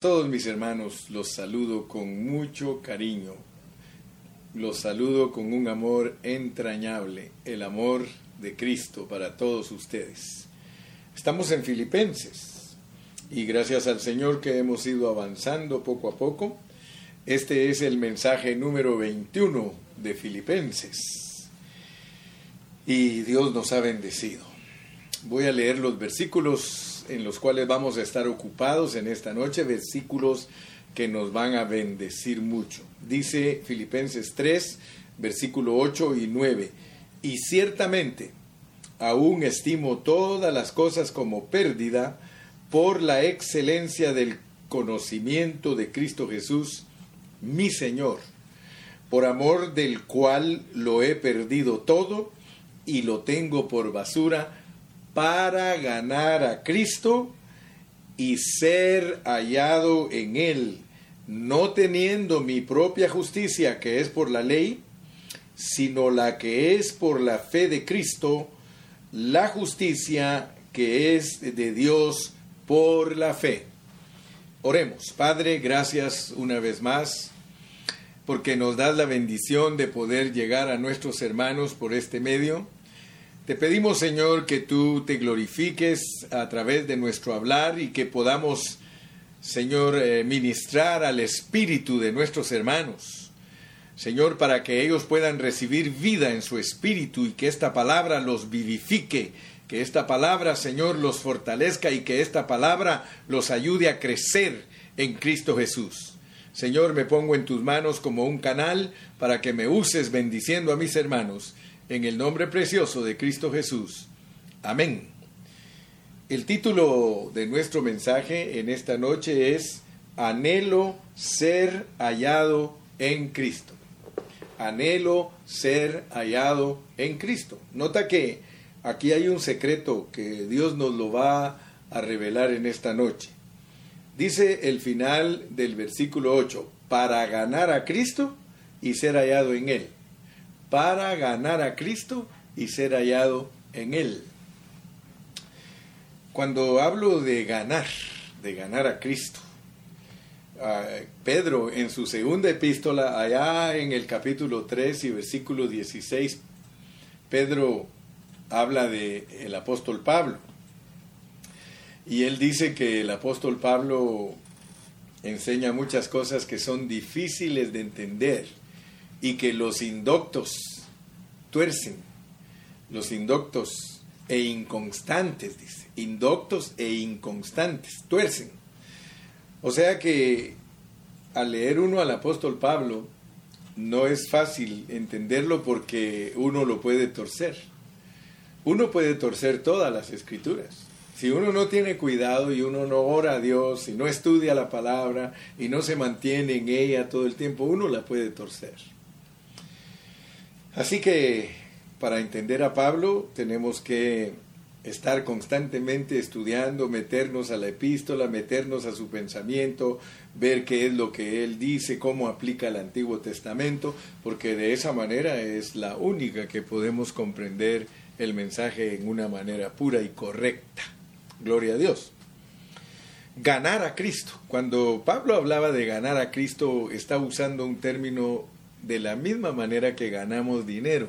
Todos 0.00 0.28
mis 0.28 0.46
hermanos 0.46 1.10
los 1.10 1.32
saludo 1.32 1.88
con 1.88 2.24
mucho 2.24 2.80
cariño. 2.82 3.34
Los 4.54 4.78
saludo 4.78 5.32
con 5.32 5.52
un 5.52 5.66
amor 5.66 6.16
entrañable, 6.22 7.32
el 7.44 7.64
amor 7.64 8.06
de 8.40 8.54
Cristo 8.54 9.08
para 9.08 9.36
todos 9.36 9.72
ustedes. 9.72 10.46
Estamos 11.16 11.50
en 11.50 11.64
Filipenses 11.64 12.76
y 13.28 13.44
gracias 13.44 13.88
al 13.88 13.98
Señor 13.98 14.40
que 14.40 14.56
hemos 14.56 14.86
ido 14.86 15.08
avanzando 15.10 15.82
poco 15.82 16.10
a 16.10 16.16
poco. 16.16 16.56
Este 17.26 17.68
es 17.68 17.82
el 17.82 17.98
mensaje 17.98 18.54
número 18.54 18.98
21 18.98 19.74
de 19.96 20.14
Filipenses. 20.14 21.48
Y 22.86 23.22
Dios 23.22 23.52
nos 23.52 23.72
ha 23.72 23.80
bendecido. 23.80 24.44
Voy 25.24 25.46
a 25.46 25.52
leer 25.52 25.80
los 25.80 25.98
versículos 25.98 26.87
en 27.08 27.24
los 27.24 27.38
cuales 27.38 27.66
vamos 27.66 27.96
a 27.96 28.02
estar 28.02 28.26
ocupados 28.26 28.94
en 28.94 29.08
esta 29.08 29.34
noche, 29.34 29.64
versículos 29.64 30.48
que 30.94 31.08
nos 31.08 31.32
van 31.32 31.54
a 31.54 31.64
bendecir 31.64 32.40
mucho. 32.40 32.82
Dice 33.06 33.62
Filipenses 33.64 34.34
3, 34.34 34.78
versículo 35.18 35.76
8 35.76 36.16
y 36.16 36.26
9, 36.26 36.70
y 37.22 37.38
ciertamente 37.38 38.32
aún 38.98 39.42
estimo 39.42 39.98
todas 39.98 40.52
las 40.52 40.72
cosas 40.72 41.12
como 41.12 41.46
pérdida 41.46 42.18
por 42.70 43.00
la 43.00 43.22
excelencia 43.24 44.12
del 44.12 44.38
conocimiento 44.68 45.74
de 45.74 45.90
Cristo 45.90 46.28
Jesús, 46.28 46.84
mi 47.40 47.70
Señor, 47.70 48.18
por 49.08 49.24
amor 49.24 49.74
del 49.74 50.02
cual 50.02 50.62
lo 50.74 51.02
he 51.02 51.14
perdido 51.14 51.78
todo 51.78 52.32
y 52.84 53.02
lo 53.02 53.20
tengo 53.20 53.68
por 53.68 53.92
basura 53.92 54.62
para 55.18 55.76
ganar 55.78 56.44
a 56.44 56.62
Cristo 56.62 57.34
y 58.16 58.38
ser 58.38 59.20
hallado 59.24 60.12
en 60.12 60.36
Él, 60.36 60.78
no 61.26 61.70
teniendo 61.70 62.40
mi 62.40 62.60
propia 62.60 63.08
justicia 63.08 63.80
que 63.80 63.98
es 63.98 64.10
por 64.10 64.30
la 64.30 64.44
ley, 64.44 64.80
sino 65.56 66.10
la 66.10 66.38
que 66.38 66.76
es 66.76 66.92
por 66.92 67.20
la 67.20 67.40
fe 67.40 67.66
de 67.66 67.84
Cristo, 67.84 68.48
la 69.10 69.48
justicia 69.48 70.52
que 70.72 71.16
es 71.16 71.40
de 71.40 71.72
Dios 71.72 72.34
por 72.64 73.16
la 73.16 73.34
fe. 73.34 73.64
Oremos, 74.62 75.12
Padre, 75.16 75.58
gracias 75.58 76.32
una 76.36 76.60
vez 76.60 76.80
más 76.80 77.32
porque 78.24 78.56
nos 78.56 78.76
das 78.76 78.96
la 78.96 79.04
bendición 79.04 79.76
de 79.76 79.88
poder 79.88 80.32
llegar 80.32 80.68
a 80.68 80.78
nuestros 80.78 81.22
hermanos 81.22 81.74
por 81.74 81.92
este 81.92 82.20
medio. 82.20 82.68
Te 83.48 83.54
pedimos, 83.54 83.98
Señor, 83.98 84.44
que 84.44 84.60
tú 84.60 85.04
te 85.06 85.16
glorifiques 85.16 86.26
a 86.30 86.50
través 86.50 86.86
de 86.86 86.98
nuestro 86.98 87.32
hablar 87.32 87.80
y 87.80 87.92
que 87.92 88.04
podamos, 88.04 88.78
Señor, 89.40 89.96
eh, 89.96 90.22
ministrar 90.22 91.02
al 91.02 91.18
espíritu 91.18 91.98
de 91.98 92.12
nuestros 92.12 92.52
hermanos. 92.52 93.30
Señor, 93.96 94.36
para 94.36 94.62
que 94.62 94.84
ellos 94.84 95.04
puedan 95.04 95.38
recibir 95.38 95.88
vida 95.92 96.28
en 96.28 96.42
su 96.42 96.58
espíritu 96.58 97.24
y 97.24 97.30
que 97.30 97.48
esta 97.48 97.72
palabra 97.72 98.20
los 98.20 98.50
vivifique, 98.50 99.32
que 99.66 99.80
esta 99.80 100.06
palabra, 100.06 100.54
Señor, 100.54 100.96
los 100.96 101.20
fortalezca 101.20 101.90
y 101.90 102.00
que 102.00 102.20
esta 102.20 102.46
palabra 102.46 103.08
los 103.28 103.50
ayude 103.50 103.88
a 103.88 103.98
crecer 103.98 104.66
en 104.98 105.14
Cristo 105.14 105.56
Jesús. 105.56 106.18
Señor, 106.52 106.92
me 106.92 107.06
pongo 107.06 107.34
en 107.34 107.46
tus 107.46 107.62
manos 107.62 107.98
como 107.98 108.26
un 108.26 108.40
canal 108.40 108.92
para 109.18 109.40
que 109.40 109.54
me 109.54 109.68
uses 109.68 110.10
bendiciendo 110.12 110.70
a 110.70 110.76
mis 110.76 110.96
hermanos 110.96 111.54
en 111.88 112.04
el 112.04 112.18
nombre 112.18 112.46
precioso 112.46 113.02
de 113.02 113.16
Cristo 113.16 113.50
Jesús. 113.50 114.08
Amén. 114.62 115.08
El 116.28 116.44
título 116.44 117.30
de 117.32 117.46
nuestro 117.46 117.80
mensaje 117.80 118.60
en 118.60 118.68
esta 118.68 118.98
noche 118.98 119.54
es 119.54 119.82
Anhelo 120.16 120.96
ser 121.14 121.86
hallado 121.98 122.76
en 122.98 123.28
Cristo. 123.28 123.72
Anhelo 124.58 125.30
ser 125.46 126.04
hallado 126.10 126.80
en 126.98 127.16
Cristo. 127.16 127.58
Nota 127.72 128.08
que 128.08 128.40
aquí 128.82 129.12
hay 129.12 129.28
un 129.28 129.40
secreto 129.40 130.08
que 130.12 130.46
Dios 130.46 130.76
nos 130.76 130.94
lo 130.94 131.10
va 131.10 131.58
a 131.90 132.00
revelar 132.02 132.50
en 132.50 132.66
esta 132.66 132.92
noche. 132.92 133.30
Dice 134.18 134.68
el 134.68 134.80
final 134.80 135.46
del 135.50 135.76
versículo 135.76 136.34
8, 136.34 136.70
para 136.88 137.24
ganar 137.26 137.70
a 137.70 137.84
Cristo 137.84 138.34
y 138.82 138.94
ser 138.94 139.14
hallado 139.14 139.54
en 139.54 139.70
Él 139.70 139.88
para 140.70 141.14
ganar 141.16 141.62
a 141.62 141.74
Cristo 141.74 142.28
y 142.56 142.68
ser 142.68 142.92
hallado 142.92 143.50
en 143.72 143.94
Él. 143.94 144.22
Cuando 146.32 146.80
hablo 146.80 147.20
de 147.20 147.44
ganar, 147.44 147.86
de 148.42 148.54
ganar 148.54 148.86
a 148.86 149.00
Cristo, 149.00 149.40
Pedro 151.24 151.70
en 151.70 151.90
su 151.90 152.06
segunda 152.06 152.50
epístola, 152.50 153.20
allá 153.20 153.76
en 153.76 153.92
el 153.92 154.06
capítulo 154.06 154.64
3 154.64 155.04
y 155.04 155.10
versículo 155.10 155.68
16, 155.68 156.40
Pedro 157.30 157.86
habla 158.50 158.88
de 158.88 159.26
el 159.40 159.54
apóstol 159.54 160.00
Pablo. 160.00 160.38
Y 162.06 162.24
él 162.24 162.38
dice 162.38 162.74
que 162.74 163.02
el 163.02 163.10
apóstol 163.10 163.58
Pablo 163.58 164.34
enseña 165.22 165.72
muchas 165.72 166.08
cosas 166.08 166.46
que 166.46 166.58
son 166.58 166.88
difíciles 166.88 167.72
de 167.72 167.80
entender 167.80 168.46
y 169.20 169.34
que 169.34 169.52
los 169.52 169.82
indoctos 169.82 170.58
tuercen, 171.50 171.96
los 172.90 173.12
indoctos 173.12 174.00
e 174.28 174.40
inconstantes, 174.40 175.58
dice, 175.58 175.88
indoctos 175.96 176.72
e 176.76 176.92
inconstantes, 176.92 178.04
tuercen. 178.08 178.50
O 179.62 179.70
sea 179.70 179.98
que 179.98 180.54
al 181.34 181.52
leer 181.52 181.80
uno 181.80 182.00
al 182.00 182.10
apóstol 182.10 182.58
Pablo, 182.58 183.06
no 183.76 184.06
es 184.06 184.28
fácil 184.28 184.84
entenderlo 184.88 185.62
porque 185.62 186.32
uno 186.34 186.64
lo 186.64 186.80
puede 186.80 187.06
torcer. 187.06 187.56
Uno 188.64 188.90
puede 188.90 189.14
torcer 189.14 189.62
todas 189.62 189.92
las 189.92 190.10
escrituras. 190.10 190.88
Si 191.16 191.30
uno 191.30 191.52
no 191.52 191.68
tiene 191.68 191.96
cuidado 191.96 192.52
y 192.52 192.62
uno 192.62 192.86
no 192.86 193.00
ora 193.00 193.34
a 193.34 193.40
Dios 193.40 193.88
y 193.88 193.92
no 193.92 194.06
estudia 194.08 194.54
la 194.54 194.68
palabra 194.68 195.34
y 195.58 195.68
no 195.68 195.82
se 195.82 195.96
mantiene 195.96 196.56
en 196.56 196.68
ella 196.68 197.08
todo 197.08 197.26
el 197.26 197.34
tiempo, 197.34 197.64
uno 197.64 197.88
la 197.88 198.04
puede 198.04 198.30
torcer. 198.30 198.74
Así 200.78 201.00
que 201.00 201.50
para 201.98 202.20
entender 202.20 202.62
a 202.62 202.72
Pablo 202.72 203.28
tenemos 203.34 203.80
que 203.80 204.34
estar 204.84 205.24
constantemente 205.24 206.20
estudiando, 206.20 206.88
meternos 206.88 207.50
a 207.50 207.56
la 207.56 207.66
epístola, 207.66 208.28
meternos 208.28 208.86
a 208.86 208.92
su 208.92 209.08
pensamiento, 209.08 209.98
ver 210.36 210.64
qué 210.64 210.86
es 210.86 210.92
lo 210.92 211.10
que 211.10 211.42
él 211.42 211.58
dice, 211.58 211.98
cómo 211.98 212.28
aplica 212.28 212.68
el 212.68 212.76
Antiguo 212.76 213.18
Testamento, 213.18 213.92
porque 214.22 214.54
de 214.54 214.72
esa 214.72 214.92
manera 214.92 215.40
es 215.40 215.74
la 215.74 215.96
única 215.96 216.46
que 216.46 216.62
podemos 216.62 217.12
comprender 217.12 217.88
el 218.20 218.32
mensaje 218.32 218.94
en 218.94 219.08
una 219.08 219.26
manera 219.26 219.72
pura 219.72 220.00
y 220.00 220.10
correcta. 220.10 220.84
Gloria 221.40 221.74
a 221.74 221.76
Dios. 221.76 222.12
Ganar 223.34 223.82
a 223.82 223.96
Cristo. 223.96 224.30
Cuando 224.46 225.02
Pablo 225.04 225.34
hablaba 225.34 225.72
de 225.72 225.86
ganar 225.86 226.18
a 226.18 226.30
Cristo, 226.30 226.92
está 226.92 227.18
usando 227.18 227.66
un 227.66 227.80
término 227.80 228.46
de 228.82 228.98
la 228.98 229.16
misma 229.16 229.52
manera 229.52 229.94
que 229.96 230.10
ganamos 230.10 230.66
dinero. 230.66 231.08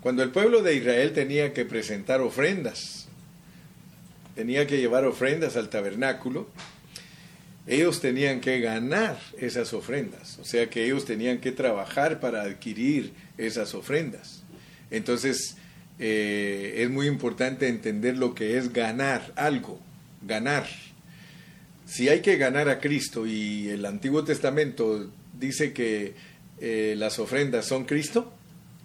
Cuando 0.00 0.22
el 0.22 0.30
pueblo 0.30 0.62
de 0.62 0.74
Israel 0.74 1.12
tenía 1.12 1.52
que 1.52 1.64
presentar 1.64 2.20
ofrendas, 2.20 3.08
tenía 4.34 4.66
que 4.66 4.78
llevar 4.78 5.04
ofrendas 5.04 5.56
al 5.56 5.70
tabernáculo, 5.70 6.48
ellos 7.66 8.00
tenían 8.00 8.40
que 8.40 8.60
ganar 8.60 9.18
esas 9.38 9.72
ofrendas, 9.72 10.38
o 10.38 10.44
sea 10.44 10.68
que 10.68 10.84
ellos 10.84 11.06
tenían 11.06 11.38
que 11.38 11.52
trabajar 11.52 12.20
para 12.20 12.42
adquirir 12.42 13.12
esas 13.38 13.74
ofrendas. 13.74 14.42
Entonces, 14.90 15.56
eh, 15.98 16.74
es 16.78 16.90
muy 16.90 17.06
importante 17.06 17.68
entender 17.68 18.18
lo 18.18 18.34
que 18.34 18.58
es 18.58 18.72
ganar 18.72 19.32
algo, 19.36 19.80
ganar. 20.22 20.66
Si 21.86 22.08
hay 22.08 22.20
que 22.20 22.36
ganar 22.36 22.68
a 22.68 22.80
Cristo 22.80 23.26
y 23.26 23.68
el 23.68 23.86
Antiguo 23.86 24.24
Testamento 24.24 25.10
dice 25.44 25.72
que 25.72 26.14
eh, 26.60 26.94
las 26.96 27.18
ofrendas 27.18 27.66
son 27.66 27.84
Cristo 27.84 28.32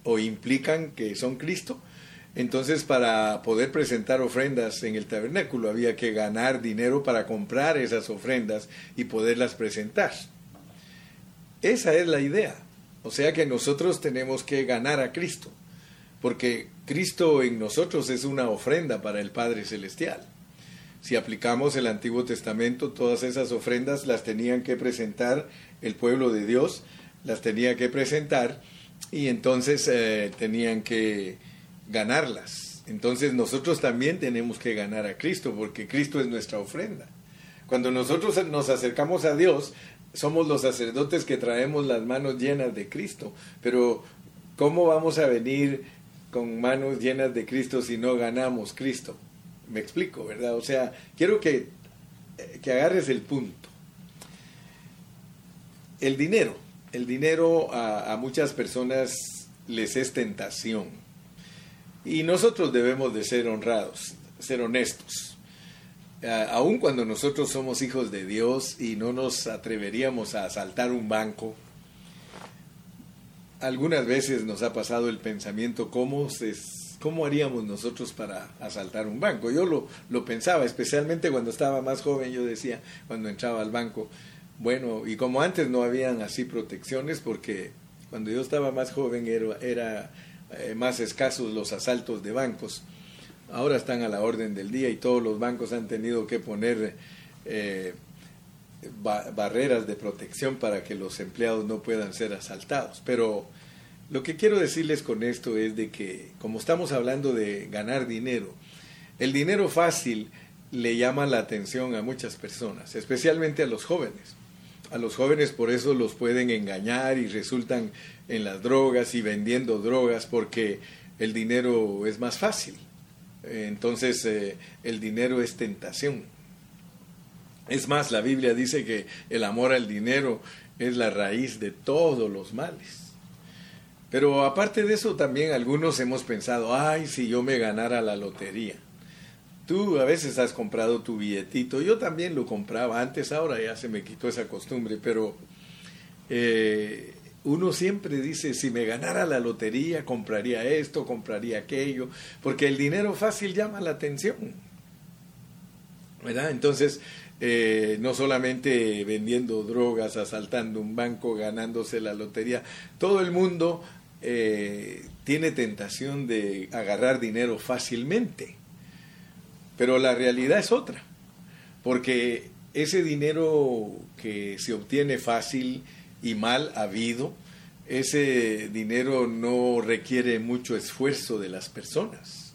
o 0.04 0.20
implican 0.20 0.92
que 0.92 1.16
son 1.16 1.38
Cristo. 1.38 1.80
Entonces, 2.36 2.84
para 2.84 3.42
poder 3.42 3.72
presentar 3.72 4.22
ofrendas 4.22 4.84
en 4.84 4.96
el 4.96 5.06
tabernáculo 5.06 5.70
había 5.70 5.96
que 5.96 6.12
ganar 6.12 6.62
dinero 6.62 7.04
para 7.04 7.26
comprar 7.26 7.78
esas 7.78 8.10
ofrendas 8.10 8.70
y 8.96 9.06
poderlas 9.06 9.56
presentar. 9.56 10.12
Esa 11.62 11.94
es 11.96 12.08
la 12.08 12.22
idea. 12.22 12.56
O 13.04 13.12
sea 13.12 13.34
que 13.34 13.46
nosotros 13.46 14.02
tenemos 14.02 14.44
que 14.44 14.66
ganar 14.66 15.00
a 15.00 15.12
Cristo, 15.12 15.50
porque 16.22 16.68
Cristo 16.86 17.42
en 17.44 17.58
nosotros 17.58 18.10
es 18.10 18.26
una 18.26 18.50
ofrenda 18.50 19.02
para 19.02 19.22
el 19.22 19.32
Padre 19.32 19.66
Celestial. 19.66 20.22
Si 21.02 21.16
aplicamos 21.16 21.76
el 21.76 21.88
Antiguo 21.88 22.26
Testamento, 22.26 22.92
todas 22.92 23.24
esas 23.24 23.52
ofrendas 23.52 24.06
las 24.06 24.24
tenían 24.24 24.64
que 24.64 24.76
presentar 24.76 25.48
el 25.82 25.96
pueblo 25.96 26.32
de 26.32 26.46
Dios, 26.46 26.84
las 27.24 27.42
tenía 27.42 27.76
que 27.76 27.90
presentar 27.90 28.62
y 29.12 29.28
entonces 29.28 29.88
eh, 29.88 30.32
tenían 30.38 30.82
que 30.82 31.38
ganarlas. 31.88 32.84
Entonces 32.88 33.34
nosotros 33.34 33.80
también 33.80 34.20
tenemos 34.20 34.60
que 34.60 34.74
ganar 34.74 35.06
a 35.06 35.18
Cristo 35.18 35.54
porque 35.56 35.88
Cristo 35.88 36.20
es 36.20 36.28
nuestra 36.28 36.60
ofrenda. 36.60 37.08
Cuando 37.68 37.92
nosotros 37.92 38.44
nos 38.48 38.70
acercamos 38.70 39.26
a 39.26 39.36
Dios, 39.36 39.74
somos 40.14 40.48
los 40.48 40.62
sacerdotes 40.62 41.24
que 41.24 41.38
traemos 41.38 41.86
las 41.86 42.02
manos 42.02 42.40
llenas 42.40 42.74
de 42.74 42.90
Cristo. 42.90 43.32
Pero, 43.62 44.04
¿cómo 44.58 44.86
vamos 44.86 45.20
a 45.20 45.28
venir 45.28 45.84
con 46.32 46.60
manos 46.60 47.00
llenas 47.00 47.34
de 47.34 47.46
Cristo 47.46 47.82
si 47.82 47.98
no 47.98 48.16
ganamos 48.16 48.74
Cristo? 48.74 49.16
Me 49.70 49.80
explico, 49.80 50.26
¿verdad? 50.26 50.56
O 50.56 50.62
sea, 50.62 50.94
quiero 51.16 51.40
que, 51.40 51.70
que 52.62 52.72
agarres 52.72 53.10
el 53.10 53.22
punto. 53.22 53.70
El 56.00 56.18
dinero. 56.18 56.58
El 56.92 57.06
dinero 57.06 57.72
a, 57.72 58.16
muchas 58.18 58.54
personas 58.54 59.14
les 59.68 59.96
es 59.96 60.14
tentación. 60.14 60.88
Y 62.04 62.24
nosotros 62.24 62.74
debemos 62.74 63.14
de 63.14 63.24
ser 63.24 63.48
honrados, 63.48 64.16
ser 64.40 64.62
honestos. 64.62 65.38
aun 66.52 66.80
cuando 66.80 67.06
nosotros 67.06 67.52
somos 67.52 67.84
hijos 67.84 68.10
de 68.10 68.26
Dios 68.26 68.80
y 68.82 68.96
no 68.96 69.14
nos 69.14 69.46
atreveríamos 69.46 70.34
a 70.34 70.46
asaltar 70.46 70.92
un 70.92 71.10
banco, 71.10 71.54
algunas 73.60 74.08
veces 74.08 74.46
nos 74.46 74.64
ha 74.64 74.74
pasado 74.74 75.10
el 75.10 75.20
pensamiento, 75.20 75.92
¿cómo, 75.92 76.30
se, 76.32 76.56
cómo 77.00 77.26
haríamos 77.26 77.64
nosotros 77.64 78.12
para 78.14 78.50
asaltar 78.60 79.08
un 79.08 79.20
banco? 79.20 79.52
Yo 79.52 79.66
lo, 79.66 79.88
lo 80.10 80.26
pensaba, 80.26 80.66
especialmente 80.66 81.32
cuando 81.32 81.50
estaba 81.50 81.82
más 81.82 82.02
joven, 82.02 82.32
yo 82.32 82.46
decía, 82.46 82.82
cuando 83.08 83.30
entraba 83.30 83.62
al 83.62 83.72
banco, 83.72 84.10
bueno, 84.60 85.08
y 85.08 85.16
como 85.16 85.42
antes 85.42 85.70
no 85.70 85.84
habían 85.84 86.22
así 86.22 86.44
protecciones, 86.44 87.22
porque 87.22 87.72
cuando 88.10 88.30
yo 88.30 88.42
estaba 88.42 88.72
más 88.72 88.92
joven 88.92 89.28
era, 89.28 90.12
eh, 90.52 90.76
más 90.76 91.00
escasos 91.00 91.54
los 91.54 91.72
asaltos 91.72 92.24
de 92.24 92.32
bancos. 92.32 92.84
Ahora 93.52 93.78
están 93.78 94.02
a 94.02 94.10
la 94.10 94.22
orden 94.22 94.54
del 94.56 94.70
día 94.70 94.90
y 94.90 94.98
todos 94.98 95.24
los 95.24 95.40
bancos 95.40 95.74
han 95.74 95.88
tenido 95.88 96.28
que 96.28 96.40
poner 96.40 96.96
eh, 97.46 97.94
barreras 99.02 99.88
de 99.88 99.96
protección 99.96 100.58
para 100.58 100.84
que 100.84 100.94
los 100.94 101.20
empleados 101.20 101.66
no 101.66 101.82
puedan 101.82 102.14
ser 102.14 102.34
asaltados. 102.34 103.02
Pero 103.06 103.48
lo 104.10 104.24
que 104.24 104.36
quiero 104.36 104.60
decirles 104.60 105.04
con 105.04 105.24
esto 105.24 105.58
es 105.58 105.76
de 105.76 105.90
que, 105.90 106.32
como 106.40 106.60
estamos 106.60 106.92
hablando 106.92 107.34
de 107.34 107.68
ganar 107.72 108.08
dinero, 108.08 108.54
el 109.20 109.34
dinero 109.34 109.70
fácil 109.70 110.30
le 110.72 110.98
llama 110.98 111.26
la 111.26 111.40
atención 111.40 111.96
a 111.96 112.02
muchas 112.02 112.36
personas, 112.36 112.96
especialmente 112.96 113.64
a 113.64 113.68
los 113.68 113.86
jóvenes. 113.86 114.36
A 114.92 114.98
los 114.98 115.16
jóvenes 115.16 115.52
por 115.52 115.70
eso 115.70 115.94
los 115.94 116.16
pueden 116.16 116.50
engañar 116.50 117.20
y 117.20 117.28
resultan 117.28 117.92
en 118.28 118.44
las 118.44 118.64
drogas 118.64 119.14
y 119.14 119.22
vendiendo 119.22 119.78
drogas 119.78 120.26
porque 120.26 120.80
el 121.20 121.34
dinero 121.34 122.08
es 122.08 122.20
más 122.20 122.40
fácil. 122.40 122.76
Entonces 123.44 124.26
eh, 124.26 124.58
el 124.84 125.00
dinero 125.00 125.42
es 125.44 125.56
tentación. 125.56 126.24
Es 127.68 127.88
más, 127.88 128.12
la 128.12 128.22
Biblia 128.22 128.56
dice 128.56 128.84
que 128.84 129.06
el 129.30 129.44
amor 129.44 129.74
al 129.74 129.88
dinero 129.88 130.42
es 130.80 130.98
la 130.98 131.12
raíz 131.12 131.60
de 131.60 131.70
todos 131.70 132.32
los 132.32 132.54
males. 132.54 133.09
Pero 134.12 134.44
aparte 134.44 134.84
de 134.84 134.94
eso 134.94 135.16
también 135.16 135.52
algunos 135.52 136.00
hemos 136.00 136.24
pensado, 136.24 136.76
ay, 136.76 137.08
si 137.08 137.28
yo 137.28 137.44
me 137.44 137.58
ganara 137.60 138.02
la 138.02 138.16
lotería. 138.16 138.76
Tú 139.68 140.00
a 140.00 140.04
veces 140.06 140.40
has 140.40 140.52
comprado 140.52 141.02
tu 141.02 141.18
billetito, 141.18 141.82
yo 141.82 142.00
también 142.00 142.34
lo 142.34 142.48
compraba 142.48 143.02
antes, 143.02 143.32
ahora 143.32 143.62
ya 143.62 143.76
se 143.76 143.88
me 143.88 144.04
quitó 144.04 144.28
esa 144.28 144.48
costumbre, 144.48 144.98
pero 145.02 145.36
eh, 146.28 147.14
uno 147.44 147.72
siempre 147.72 148.20
dice, 148.20 148.56
si 148.56 148.72
me 148.72 148.86
ganara 148.86 149.28
la 149.28 149.40
lotería, 149.40 150.06
compraría 150.06 150.64
esto, 150.64 151.06
compraría 151.06 151.60
aquello, 151.60 152.10
porque 152.42 152.68
el 152.68 152.78
dinero 152.78 153.14
fácil 153.14 153.54
llama 153.54 153.80
la 153.80 153.92
atención. 153.92 154.36
¿Verdad? 156.24 156.52
Entonces, 156.52 157.00
eh, 157.40 157.98
no 158.02 158.14
solamente 158.14 159.06
vendiendo 159.06 159.64
drogas, 159.64 160.18
asaltando 160.18 160.82
un 160.82 160.96
banco, 160.98 161.36
ganándose 161.36 162.02
la 162.02 162.14
lotería, 162.14 162.64
todo 162.98 163.22
el 163.22 163.32
mundo 163.32 163.82
eh, 164.22 165.06
tiene 165.24 165.52
tentación 165.52 166.28
de 166.28 166.70
agarrar 166.72 167.20
dinero 167.20 167.60
fácilmente. 167.60 168.56
Pero 169.78 169.98
la 169.98 170.14
realidad 170.14 170.60
es 170.60 170.72
otra, 170.72 171.02
porque 171.84 172.50
ese 172.74 173.04
dinero 173.04 173.92
que 174.22 174.58
se 174.60 174.74
obtiene 174.74 175.18
fácil 175.18 175.84
y 176.22 176.36
mal 176.36 176.72
habido, 176.76 177.34
ese 177.88 178.70
dinero 178.70 179.28
no 179.28 179.82
requiere 179.82 180.40
mucho 180.40 180.76
esfuerzo 180.76 181.40
de 181.40 181.50
las 181.50 181.70
personas. 181.70 182.54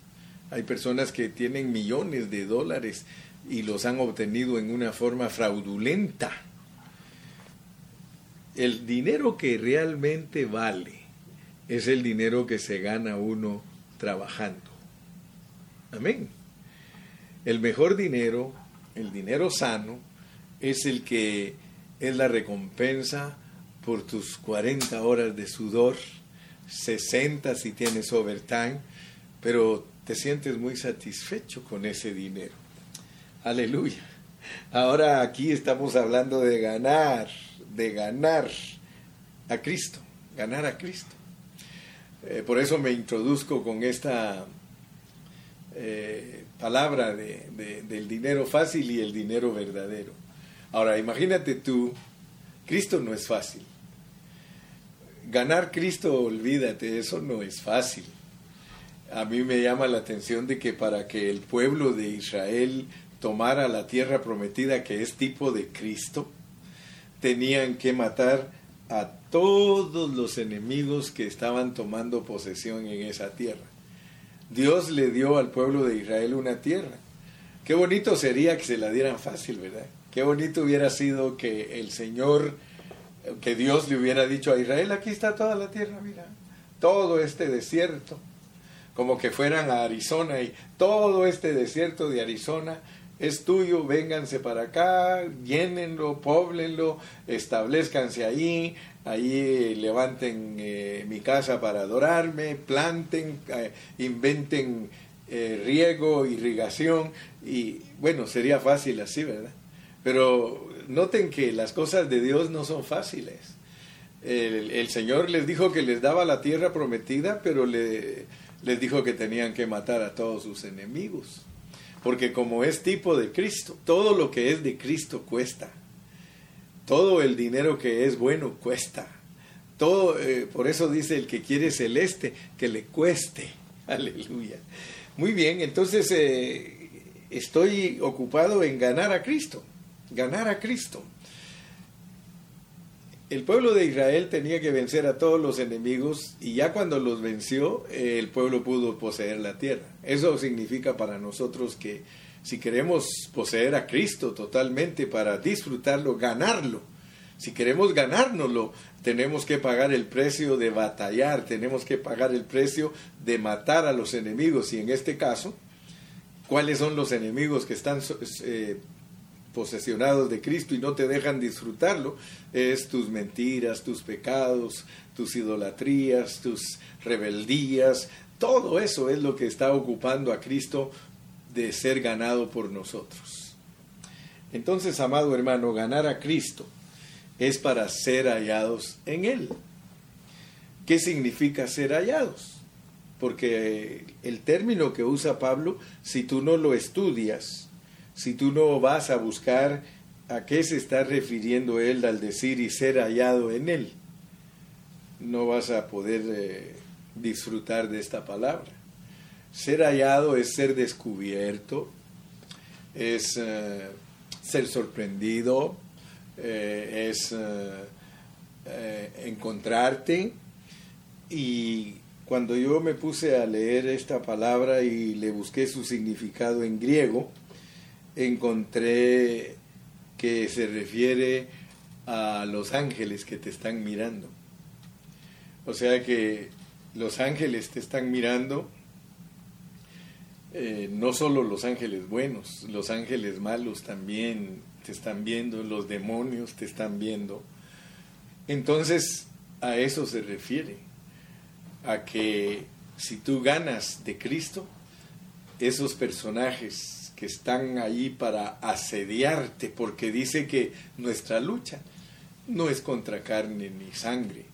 Hay 0.51 0.63
personas 0.65 1.13
que 1.13 1.29
tienen 1.29 1.73
millones 1.73 2.31
de 2.31 2.45
dólares 2.45 3.07
y 3.49 3.63
los 3.63 3.87
han 3.87 3.99
obtenido 4.01 4.59
en 4.59 4.71
una 4.71 4.93
forma 4.93 5.29
fraudulenta. 5.31 6.31
El 8.55 8.87
dinero 8.87 9.37
que 9.37 9.59
realmente 9.59 10.45
vale 10.45 11.04
es 11.69 11.89
el 11.89 12.03
dinero 12.03 12.47
que 12.47 12.59
se 12.59 12.81
gana 12.81 13.17
uno 13.17 13.63
trabajando. 13.99 14.71
Amén. 15.93 16.29
El 17.45 17.61
mejor 17.61 17.97
dinero, 17.97 18.53
el 18.95 19.13
dinero 19.13 19.51
sano, 19.51 19.99
es 20.61 20.87
el 20.87 21.03
que 21.03 21.55
es 22.01 22.17
la 22.17 22.29
recompensa 22.29 23.37
por 23.85 24.07
tus 24.07 24.39
40 24.39 25.03
horas 25.03 25.37
de 25.37 25.47
sudor, 25.47 25.97
60 26.69 27.55
si 27.55 27.73
tienes 27.73 28.13
overtime, 28.13 28.79
pero 29.41 29.87
te 30.05 30.15
sientes 30.15 30.57
muy 30.57 30.77
satisfecho 30.77 31.65
con 31.65 31.85
ese 31.85 32.15
dinero. 32.15 32.55
Aleluya. 33.43 34.03
Ahora 34.73 35.21
aquí 35.21 35.51
estamos 35.53 35.97
hablando 35.97 36.41
de 36.41 36.61
ganar, 36.61 37.29
de 37.75 37.93
ganar 37.93 38.49
a 39.49 39.59
Cristo, 39.59 39.99
ganar 40.37 40.65
a 40.67 40.79
Cristo. 40.79 41.15
Eh, 42.27 42.43
por 42.47 42.59
eso 42.59 42.79
me 42.79 42.91
introduzco 42.91 43.63
con 43.63 43.83
esta 43.83 44.47
eh, 45.75 46.45
palabra 46.59 47.15
de, 47.15 47.83
del 47.87 48.09
dinero 48.09 48.47
fácil 48.47 48.91
y 48.91 49.01
el 49.01 49.13
dinero 49.13 49.53
verdadero. 49.53 50.13
Ahora, 50.73 50.99
imagínate 50.99 51.55
tú, 51.57 51.93
Cristo 52.67 53.01
no 53.01 53.13
es 53.13 53.27
fácil. 53.27 53.63
Ganar 55.31 55.71
Cristo, 55.71 56.21
olvídate, 56.21 56.99
eso 56.99 57.21
no 57.21 57.43
es 57.43 57.61
fácil. 57.61 58.05
A 59.13 59.25
mí 59.25 59.43
me 59.43 59.61
llama 59.61 59.87
la 59.87 59.99
atención 59.99 60.47
de 60.47 60.59
que 60.59 60.73
para 60.73 61.07
que 61.07 61.31
el 61.31 61.41
pueblo 61.41 61.93
de 61.93 62.09
Israel 62.09 62.87
tomara 63.21 63.69
la 63.69 63.87
tierra 63.87 64.23
prometida 64.23 64.83
que 64.83 65.03
es 65.03 65.15
tipo 65.15 65.53
de 65.53 65.69
Cristo, 65.69 66.31
tenían 67.21 67.77
que 67.77 67.93
matar 67.93 68.51
a 68.89 69.11
todos 69.31 70.15
los 70.15 70.39
enemigos 70.39 71.11
que 71.11 71.27
estaban 71.27 71.75
tomando 71.75 72.25
posesión 72.25 72.87
en 72.87 73.03
esa 73.07 73.31
tierra. 73.31 73.67
Dios 74.51 74.91
le 74.91 75.11
dio 75.11 75.39
al 75.39 75.51
pueblo 75.51 75.85
de 75.85 75.97
Israel 75.97 76.35
una 76.35 76.61
tierra. 76.61 76.97
Qué 77.65 77.75
bonito 77.75 78.17
sería 78.17 78.57
que 78.59 78.65
se 78.65 78.77
la 78.77 78.91
dieran 78.91 79.19
fácil, 79.19 79.59
¿verdad? 79.59 79.87
Qué 80.11 80.23
bonito 80.23 80.63
hubiera 80.63 80.91
sido 80.91 81.37
que 81.37 81.81
el 81.81 81.91
Señor, 81.91 82.57
que 83.41 83.55
Dios 83.57 83.89
le 83.89 83.97
hubiera 83.97 84.27
dicho 84.27 84.53
a 84.53 84.59
Israel, 84.59 84.93
aquí 84.93 85.11
está 85.11 85.35
toda 85.35 85.55
la 85.55 85.71
tierra, 85.71 85.99
mira, 86.03 86.27
todo 86.79 87.19
este 87.19 87.49
desierto, 87.49 88.19
como 88.95 89.19
que 89.19 89.31
fueran 89.31 89.71
a 89.71 89.83
Arizona 89.83 90.41
y 90.41 90.55
todo 90.77 91.27
este 91.27 91.55
desierto 91.55 92.11
de 92.11 92.21
Arizona 92.21 92.79
es 93.27 93.45
tuyo, 93.45 93.85
vénganse 93.85 94.41
para 94.41 94.63
acá, 94.63 95.25
llénenlo, 95.45 96.21
poblenlo, 96.21 96.99
establezcanse 97.27 98.25
ahí, 98.25 98.77
ahí 99.05 99.75
levanten 99.75 100.57
eh, 100.59 101.05
mi 101.09 101.21
casa 101.21 101.61
para 101.61 101.81
adorarme, 101.81 102.57
planten, 102.57 103.41
eh, 103.49 103.71
inventen 103.99 104.89
eh, 105.29 105.63
riego, 105.65 106.27
irrigación, 106.27 107.13
y 107.45 107.81
bueno, 108.01 108.27
sería 108.27 108.61
fácil 108.61 109.01
así, 109.01 109.25
¿verdad? 109.25 109.53
Pero 110.03 110.69
noten 110.89 111.31
que 111.31 111.53
las 111.53 111.73
cosas 111.73 112.11
de 112.11 112.21
Dios 112.21 112.51
no 112.51 112.65
son 112.65 112.85
fáciles. 112.85 113.55
El, 114.23 114.71
el 114.71 114.89
Señor 114.89 115.31
les 115.31 115.47
dijo 115.47 115.73
que 115.73 115.83
les 115.83 116.01
daba 116.01 116.25
la 116.25 116.41
tierra 116.41 116.73
prometida, 116.73 117.41
pero 117.43 117.67
le, 117.67 118.27
les 118.63 118.81
dijo 118.81 119.03
que 119.03 119.13
tenían 119.13 119.55
que 119.55 119.67
matar 119.67 120.03
a 120.03 120.15
todos 120.15 120.43
sus 120.43 120.65
enemigos. 120.65 121.43
Porque 122.05 122.35
como 122.35 122.63
es 122.65 122.83
tipo 122.83 123.17
de 123.17 123.33
Cristo, 123.33 123.77
todo 123.85 124.15
lo 124.17 124.31
que 124.31 124.53
es 124.53 124.63
de 124.63 124.77
Cristo 124.77 125.23
cuesta. 125.23 125.73
Todo 126.87 127.23
el 127.23 127.35
dinero 127.35 127.79
que 127.79 128.05
es 128.05 128.19
bueno 128.19 128.57
cuesta. 128.61 129.11
Todo, 129.79 130.21
eh, 130.21 130.47
por 130.53 130.69
eso 130.69 130.89
dice 130.89 131.17
el 131.17 131.27
que 131.27 131.41
quiere 131.41 131.71
celeste, 131.71 132.35
que 132.59 132.69
le 132.69 132.83
cueste. 132.83 133.49
Aleluya. 133.87 134.59
Muy 135.17 135.33
bien, 135.33 135.63
entonces 135.63 136.11
eh, 136.11 136.91
estoy 137.31 137.99
ocupado 138.01 138.63
en 138.63 138.79
ganar 138.79 139.11
a 139.11 139.23
Cristo. 139.23 139.65
Ganar 140.11 140.47
a 140.49 140.61
Cristo. 140.61 141.03
El 143.31 143.43
pueblo 143.43 143.73
de 143.73 143.87
Israel 143.87 144.29
tenía 144.29 144.61
que 144.61 144.71
vencer 144.71 145.07
a 145.07 145.19
todos 145.19 145.41
los 145.41 145.59
enemigos 145.59 146.37
y 146.41 146.55
ya 146.55 146.73
cuando 146.73 147.01
los 147.01 147.23
venció, 147.23 147.87
el 147.91 148.29
pueblo 148.29 148.63
pudo 148.63 148.99
poseer 148.99 149.39
la 149.39 149.59
tierra. 149.59 149.87
Eso 150.03 150.37
significa 150.37 150.97
para 150.97 151.19
nosotros 151.19 151.75
que 151.75 152.03
si 152.43 152.59
queremos 152.59 153.09
poseer 153.33 153.75
a 153.75 153.87
Cristo 153.87 154.33
totalmente 154.33 155.07
para 155.07 155.39
disfrutarlo, 155.39 156.17
ganarlo, 156.17 156.83
si 157.39 157.53
queremos 157.53 157.95
ganárnoslo, 157.95 158.73
tenemos 159.03 159.45
que 159.45 159.59
pagar 159.59 159.93
el 159.93 160.07
precio 160.07 160.57
de 160.57 160.71
batallar, 160.71 161.45
tenemos 161.45 161.85
que 161.85 161.99
pagar 161.99 162.33
el 162.33 162.45
precio 162.45 162.93
de 163.25 163.39
matar 163.39 163.87
a 163.87 163.93
los 163.93 164.15
enemigos. 164.15 164.73
Y 164.73 164.79
en 164.79 164.89
este 164.89 165.17
caso, 165.17 165.55
¿cuáles 166.49 166.79
son 166.79 166.97
los 166.97 167.13
enemigos 167.13 167.67
que 167.67 167.75
están 167.75 168.01
eh, 168.45 168.81
posesionados 169.55 170.29
de 170.29 170.41
Cristo 170.41 170.75
y 170.75 170.79
no 170.79 170.95
te 170.95 171.09
dejan 171.09 171.41
disfrutarlo? 171.41 172.17
Es 172.53 172.89
tus 172.89 173.09
mentiras, 173.09 173.83
tus 173.83 174.03
pecados, 174.03 174.85
tus 175.17 175.37
idolatrías, 175.37 176.41
tus 176.41 176.79
rebeldías. 177.05 178.09
Todo 178.39 178.81
eso 178.81 179.09
es 179.09 179.23
lo 179.23 179.37
que 179.37 179.47
está 179.47 179.73
ocupando 179.73 180.33
a 180.33 180.41
Cristo 180.41 180.91
de 181.55 181.73
ser 181.73 182.01
ganado 182.01 182.51
por 182.51 182.71
nosotros. 182.71 183.55
Entonces, 184.53 185.01
amado 185.01 185.35
hermano, 185.35 185.73
ganar 185.73 186.07
a 186.07 186.19
Cristo 186.19 186.67
es 187.39 187.59
para 187.59 187.89
ser 187.89 188.27
hallados 188.27 188.99
en 189.07 189.25
Él. 189.25 189.49
¿Qué 190.87 190.99
significa 190.99 191.67
ser 191.67 191.93
hallados? 191.93 192.55
Porque 193.19 194.05
el 194.23 194.41
término 194.41 194.93
que 194.93 195.03
usa 195.03 195.39
Pablo, 195.39 195.79
si 196.03 196.25
tú 196.25 196.43
no 196.43 196.57
lo 196.57 196.75
estudias, 196.75 197.69
si 198.15 198.35
tú 198.35 198.53
no 198.53 198.81
vas 198.81 199.11
a 199.11 199.17
buscar 199.17 199.83
a 200.29 200.47
qué 200.47 200.63
se 200.63 200.77
está 200.77 201.05
refiriendo 201.05 201.81
él 201.81 202.05
al 202.05 202.21
decir 202.21 202.61
y 202.61 202.71
ser 202.71 202.99
hallado 202.99 203.51
en 203.51 203.69
Él, 203.69 203.93
no 205.21 205.47
vas 205.47 205.71
a 205.71 205.89
poder 205.89 206.23
eh, 206.27 206.77
disfrutar 207.15 207.89
de 207.89 208.01
esta 208.01 208.25
palabra. 208.25 208.71
Ser 209.53 209.83
hallado 209.83 210.37
es 210.37 210.55
ser 210.55 210.75
descubierto, 210.75 211.89
es 212.95 213.37
eh, 213.37 213.89
ser 214.43 214.67
sorprendido, 214.67 215.77
eh, 216.37 217.11
es 217.11 217.35
encontrarte 219.23 220.33
y 221.29 221.97
cuando 222.25 222.57
yo 222.57 222.81
me 222.81 222.95
puse 222.95 223.37
a 223.37 223.47
leer 223.47 223.87
esta 223.87 224.23
palabra 224.23 224.83
y 224.83 225.15
le 225.15 225.31
busqué 225.31 225.67
su 225.67 225.85
significado 225.85 226.65
en 226.65 226.81
griego, 226.81 227.31
encontré 228.17 229.57
que 230.17 230.49
se 230.49 230.67
refiere 230.67 231.49
a 232.07 232.47
los 232.47 232.73
ángeles 232.73 233.25
que 233.25 233.37
te 233.37 233.51
están 233.51 233.83
mirando. 233.85 234.29
O 235.67 235.75
sea 235.75 236.03
que 236.05 236.51
los 236.95 237.21
ángeles 237.21 237.71
te 237.71 237.81
están 237.81 238.11
mirando, 238.11 238.71
no 240.91 241.13
solo 241.13 241.43
los 241.43 241.65
ángeles 241.65 242.09
buenos, 242.09 242.65
los 242.65 242.91
ángeles 242.91 243.41
malos 243.41 243.83
también 243.83 244.63
te 244.85 244.93
están 244.93 245.25
viendo, 245.25 245.63
los 245.63 245.89
demonios 245.89 246.53
te 246.55 246.65
están 246.65 246.99
viendo. 246.99 247.43
Entonces, 248.47 249.27
a 249.61 249.77
eso 249.77 250.07
se 250.07 250.21
refiere, 250.21 250.77
a 251.87 252.05
que 252.05 252.67
si 252.97 253.17
tú 253.17 253.43
ganas 253.43 254.05
de 254.05 254.19
Cristo, 254.19 254.67
esos 255.59 255.95
personajes 255.95 257.04
están 257.25 257.79
ahí 257.79 258.11
para 258.11 258.59
asediarte, 258.61 259.69
porque 259.69 260.13
dice 260.13 260.47
que 260.47 260.73
nuestra 260.99 261.41
lucha 261.41 261.81
no 262.47 262.69
es 262.69 262.81
contra 262.81 263.23
carne 263.23 263.71
ni 263.71 263.93
sangre, 263.93 264.45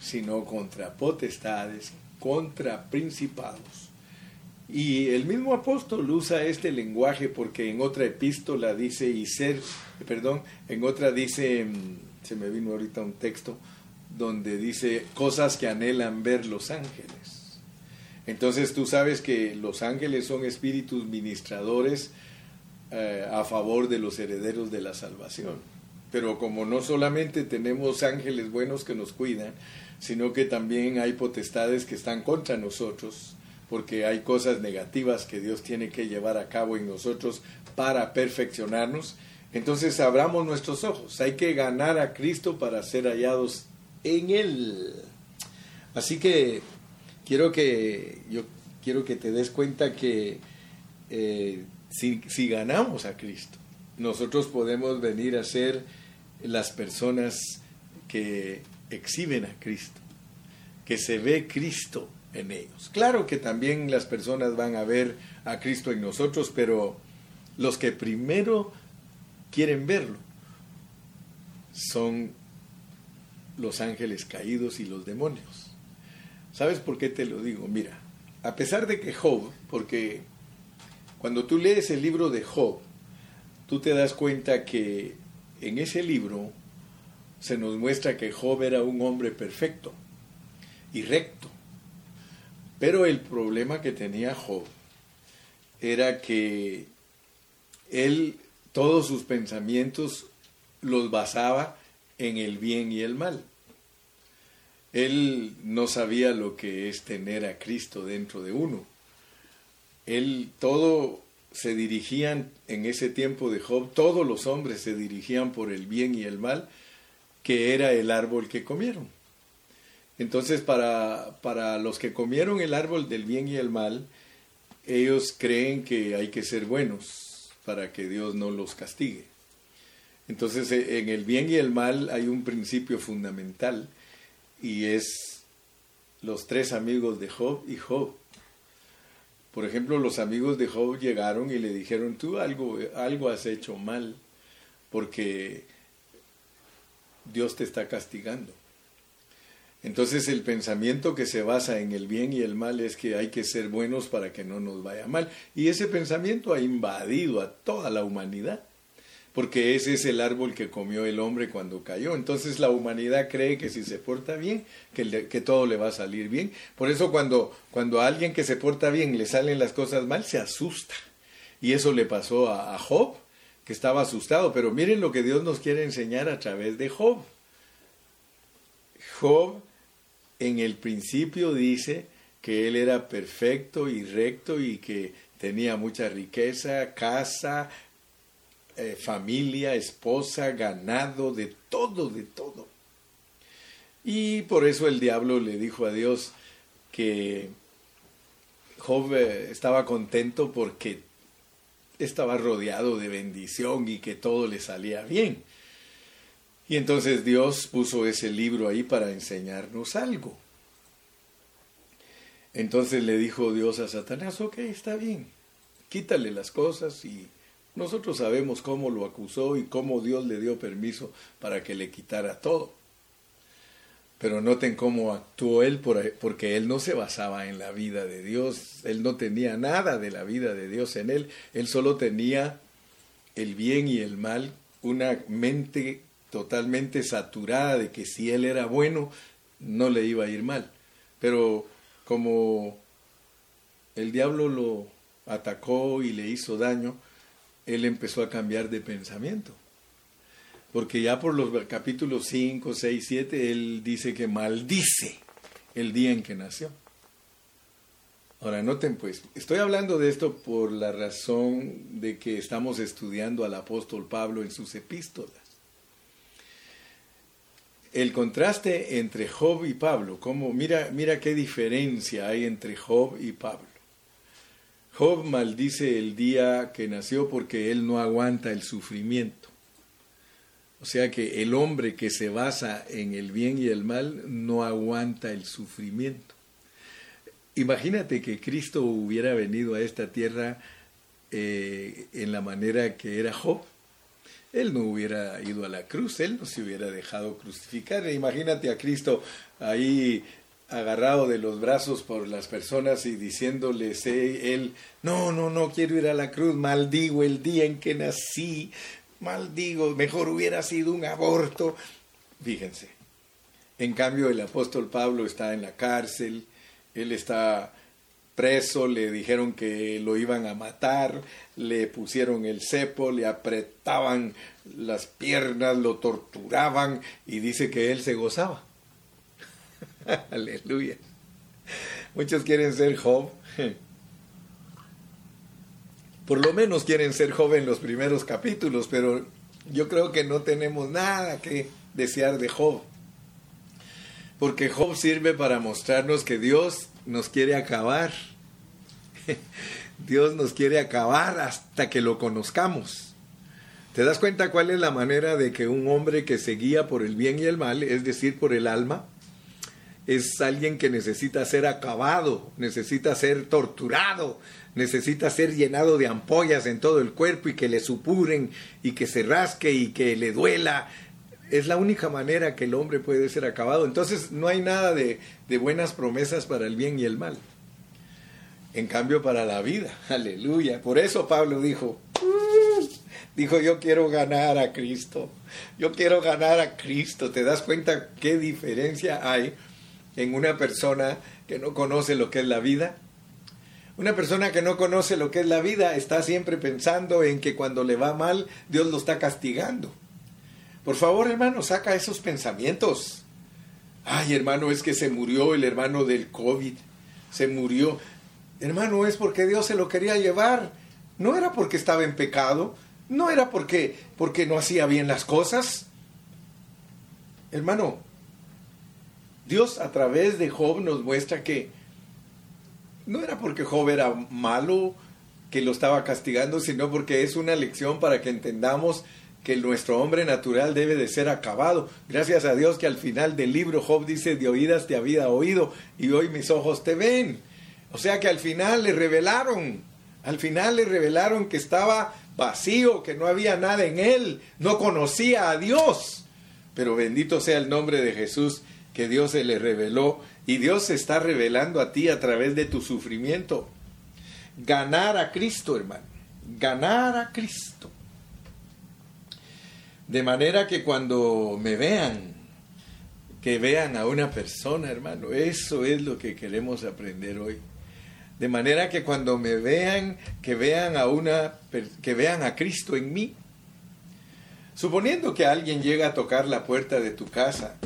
sino 0.00 0.44
contra 0.44 0.94
potestades, 0.94 1.92
contra 2.18 2.90
principados, 2.90 3.88
y 4.68 5.08
el 5.08 5.24
mismo 5.24 5.54
apóstol 5.54 6.10
usa 6.10 6.44
este 6.44 6.70
lenguaje 6.70 7.28
porque 7.28 7.70
en 7.70 7.80
otra 7.80 8.04
epístola 8.04 8.74
dice 8.74 9.08
y 9.08 9.24
ser, 9.24 9.62
perdón, 10.06 10.42
en 10.68 10.84
otra 10.84 11.10
dice, 11.10 11.64
mm, 11.64 11.96
se 12.22 12.36
me 12.36 12.50
vino 12.50 12.72
ahorita 12.72 13.00
un 13.00 13.14
texto 13.14 13.56
donde 14.16 14.58
dice 14.58 15.06
cosas 15.14 15.56
que 15.56 15.68
anhelan 15.68 16.22
ver 16.22 16.44
los 16.44 16.70
ángeles. 16.70 17.37
Entonces 18.28 18.74
tú 18.74 18.84
sabes 18.84 19.22
que 19.22 19.54
los 19.54 19.80
ángeles 19.80 20.26
son 20.26 20.44
espíritus 20.44 21.06
ministradores 21.06 22.10
eh, 22.90 23.26
a 23.32 23.42
favor 23.44 23.88
de 23.88 23.98
los 23.98 24.18
herederos 24.18 24.70
de 24.70 24.82
la 24.82 24.92
salvación. 24.92 25.54
Pero 26.12 26.38
como 26.38 26.66
no 26.66 26.82
solamente 26.82 27.42
tenemos 27.44 28.02
ángeles 28.02 28.52
buenos 28.52 28.84
que 28.84 28.94
nos 28.94 29.14
cuidan, 29.14 29.54
sino 29.98 30.34
que 30.34 30.44
también 30.44 30.98
hay 30.98 31.14
potestades 31.14 31.86
que 31.86 31.94
están 31.94 32.22
contra 32.22 32.58
nosotros, 32.58 33.34
porque 33.70 34.04
hay 34.04 34.20
cosas 34.20 34.60
negativas 34.60 35.24
que 35.24 35.40
Dios 35.40 35.62
tiene 35.62 35.88
que 35.88 36.06
llevar 36.06 36.36
a 36.36 36.50
cabo 36.50 36.76
en 36.76 36.86
nosotros 36.86 37.40
para 37.76 38.12
perfeccionarnos. 38.12 39.16
Entonces 39.54 40.00
abramos 40.00 40.44
nuestros 40.44 40.84
ojos. 40.84 41.18
Hay 41.22 41.32
que 41.36 41.54
ganar 41.54 41.98
a 41.98 42.12
Cristo 42.12 42.58
para 42.58 42.82
ser 42.82 43.06
hallados 43.06 43.64
en 44.04 44.28
Él. 44.28 44.92
Así 45.94 46.18
que 46.18 46.60
quiero 47.28 47.52
que 47.52 48.22
yo 48.30 48.44
quiero 48.82 49.04
que 49.04 49.14
te 49.14 49.30
des 49.30 49.50
cuenta 49.50 49.94
que 49.94 50.38
eh, 51.10 51.64
si, 51.90 52.22
si 52.26 52.48
ganamos 52.48 53.04
a 53.04 53.18
Cristo, 53.18 53.58
nosotros 53.98 54.46
podemos 54.46 55.02
venir 55.02 55.36
a 55.36 55.44
ser 55.44 55.84
las 56.42 56.70
personas 56.70 57.60
que 58.08 58.62
exhiben 58.88 59.44
a 59.44 59.54
Cristo, 59.60 60.00
que 60.86 60.96
se 60.96 61.18
ve 61.18 61.46
Cristo 61.46 62.08
en 62.32 62.50
ellos. 62.50 62.88
Claro 62.92 63.26
que 63.26 63.36
también 63.36 63.90
las 63.90 64.06
personas 64.06 64.56
van 64.56 64.74
a 64.74 64.84
ver 64.84 65.16
a 65.44 65.60
Cristo 65.60 65.92
en 65.92 66.00
nosotros, 66.00 66.50
pero 66.54 66.96
los 67.58 67.76
que 67.76 67.92
primero 67.92 68.72
quieren 69.50 69.86
verlo 69.86 70.16
son 71.72 72.30
los 73.58 73.82
ángeles 73.82 74.24
caídos 74.24 74.80
y 74.80 74.86
los 74.86 75.04
demonios. 75.04 75.67
¿Sabes 76.58 76.80
por 76.80 76.98
qué 76.98 77.08
te 77.08 77.24
lo 77.24 77.40
digo? 77.40 77.68
Mira, 77.68 77.98
a 78.42 78.56
pesar 78.56 78.88
de 78.88 78.98
que 78.98 79.14
Job, 79.14 79.52
porque 79.70 80.22
cuando 81.18 81.44
tú 81.44 81.56
lees 81.56 81.90
el 81.90 82.02
libro 82.02 82.30
de 82.30 82.42
Job, 82.42 82.80
tú 83.68 83.80
te 83.80 83.94
das 83.94 84.12
cuenta 84.12 84.64
que 84.64 85.14
en 85.60 85.78
ese 85.78 86.02
libro 86.02 86.50
se 87.38 87.56
nos 87.56 87.76
muestra 87.76 88.16
que 88.16 88.32
Job 88.32 88.62
era 88.64 88.82
un 88.82 89.00
hombre 89.02 89.30
perfecto 89.30 89.92
y 90.92 91.02
recto 91.02 91.48
pero 92.78 93.06
el 93.06 93.20
problema 93.20 93.80
que 93.80 93.92
tenía 93.92 94.34
Job 94.34 94.64
era 95.80 96.20
que 96.20 96.86
él 97.90 98.36
todos 98.72 99.06
sus 99.06 99.24
pensamientos 99.24 100.26
los 100.80 101.10
basaba 101.10 101.76
en 102.18 102.36
el 102.36 102.58
bien 102.58 102.92
y 102.92 103.00
el 103.00 103.14
mal. 103.14 103.42
Él 105.04 105.52
no 105.62 105.86
sabía 105.86 106.32
lo 106.32 106.56
que 106.56 106.88
es 106.88 107.02
tener 107.02 107.44
a 107.46 107.58
Cristo 107.58 108.04
dentro 108.04 108.42
de 108.42 108.52
uno. 108.52 108.84
Él 110.06 110.48
todo 110.58 111.22
se 111.52 111.74
dirigían 111.74 112.50
en 112.66 112.84
ese 112.84 113.08
tiempo 113.08 113.50
de 113.50 113.60
Job, 113.60 113.92
todos 113.94 114.26
los 114.26 114.46
hombres 114.46 114.80
se 114.80 114.96
dirigían 114.96 115.52
por 115.52 115.72
el 115.72 115.86
bien 115.86 116.14
y 116.14 116.24
el 116.24 116.38
mal, 116.38 116.68
que 117.42 117.74
era 117.74 117.92
el 117.92 118.10
árbol 118.10 118.48
que 118.48 118.64
comieron. 118.64 119.08
Entonces, 120.18 120.62
para, 120.62 121.38
para 121.42 121.78
los 121.78 121.98
que 121.98 122.12
comieron 122.12 122.60
el 122.60 122.74
árbol 122.74 123.08
del 123.08 123.24
bien 123.24 123.46
y 123.46 123.56
el 123.56 123.70
mal, 123.70 124.04
ellos 124.84 125.32
creen 125.36 125.84
que 125.84 126.16
hay 126.16 126.28
que 126.28 126.42
ser 126.42 126.64
buenos 126.64 127.50
para 127.64 127.92
que 127.92 128.08
Dios 128.08 128.34
no 128.34 128.50
los 128.50 128.74
castigue. 128.74 129.24
Entonces, 130.26 130.72
en 130.72 131.08
el 131.08 131.24
bien 131.24 131.48
y 131.48 131.54
el 131.54 131.70
mal 131.70 132.10
hay 132.10 132.26
un 132.26 132.42
principio 132.42 132.98
fundamental 132.98 133.88
y 134.62 134.86
es 134.86 135.42
los 136.22 136.46
tres 136.46 136.72
amigos 136.72 137.20
de 137.20 137.28
Job 137.28 137.62
y 137.68 137.76
Job. 137.76 138.14
Por 139.52 139.64
ejemplo, 139.64 139.98
los 139.98 140.18
amigos 140.18 140.58
de 140.58 140.66
Job 140.66 140.98
llegaron 140.98 141.50
y 141.50 141.58
le 141.58 141.72
dijeron, 141.72 142.16
tú 142.16 142.38
algo, 142.38 142.78
algo 142.94 143.28
has 143.28 143.46
hecho 143.46 143.76
mal 143.76 144.16
porque 144.90 145.64
Dios 147.32 147.56
te 147.56 147.64
está 147.64 147.88
castigando. 147.88 148.52
Entonces 149.82 150.26
el 150.28 150.42
pensamiento 150.42 151.14
que 151.14 151.26
se 151.26 151.42
basa 151.42 151.78
en 151.78 151.92
el 151.92 152.08
bien 152.08 152.32
y 152.32 152.42
el 152.42 152.56
mal 152.56 152.80
es 152.80 152.96
que 152.96 153.14
hay 153.14 153.28
que 153.28 153.44
ser 153.44 153.68
buenos 153.68 154.08
para 154.08 154.32
que 154.32 154.44
no 154.44 154.58
nos 154.58 154.82
vaya 154.82 155.06
mal. 155.06 155.30
Y 155.54 155.68
ese 155.68 155.86
pensamiento 155.86 156.52
ha 156.52 156.60
invadido 156.60 157.40
a 157.40 157.52
toda 157.52 157.88
la 157.88 158.02
humanidad, 158.02 158.64
porque 159.38 159.76
ese 159.76 159.94
es 159.94 160.04
el 160.04 160.20
árbol 160.20 160.52
que 160.52 160.68
comió 160.68 161.06
el 161.06 161.20
hombre 161.20 161.48
cuando 161.48 161.84
cayó. 161.84 162.16
Entonces 162.16 162.58
la 162.58 162.70
humanidad 162.70 163.28
cree 163.28 163.56
que 163.56 163.68
si 163.68 163.84
se 163.84 164.00
porta 164.00 164.34
bien, 164.34 164.64
que, 164.92 165.40
todo 165.40 165.64
le 165.64 165.76
va 165.76 165.86
a 165.86 165.92
salir 165.92 166.28
bien. 166.28 166.50
Por 166.74 166.90
eso 166.90 167.12
cuando, 167.12 167.56
cuando 167.70 168.00
a 168.00 168.08
alguien 168.08 168.32
que 168.34 168.42
se 168.42 168.56
porta 168.56 168.90
bien 168.90 169.16
le 169.16 169.26
salen 169.26 169.60
las 169.60 169.72
cosas 169.72 170.06
mal, 170.06 170.24
se 170.24 170.38
asusta. 170.38 170.96
Y 171.60 171.72
eso 171.72 171.92
le 171.92 172.04
pasó 172.04 172.48
a, 172.48 172.74
a 172.74 172.80
Job, 172.80 173.14
que 173.64 173.72
estaba 173.72 174.02
asustado. 174.02 174.52
Pero 174.52 174.72
miren 174.72 175.00
lo 175.00 175.12
que 175.12 175.22
Dios 175.22 175.44
nos 175.44 175.60
quiere 175.60 175.84
enseñar 175.84 176.28
a 176.28 176.40
través 176.40 176.76
de 176.76 176.88
Job. 176.88 177.18
Job 179.20 179.62
en 180.40 180.58
el 180.58 180.74
principio 180.74 181.54
dice 181.54 182.06
que 182.42 182.66
él 182.66 182.74
era 182.74 183.08
perfecto 183.08 183.88
y 183.88 184.02
recto 184.02 184.60
y 184.60 184.78
que 184.78 185.12
tenía 185.38 185.76
mucha 185.76 186.08
riqueza, 186.08 186.92
casa, 186.94 187.70
eh, 188.78 188.96
familia, 188.96 189.74
esposa, 189.74 190.52
ganado, 190.52 191.34
de 191.34 191.52
todo, 191.68 192.08
de 192.08 192.22
todo. 192.22 192.68
Y 194.04 194.42
por 194.42 194.66
eso 194.66 194.86
el 194.86 195.00
diablo 195.00 195.40
le 195.40 195.58
dijo 195.58 195.84
a 195.84 195.92
Dios 195.92 196.30
que 196.92 197.50
Job 198.78 199.14
eh, 199.14 199.50
estaba 199.50 199.84
contento 199.84 200.52
porque 200.52 201.00
estaba 201.98 202.38
rodeado 202.38 202.98
de 202.98 203.08
bendición 203.08 203.88
y 203.88 203.98
que 203.98 204.14
todo 204.14 204.46
le 204.46 204.60
salía 204.60 205.02
bien. 205.02 205.42
Y 206.68 206.76
entonces 206.76 207.24
Dios 207.24 207.66
puso 207.66 208.06
ese 208.06 208.30
libro 208.30 208.68
ahí 208.68 208.84
para 208.84 209.10
enseñarnos 209.10 209.96
algo. 209.96 210.38
Entonces 212.54 213.02
le 213.02 213.18
dijo 213.18 213.52
Dios 213.52 213.80
a 213.80 213.88
Satanás, 213.88 214.40
ok, 214.40 214.58
está 214.58 214.94
bien, 214.94 215.26
quítale 215.88 216.30
las 216.30 216.52
cosas 216.52 217.04
y 217.04 217.28
nosotros 217.78 218.18
sabemos 218.18 218.60
cómo 218.60 218.90
lo 218.90 219.06
acusó 219.06 219.56
y 219.56 219.64
cómo 219.64 220.00
Dios 220.00 220.26
le 220.26 220.40
dio 220.40 220.58
permiso 220.58 221.12
para 221.38 221.62
que 221.62 221.74
le 221.74 221.90
quitara 221.90 222.40
todo. 222.40 222.72
Pero 224.18 224.40
noten 224.40 224.74
cómo 224.74 225.14
actuó 225.14 225.62
él 225.62 225.78
porque 225.78 226.56
él 226.56 226.66
no 226.66 226.80
se 226.80 226.92
basaba 226.92 227.46
en 227.46 227.58
la 227.58 227.70
vida 227.70 228.04
de 228.04 228.22
Dios, 228.24 228.84
él 228.84 229.04
no 229.04 229.16
tenía 229.16 229.56
nada 229.56 229.96
de 229.96 230.10
la 230.10 230.24
vida 230.24 230.54
de 230.54 230.68
Dios 230.68 230.96
en 230.96 231.10
él, 231.10 231.30
él 231.54 231.68
solo 231.68 231.96
tenía 231.96 232.60
el 233.36 233.54
bien 233.54 233.86
y 233.86 233.98
el 233.98 234.16
mal, 234.16 234.52
una 234.82 235.20
mente 235.28 236.02
totalmente 236.30 237.04
saturada 237.04 237.78
de 237.78 237.92
que 237.92 238.04
si 238.04 238.32
él 238.32 238.44
era 238.44 238.66
bueno, 238.66 239.12
no 239.60 239.88
le 239.88 240.04
iba 240.04 240.24
a 240.24 240.28
ir 240.28 240.42
mal. 240.42 240.68
Pero 241.20 241.64
como 242.04 242.76
el 243.94 244.10
diablo 244.10 244.48
lo 244.48 244.86
atacó 245.26 246.02
y 246.02 246.12
le 246.12 246.26
hizo 246.26 246.58
daño, 246.58 246.96
él 247.68 247.84
empezó 247.84 248.22
a 248.22 248.30
cambiar 248.30 248.70
de 248.70 248.80
pensamiento. 248.80 249.52
Porque 250.72 251.02
ya 251.02 251.20
por 251.20 251.34
los 251.34 251.64
capítulos 251.66 252.26
5, 252.26 252.74
6, 252.74 253.04
7, 253.06 253.52
él 253.52 253.82
dice 253.84 254.14
que 254.14 254.26
maldice 254.26 255.18
el 255.74 255.92
día 255.92 256.12
en 256.12 256.22
que 256.22 256.34
nació. 256.34 256.70
Ahora, 258.40 258.62
noten 258.62 258.96
pues, 258.96 259.22
estoy 259.34 259.58
hablando 259.58 259.98
de 259.98 260.08
esto 260.08 260.36
por 260.36 260.72
la 260.72 260.92
razón 260.92 262.00
de 262.00 262.18
que 262.18 262.38
estamos 262.38 262.78
estudiando 262.78 263.44
al 263.44 263.54
apóstol 263.54 264.06
Pablo 264.08 264.42
en 264.42 264.50
sus 264.50 264.74
epístolas. 264.74 265.32
El 267.92 268.12
contraste 268.12 268.98
entre 268.98 269.28
Job 269.28 269.64
y 269.66 269.74
Pablo, 269.74 270.20
como 270.20 270.52
mira, 270.52 270.90
mira 270.92 271.20
qué 271.20 271.34
diferencia 271.34 272.28
hay 272.28 272.44
entre 272.44 272.76
Job 272.76 273.16
y 273.20 273.32
Pablo. 273.32 273.66
Job 274.98 275.24
maldice 275.24 275.96
el 275.96 276.16
día 276.16 276.72
que 276.74 276.88
nació 276.88 277.28
porque 277.28 277.70
él 277.70 277.86
no 277.86 278.00
aguanta 278.00 278.50
el 278.50 278.64
sufrimiento. 278.64 279.48
O 280.80 280.86
sea 280.86 281.08
que 281.08 281.40
el 281.40 281.54
hombre 281.54 281.94
que 281.94 282.10
se 282.10 282.30
basa 282.30 282.84
en 282.90 283.14
el 283.14 283.30
bien 283.30 283.58
y 283.58 283.68
el 283.68 283.84
mal 283.84 284.24
no 284.26 284.64
aguanta 284.64 285.30
el 285.30 285.44
sufrimiento. 285.44 286.34
Imagínate 287.54 288.20
que 288.20 288.40
Cristo 288.40 288.82
hubiera 288.82 289.34
venido 289.34 289.76
a 289.76 289.80
esta 289.82 290.08
tierra 290.08 290.58
eh, 291.30 292.08
en 292.12 292.32
la 292.32 292.40
manera 292.40 292.96
que 292.96 293.20
era 293.20 293.32
Job. 293.32 293.62
Él 294.52 294.74
no 294.74 294.80
hubiera 294.80 295.40
ido 295.42 295.64
a 295.64 295.68
la 295.68 295.86
cruz, 295.86 296.18
él 296.18 296.38
no 296.40 296.44
se 296.44 296.60
hubiera 296.60 296.90
dejado 296.90 297.38
crucificar. 297.38 298.10
Imagínate 298.10 298.68
a 298.68 298.76
Cristo 298.76 299.22
ahí 299.60 300.24
agarrado 300.68 301.26
de 301.26 301.38
los 301.38 301.60
brazos 301.60 302.02
por 302.02 302.28
las 302.28 302.46
personas 302.46 303.06
y 303.06 303.16
diciéndoles 303.16 304.06
eh, 304.06 304.54
él, 304.54 304.74
no, 305.02 305.32
no, 305.32 305.48
no 305.50 305.70
quiero 305.72 305.96
ir 305.96 306.06
a 306.08 306.14
la 306.14 306.30
cruz, 306.30 306.54
maldigo 306.54 307.22
el 307.22 307.42
día 307.42 307.64
en 307.64 307.80
que 307.80 307.94
nací, 307.94 308.70
maldigo, 309.20 309.94
mejor 309.96 310.28
hubiera 310.28 310.62
sido 310.62 310.92
un 310.92 311.04
aborto. 311.04 311.74
Fíjense. 312.42 312.88
En 313.78 313.94
cambio, 313.94 314.28
el 314.28 314.40
apóstol 314.40 314.90
Pablo 314.90 315.24
está 315.24 315.54
en 315.54 315.62
la 315.62 315.72
cárcel, 315.76 316.44
él 316.94 317.12
está 317.12 317.72
preso, 318.34 318.86
le 318.86 319.10
dijeron 319.10 319.52
que 319.52 319.98
lo 320.00 320.16
iban 320.16 320.46
a 320.46 320.54
matar, 320.54 321.22
le 321.56 321.86
pusieron 321.86 322.44
el 322.44 322.60
cepo, 322.60 323.10
le 323.10 323.26
apretaban 323.26 324.34
las 324.76 325.06
piernas, 325.06 325.76
lo 325.76 325.96
torturaban 325.96 327.00
y 327.26 327.40
dice 327.40 327.70
que 327.70 327.90
él 327.90 328.02
se 328.02 328.14
gozaba. 328.14 328.67
Aleluya. 330.30 330.96
Muchos 332.14 332.42
quieren 332.42 332.72
ser 332.72 332.96
Job. 332.96 333.30
Por 336.26 336.44
lo 336.44 336.52
menos 336.52 336.84
quieren 336.84 337.12
ser 337.12 337.30
joven 337.30 337.66
los 337.66 337.78
primeros 337.78 338.24
capítulos, 338.24 338.88
pero 338.90 339.26
yo 339.70 339.88
creo 339.88 340.12
que 340.12 340.24
no 340.24 340.42
tenemos 340.42 340.88
nada 340.88 341.40
que 341.40 341.68
desear 341.94 342.38
de 342.38 342.48
Job. 342.48 342.82
Porque 344.38 344.68
Job 344.68 344.96
sirve 344.96 345.34
para 345.34 345.58
mostrarnos 345.58 346.24
que 346.24 346.38
Dios 346.38 346.88
nos 347.06 347.28
quiere 347.28 347.56
acabar. 347.56 348.12
Dios 350.06 350.36
nos 350.36 350.52
quiere 350.52 350.78
acabar 350.78 351.40
hasta 351.40 351.90
que 351.90 352.00
lo 352.00 352.18
conozcamos. 352.18 353.14
¿Te 353.94 354.04
das 354.04 354.18
cuenta 354.18 354.52
cuál 354.52 354.70
es 354.70 354.78
la 354.78 354.92
manera 354.92 355.36
de 355.36 355.52
que 355.52 355.66
un 355.66 355.88
hombre 355.88 356.24
que 356.24 356.38
se 356.38 356.52
guía 356.52 356.86
por 356.86 357.02
el 357.02 357.16
bien 357.16 357.38
y 357.40 357.44
el 357.44 357.56
mal, 357.56 357.82
es 357.82 358.04
decir, 358.04 358.38
por 358.38 358.52
el 358.52 358.68
alma, 358.68 359.06
es 360.08 360.40
alguien 360.40 360.78
que 360.78 360.88
necesita 360.88 361.44
ser 361.44 361.66
acabado, 361.66 362.50
necesita 362.56 363.14
ser 363.14 363.44
torturado, 363.44 364.40
necesita 364.74 365.28
ser 365.28 365.54
llenado 365.54 365.98
de 365.98 366.06
ampollas 366.06 366.64
en 366.64 366.80
todo 366.80 367.02
el 367.02 367.12
cuerpo 367.12 367.50
y 367.50 367.54
que 367.54 367.68
le 367.68 367.78
supuren 367.78 368.50
y 368.82 368.92
que 368.92 369.06
se 369.06 369.22
rasque 369.22 369.70
y 369.70 369.88
que 369.88 370.16
le 370.16 370.32
duela. 370.32 370.88
Es 371.50 371.66
la 371.66 371.76
única 371.76 372.08
manera 372.08 372.56
que 372.56 372.64
el 372.64 372.72
hombre 372.72 373.00
puede 373.00 373.28
ser 373.28 373.44
acabado. 373.44 373.84
Entonces 373.84 374.32
no 374.32 374.48
hay 374.48 374.62
nada 374.62 374.94
de, 374.94 375.20
buenas 375.58 375.92
promesas 375.92 376.46
para 376.46 376.66
el 376.66 376.76
bien 376.76 376.98
y 376.98 377.04
el 377.04 377.18
mal. 377.18 377.36
En 378.72 378.86
cambio 378.86 379.20
para 379.20 379.44
la 379.44 379.60
vida, 379.60 379.92
aleluya. 380.08 380.80
Por 380.80 380.98
eso 380.98 381.28
Pablo 381.28 381.60
dijo, 381.60 382.00
uh", 382.22 382.88
dijo 383.36 383.60
yo 383.60 383.78
quiero 383.78 384.08
ganar 384.08 384.56
a 384.56 384.72
Cristo, 384.72 385.30
yo 385.78 385.92
quiero 385.92 386.22
ganar 386.22 386.60
a 386.60 386.78
Cristo. 386.78 387.30
¿Te 387.30 387.44
das 387.44 387.60
cuenta 387.60 388.08
qué 388.18 388.38
diferencia 388.38 389.30
hay 389.30 389.54
en 390.18 390.34
una 390.34 390.58
persona 390.58 391.18
que 391.46 391.60
no 391.60 391.74
conoce 391.74 392.16
lo 392.16 392.28
que 392.28 392.40
es 392.40 392.46
la 392.46 392.58
vida? 392.58 392.96
Una 393.96 394.16
persona 394.16 394.50
que 394.50 394.62
no 394.62 394.76
conoce 394.76 395.16
lo 395.16 395.30
que 395.30 395.40
es 395.40 395.46
la 395.46 395.60
vida 395.60 395.94
está 395.94 396.22
siempre 396.22 396.56
pensando 396.56 397.22
en 397.22 397.40
que 397.40 397.54
cuando 397.54 397.84
le 397.84 397.94
va 397.94 398.14
mal, 398.14 398.48
Dios 398.68 398.88
lo 398.88 398.96
está 398.96 399.20
castigando. 399.20 399.92
Por 400.84 400.96
favor, 400.96 401.30
hermano, 401.30 401.62
saca 401.62 401.94
esos 401.94 402.18
pensamientos. 402.18 403.22
Ay, 404.04 404.34
hermano, 404.34 404.72
es 404.72 404.82
que 404.82 404.94
se 404.94 405.08
murió 405.08 405.54
el 405.54 405.62
hermano 405.62 406.04
del 406.04 406.28
COVID. 406.30 406.74
Se 407.30 407.46
murió. 407.46 407.98
Hermano, 408.58 409.06
es 409.06 409.16
porque 409.16 409.46
Dios 409.46 409.66
se 409.66 409.76
lo 409.76 409.88
quería 409.88 410.16
llevar. 410.16 410.72
No 411.18 411.36
era 411.36 411.52
porque 411.52 411.76
estaba 411.76 412.02
en 412.02 412.16
pecado. 412.16 412.74
No 413.08 413.30
era 413.30 413.50
porque, 413.50 413.98
porque 414.16 414.46
no 414.46 414.58
hacía 414.58 414.86
bien 414.86 415.06
las 415.06 415.24
cosas. 415.24 415.86
Hermano, 417.52 417.98
Dios 419.48 419.78
a 419.78 419.90
través 419.92 420.38
de 420.38 420.50
Job 420.50 420.80
nos 420.80 421.02
muestra 421.02 421.42
que 421.42 421.70
no 423.06 423.22
era 423.22 423.38
porque 423.38 423.64
Job 423.64 423.88
era 423.88 424.14
malo 424.30 424.94
que 425.50 425.62
lo 425.62 425.72
estaba 425.72 426.04
castigando, 426.04 426.60
sino 426.60 426.90
porque 426.90 427.22
es 427.22 427.34
una 427.34 427.56
lección 427.56 427.98
para 427.98 428.20
que 428.20 428.28
entendamos 428.28 429.04
que 429.42 429.56
nuestro 429.56 430.02
hombre 430.02 430.26
natural 430.26 430.74
debe 430.74 430.94
de 430.94 431.08
ser 431.08 431.30
acabado. 431.30 431.88
Gracias 432.10 432.44
a 432.44 432.54
Dios 432.54 432.76
que 432.76 432.86
al 432.86 432.98
final 432.98 433.36
del 433.36 433.54
libro 433.54 433.80
Job 433.80 434.04
dice, 434.04 434.36
de 434.36 434.48
oídas 434.48 434.86
te 434.86 434.96
había 434.96 435.30
oído 435.30 435.72
y 435.98 436.10
hoy 436.10 436.28
mis 436.28 436.50
ojos 436.50 436.84
te 436.84 436.94
ven. 436.94 437.40
O 437.92 437.96
sea 437.96 438.20
que 438.20 438.28
al 438.28 438.38
final 438.38 438.82
le 438.82 438.92
revelaron, 438.92 439.80
al 440.24 440.38
final 440.38 440.76
le 440.76 440.84
revelaron 440.84 441.48
que 441.48 441.56
estaba 441.56 442.14
vacío, 442.36 443.02
que 443.02 443.14
no 443.14 443.26
había 443.26 443.56
nada 443.56 443.86
en 443.86 443.98
él, 443.98 444.42
no 444.58 444.76
conocía 444.76 445.48
a 445.48 445.56
Dios. 445.56 446.26
Pero 446.74 446.94
bendito 446.94 447.40
sea 447.40 447.56
el 447.56 447.70
nombre 447.70 448.02
de 448.02 448.12
Jesús 448.12 448.62
que 448.98 449.06
Dios 449.06 449.30
se 449.30 449.44
le 449.44 449.60
reveló 449.60 450.20
y 450.44 450.56
Dios 450.56 450.86
se 450.86 450.94
está 450.94 451.20
revelando 451.20 451.80
a 451.80 451.92
ti 451.92 452.08
a 452.08 452.18
través 452.18 452.56
de 452.56 452.64
tu 452.64 452.80
sufrimiento. 452.80 453.68
Ganar 454.56 455.16
a 455.16 455.30
Cristo, 455.30 455.76
hermano. 455.76 456.02
Ganar 456.58 457.16
a 457.16 457.30
Cristo. 457.30 457.92
De 460.08 460.24
manera 460.24 460.66
que 460.66 460.82
cuando 460.82 461.56
me 461.62 461.76
vean, 461.76 462.34
que 463.40 463.60
vean 463.60 463.96
a 463.96 464.04
una 464.04 464.32
persona, 464.32 464.90
hermano, 464.90 465.30
eso 465.30 465.84
es 465.84 466.02
lo 466.02 466.18
que 466.18 466.34
queremos 466.34 466.82
aprender 466.82 467.38
hoy. 467.38 467.58
De 468.40 468.48
manera 468.48 468.88
que 468.88 469.04
cuando 469.04 469.38
me 469.38 469.54
vean, 469.54 470.18
que 470.42 470.56
vean 470.56 470.96
a 470.96 471.06
una 471.06 471.52
que 472.02 472.14
vean 472.14 472.42
a 472.42 472.56
Cristo 472.56 472.96
en 472.96 473.12
mí. 473.12 473.36
Suponiendo 474.74 475.34
que 475.34 475.46
alguien 475.46 475.84
llega 475.84 476.08
a 476.08 476.14
tocar 476.14 476.48
la 476.48 476.64
puerta 476.64 476.98
de 476.98 477.12
tu 477.12 477.26
casa 477.26 477.76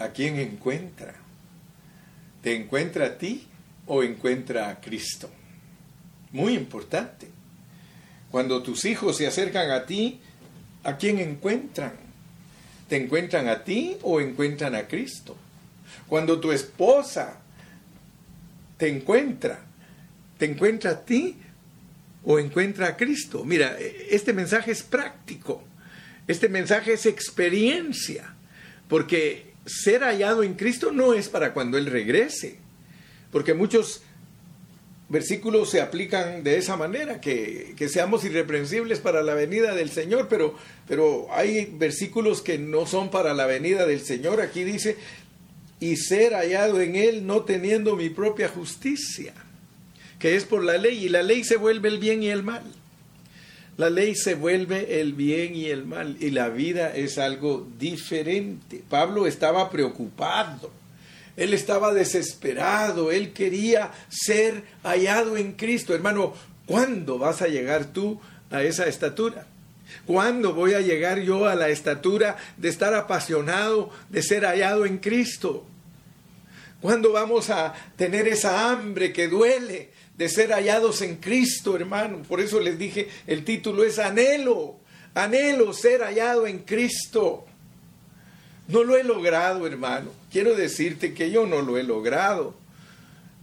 ¿a 0.00 0.08
quién 0.08 0.38
encuentra? 0.38 1.14
¿Te 2.42 2.56
encuentra 2.56 3.06
a 3.06 3.18
ti 3.18 3.46
o 3.86 4.02
encuentra 4.02 4.70
a 4.70 4.80
Cristo? 4.80 5.30
Muy 6.32 6.54
importante. 6.54 7.28
Cuando 8.30 8.62
tus 8.62 8.84
hijos 8.86 9.18
se 9.18 9.26
acercan 9.26 9.70
a 9.70 9.84
ti, 9.84 10.20
¿a 10.84 10.96
quién 10.96 11.18
encuentran? 11.18 11.92
¿Te 12.88 12.96
encuentran 12.96 13.48
a 13.48 13.62
ti 13.62 13.96
o 14.02 14.20
encuentran 14.20 14.74
a 14.74 14.88
Cristo? 14.88 15.36
Cuando 16.08 16.40
tu 16.40 16.50
esposa 16.50 17.38
te 18.78 18.88
encuentra, 18.88 19.60
¿te 20.38 20.46
encuentra 20.46 20.92
a 20.92 21.04
ti 21.04 21.36
o 22.24 22.38
encuentra 22.38 22.88
a 22.88 22.96
Cristo? 22.96 23.44
Mira, 23.44 23.76
este 23.78 24.32
mensaje 24.32 24.70
es 24.70 24.82
práctico. 24.82 25.62
Este 26.26 26.48
mensaje 26.48 26.94
es 26.94 27.06
experiencia. 27.06 28.34
Porque 28.88 29.49
ser 29.70 30.02
hallado 30.02 30.42
en 30.42 30.54
Cristo 30.54 30.92
no 30.92 31.14
es 31.14 31.28
para 31.28 31.52
cuando 31.52 31.78
Él 31.78 31.86
regrese. 31.86 32.58
Porque 33.30 33.54
muchos 33.54 34.02
versículos 35.08 35.70
se 35.70 35.80
aplican 35.80 36.44
de 36.44 36.56
esa 36.56 36.76
manera, 36.76 37.20
que, 37.20 37.74
seamos 37.88 38.24
irreprensibles 38.24 39.00
para 39.00 39.22
la 39.22 39.34
venida 39.34 39.74
del 39.74 39.90
Señor, 39.90 40.28
pero, 40.28 40.54
pero 40.88 41.26
hay 41.32 41.66
versículos 41.66 42.42
que 42.42 42.58
no 42.58 42.86
son 42.86 43.10
para 43.10 43.34
la 43.34 43.46
venida 43.46 43.86
del 43.86 44.00
Señor. 44.00 44.40
Aquí 44.40 44.62
dice, 44.62 44.96
y 45.80 45.96
ser 45.96 46.32
hallado 46.34 46.80
en 46.80 46.94
Él 46.94 47.26
no 47.26 47.42
teniendo 47.42 47.96
mi 47.96 48.08
propia 48.08 48.48
justicia, 48.48 49.34
que 50.18 50.36
es 50.36 50.44
por 50.44 50.62
la 50.62 50.78
ley, 50.78 51.04
y 51.04 51.08
la 51.08 51.22
ley 51.22 51.42
se 51.42 51.56
vuelve 51.56 51.88
el 51.88 51.98
bien 51.98 52.22
y 52.22 52.28
el 52.28 52.44
mal. 52.44 52.62
La 53.80 53.88
ley 53.88 54.14
se 54.14 54.34
vuelve 54.34 55.00
el 55.00 55.14
bien 55.14 55.56
y 55.56 55.66
el 55.66 55.86
mal, 55.86 56.16
y 56.20 56.30
la 56.30 56.50
vida 56.50 56.94
es 56.94 57.16
algo 57.16 57.66
diferente. 57.78 58.82
Pablo 58.88 59.26
estaba 59.26 59.70
preocupado 59.70 60.70
él 61.40 61.54
estaba 61.54 61.94
desesperado, 61.94 63.10
él 63.10 63.32
quería 63.32 63.92
ser 64.10 64.62
hallado 64.82 65.38
en 65.38 65.52
Cristo. 65.52 65.94
Hermano, 65.94 66.34
¿cuándo 66.66 67.18
vas 67.18 67.40
a 67.40 67.48
llegar 67.48 67.86
tú 67.86 68.20
a 68.50 68.62
esa 68.62 68.86
estatura? 68.86 69.46
¿Cuándo 70.04 70.52
voy 70.52 70.74
a 70.74 70.82
llegar 70.82 71.20
yo 71.20 71.46
a 71.46 71.54
la 71.54 71.70
estatura 71.70 72.36
de 72.58 72.68
estar 72.68 72.92
apasionado, 72.92 73.88
de 74.10 74.22
ser 74.22 74.44
hallado 74.44 74.84
en 74.84 74.98
Cristo? 74.98 75.64
¿Cuándo 76.82 77.12
vamos 77.12 77.48
a 77.48 77.72
tener 77.96 78.28
esa 78.28 78.70
hambre 78.70 79.10
que 79.10 79.28
duele 79.28 79.88
de 80.20 80.28
ser 80.28 80.52
hallados 80.52 81.00
en 81.00 81.16
Cristo, 81.16 81.74
hermano? 81.74 82.18
Por 82.28 82.42
eso 82.42 82.60
les 82.60 82.78
dije, 82.78 83.08
el 83.26 83.42
título 83.42 83.84
es 83.84 83.98
anhelo, 83.98 84.76
anhelo 85.14 85.72
ser 85.72 86.02
hallado 86.02 86.46
en 86.46 86.58
Cristo. 86.58 87.46
No 88.68 88.84
lo 88.84 88.98
he 88.98 89.02
logrado, 89.02 89.66
hermano. 89.66 90.10
Quiero 90.30 90.54
decirte 90.54 91.14
que 91.14 91.30
yo 91.30 91.46
no 91.46 91.62
lo 91.62 91.78
he 91.78 91.84
logrado. 91.84 92.54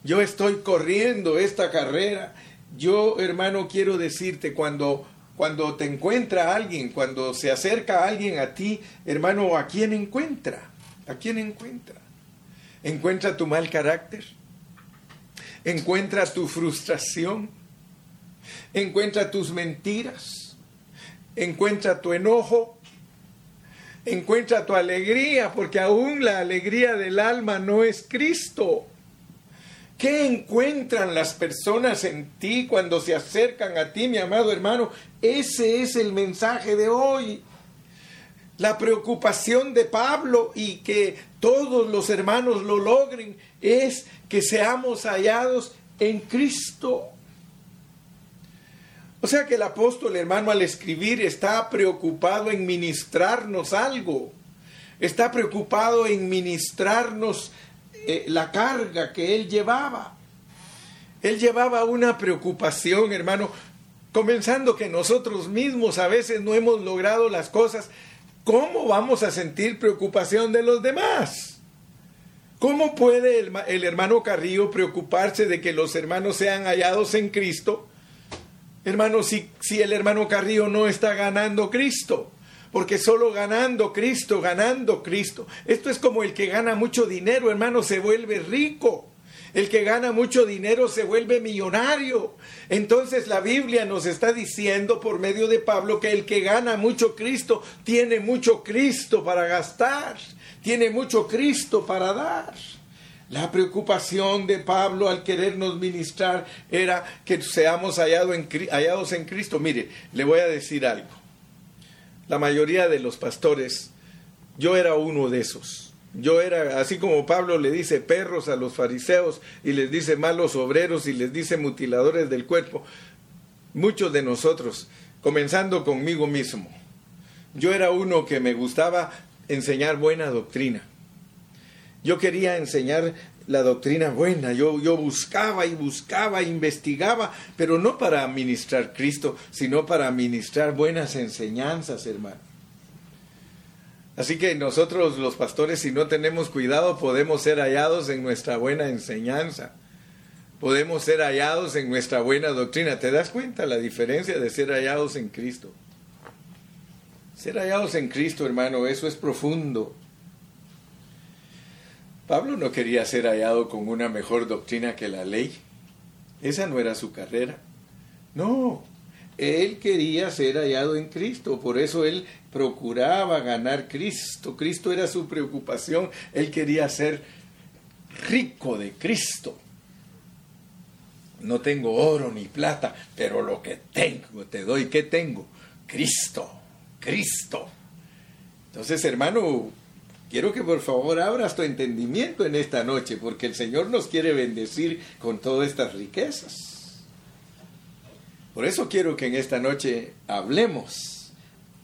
Yo 0.03 0.21
estoy 0.21 0.57
corriendo 0.57 1.39
esta 1.39 1.71
carrera. 1.71 2.35
Yo, 2.77 3.19
hermano, 3.21 3.67
quiero 3.67 3.97
decirte, 3.97 4.53
cuando, 4.53 5.07
cuando 5.35 5.77
te 5.77 5.85
encuentra 5.85 6.55
alguien, 6.55 6.89
cuando 6.89 7.33
se 7.33 7.49
acerca 7.49 8.05
alguien 8.05 8.37
a 8.37 8.53
ti, 8.53 8.81
hermano, 9.03 9.57
¿a 9.57 9.65
quién 9.65 9.93
encuentra? 9.93 10.69
¿A 11.07 11.15
quién 11.15 11.39
encuentra? 11.39 11.95
¿Encuentra 12.83 13.35
tu 13.35 13.47
mal 13.47 13.67
carácter? 13.67 14.37
¿Encuentra 15.67 16.25
tu 16.25 16.47
frustración? 16.47 17.49
¿Encuentra 18.73 19.30
tus 19.30 19.51
mentiras? 19.51 20.58
¿Encuentra 21.36 22.01
tu 22.01 22.13
enojo? 22.13 22.77
encuentra 24.06 24.65
tu 24.65 24.73
alegría, 24.73 25.51
porque 25.51 25.82
aún 25.82 26.23
la 26.23 26.39
alegría 26.39 26.95
del 26.95 27.19
alma 27.19 27.60
no 27.60 27.84
es 27.84 28.06
Cristo. 28.08 28.86
¿Qué 29.97 30.25
encuentran 30.25 31.13
las 31.13 31.34
personas 31.34 32.06
en 32.06 32.30
ti 32.39 32.67
cuando 32.67 33.01
se 33.01 33.15
acercan 33.15 33.77
a 33.77 33.91
ti, 33.91 34.08
mi 34.08 34.17
amado 34.17 34.51
hermano? 34.51 34.91
Ese 35.21 35.82
es 35.82 35.95
el 35.95 36.13
mensaje 36.13 36.75
de 36.75 36.88
hoy. 36.88 37.41
La 38.58 38.77
preocupación 38.77 39.73
de 39.73 39.86
Pablo 39.86 40.51
y 40.56 40.77
que 40.77 41.17
todos 41.39 41.89
los 41.89 42.10
hermanos 42.10 42.63
lo 42.63 42.77
logren 42.77 43.38
es 43.62 44.06
que 44.29 44.41
seamos 44.41 45.03
hallados 45.03 45.73
en 45.99 46.19
Cristo. 46.19 47.09
O 49.21 49.27
sea 49.27 49.45
que 49.45 49.55
el 49.55 49.63
apóstol 49.63 50.15
hermano 50.15 50.51
al 50.51 50.61
escribir 50.61 51.21
está 51.21 51.69
preocupado 51.69 52.51
en 52.51 52.65
ministrarnos 52.65 53.73
algo, 53.73 54.31
está 54.99 55.31
preocupado 55.31 56.05
en 56.05 56.29
ministrarnos 56.29 57.51
eh, 57.93 58.25
la 58.27 58.51
carga 58.51 59.13
que 59.13 59.35
él 59.35 59.49
llevaba. 59.49 60.15
Él 61.23 61.39
llevaba 61.39 61.83
una 61.83 62.17
preocupación, 62.17 63.11
hermano, 63.11 63.49
comenzando 64.11 64.75
que 64.75 64.87
nosotros 64.87 65.47
mismos 65.47 65.97
a 65.97 66.07
veces 66.07 66.41
no 66.41 66.53
hemos 66.53 66.81
logrado 66.81 67.27
las 67.27 67.49
cosas. 67.49 67.89
¿Cómo 68.43 68.87
vamos 68.87 69.23
a 69.23 69.31
sentir 69.31 69.79
preocupación 69.79 70.51
de 70.53 70.63
los 70.63 70.81
demás? 70.81 71.57
¿Cómo 72.60 72.96
puede 72.96 73.39
el, 73.67 73.84
hermano 73.84 74.24
Carrillo 74.24 74.72
preocuparse 74.72 75.46
de 75.46 75.62
que 75.62 75.74
los 75.74 75.96
hermanos 75.96 76.38
sean 76.38 76.63
hallados 76.63 77.13
en 77.13 77.30
Cristo? 77.30 77.88
Hermano, 78.84 79.22
si, 79.22 79.50
si 79.60 79.82
el 79.82 79.93
hermano 79.93 80.28
Carrillo 80.28 80.67
no 80.67 80.88
está 80.88 81.13
ganando 81.13 81.70
Cristo, 81.70 82.32
porque 82.72 82.98
solo 82.98 83.32
ganando 83.32 83.93
Cristo, 83.93 84.41
ganando 84.41 85.04
Cristo. 85.04 85.46
Esto 85.65 85.91
es 85.91 86.00
como 86.00 86.24
el 86.24 86.34
que 86.34 86.48
gana 86.48 86.74
mucho 86.74 87.06
dinero, 87.06 87.52
hermano, 87.52 87.84
se 87.84 88.00
vuelve 88.00 88.39
rico. 88.39 89.08
El 89.54 89.70
que 89.70 89.84
gana 89.84 90.12
mucho 90.12 90.46
dinero 90.46 90.88
se 90.88 91.04
vuelve 91.04 91.39
millonario. 91.39 92.36
Entonces 92.70 93.28
la 93.28 93.39
Biblia 93.39 93.86
nos 93.86 94.06
está 94.06 94.34
diciendo 94.34 95.00
por 95.00 95.20
medio 95.20 95.48
de 95.48 95.60
Pablo 95.60 96.00
que 96.00 96.12
el 96.12 96.26
que 96.26 96.41
gana 96.41 96.76
mucho 96.76 97.15
Cristo 97.15 97.63
tiene 97.84 98.20
mucho 98.20 98.63
Cristo 98.63 99.24
para 99.24 99.46
gastar, 99.46 100.17
tiene 100.62 100.89
mucho 100.89 101.28
Cristo 101.28 101.86
para 101.86 102.13
dar. 102.13 102.54
La 103.30 103.52
preocupación 103.52 104.48
de 104.48 104.60
Pablo 104.60 105.10
al 105.10 105.24
querernos 105.24 105.78
ministrar 105.78 106.46
era 106.72 107.04
que 107.26 107.41
seamos 107.41 107.98
hallados 107.98 109.12
en 109.12 109.26
Cristo. 109.26 109.60
Mire, 109.60 109.89
le 110.13 110.24
voy 110.24 110.39
a 110.39 110.48
decir 110.48 110.86
algo. 110.86 111.10
La 112.30 112.39
mayoría 112.39 112.88
de 112.88 113.00
los 113.00 113.17
pastores, 113.17 113.91
yo 114.58 114.78
era 114.78 114.96
uno 114.96 115.30
de 115.30 115.41
esos. 115.41 115.93
Yo 116.13 116.41
era, 116.41 116.80
así 116.80 116.98
como 116.98 117.26
Pablo 117.26 117.58
le 117.58 117.70
dice 117.70 118.00
perros 118.00 118.48
a 118.48 118.56
los 118.56 118.74
fariseos 118.74 119.41
y 119.63 119.74
les 119.74 119.91
dice 119.91 120.15
malos 120.15 120.56
obreros 120.56 121.06
y 121.06 121.13
les 121.13 121.32
dice 121.32 121.58
mutiladores 121.58 122.30
del 122.30 122.46
cuerpo, 122.46 122.84
muchos 123.74 124.12
de 124.13 124.24
nosotros, 124.24 124.88
comenzando 125.22 125.84
conmigo 125.84 126.26
mismo, 126.26 126.70
yo 127.54 127.74
era 127.74 127.91
uno 127.91 128.26
que 128.26 128.39
me 128.39 128.54
gustaba 128.54 129.12
enseñar 129.47 129.97
buena 129.97 130.27
doctrina 130.27 130.83
yo 132.07 132.17
quería 132.17 132.57
enseñar 132.57 133.13
la 133.47 133.63
doctrina 133.63 134.10
buena, 134.10 134.53
yo, 134.53 134.81
yo 134.81 134.95
buscaba 134.95 135.65
y 135.65 135.75
buscaba, 135.75 136.41
investigaba, 136.41 137.33
pero 137.55 137.77
no 137.77 137.97
para 137.97 138.27
ministrar 138.27 138.93
Cristo, 138.93 139.38
sino 139.51 139.86
para 139.86 140.10
ministrar 140.12 140.73
buenas 140.73 141.15
enseñanzas, 141.15 142.05
hermano. 142.05 142.38
Así 144.15 144.38
que 144.38 144.55
nosotros 144.55 145.17
los 145.17 145.36
pastores, 145.36 145.79
si 145.79 145.91
no 145.91 146.07
tenemos 146.07 146.49
cuidado, 146.49 146.97
podemos 146.97 147.41
ser 147.41 147.60
hallados 147.60 148.10
en 148.10 148.23
nuestra 148.23 148.57
buena 148.57 148.88
enseñanza. 148.88 149.73
Podemos 150.60 151.03
ser 151.03 151.19
hallados 151.19 151.75
en 151.75 151.89
nuestra 151.89 152.21
buena 152.21 152.49
doctrina. 152.49 152.99
¿Te 152.99 153.12
das 153.12 153.29
cuenta 153.29 153.65
la 153.65 153.77
diferencia 153.77 154.39
de 154.39 154.49
ser 154.49 154.71
hallados 154.71 155.15
en 155.15 155.29
Cristo? 155.29 155.71
Ser 157.38 157.60
hallados 157.60 157.93
en 157.93 158.10
Cristo, 158.10 158.47
hermano, 158.47 158.88
eso 158.88 159.08
es 159.08 159.15
profundo. 159.15 159.93
Pablo 162.26 162.58
no 162.58 162.71
quería 162.71 163.06
ser 163.06 163.28
hallado 163.28 163.69
con 163.69 163.88
una 163.88 164.10
mejor 164.10 164.47
doctrina 164.47 164.95
que 164.95 165.08
la 165.08 165.23
ley. 165.23 165.56
Esa 166.41 166.65
no 166.65 166.80
era 166.80 166.95
su 166.95 167.12
carrera. 167.12 167.58
No, 168.34 168.84
él 169.38 169.78
quería 169.78 170.32
ser 170.32 170.58
hallado 170.58 170.95
en 170.95 171.10
Cristo, 171.10 171.60
por 171.60 171.78
eso 171.78 172.06
él 172.06 172.26
procuraba 172.52 173.39
ganar 173.41 173.88
Cristo. 173.88 174.58
Cristo 174.58 174.91
era 174.91 175.06
su 175.06 175.28
preocupación, 175.28 176.10
él 176.34 176.50
quería 176.50 176.89
ser 176.89 177.21
rico 178.28 178.80
de 178.80 178.93
Cristo. 178.93 179.60
No 181.41 181.62
tengo 181.62 181.93
oro 181.93 182.32
ni 182.32 182.45
plata, 182.45 182.95
pero 183.15 183.43
lo 183.43 183.62
que 183.62 183.80
tengo 183.93 184.45
te 184.45 184.63
doy. 184.63 184.88
¿Qué 184.88 185.04
tengo? 185.04 185.45
Cristo, 185.86 186.52
Cristo. 186.99 187.67
Entonces, 188.71 189.03
hermano, 189.05 189.71
Quiero 190.29 190.51
que 190.51 190.63
por 190.63 190.81
favor 190.81 191.21
abras 191.21 191.55
tu 191.55 191.62
entendimiento 191.62 192.45
en 192.45 192.55
esta 192.55 192.83
noche, 192.83 193.15
porque 193.15 193.45
el 193.45 193.55
Señor 193.55 193.89
nos 193.89 194.07
quiere 194.07 194.33
bendecir 194.33 195.01
con 195.19 195.39
todas 195.39 195.69
estas 195.69 195.93
riquezas. 195.93 197.05
Por 198.53 198.65
eso 198.65 198.89
quiero 198.89 199.15
que 199.15 199.27
en 199.27 199.36
esta 199.36 199.60
noche 199.60 200.13
hablemos 200.27 201.31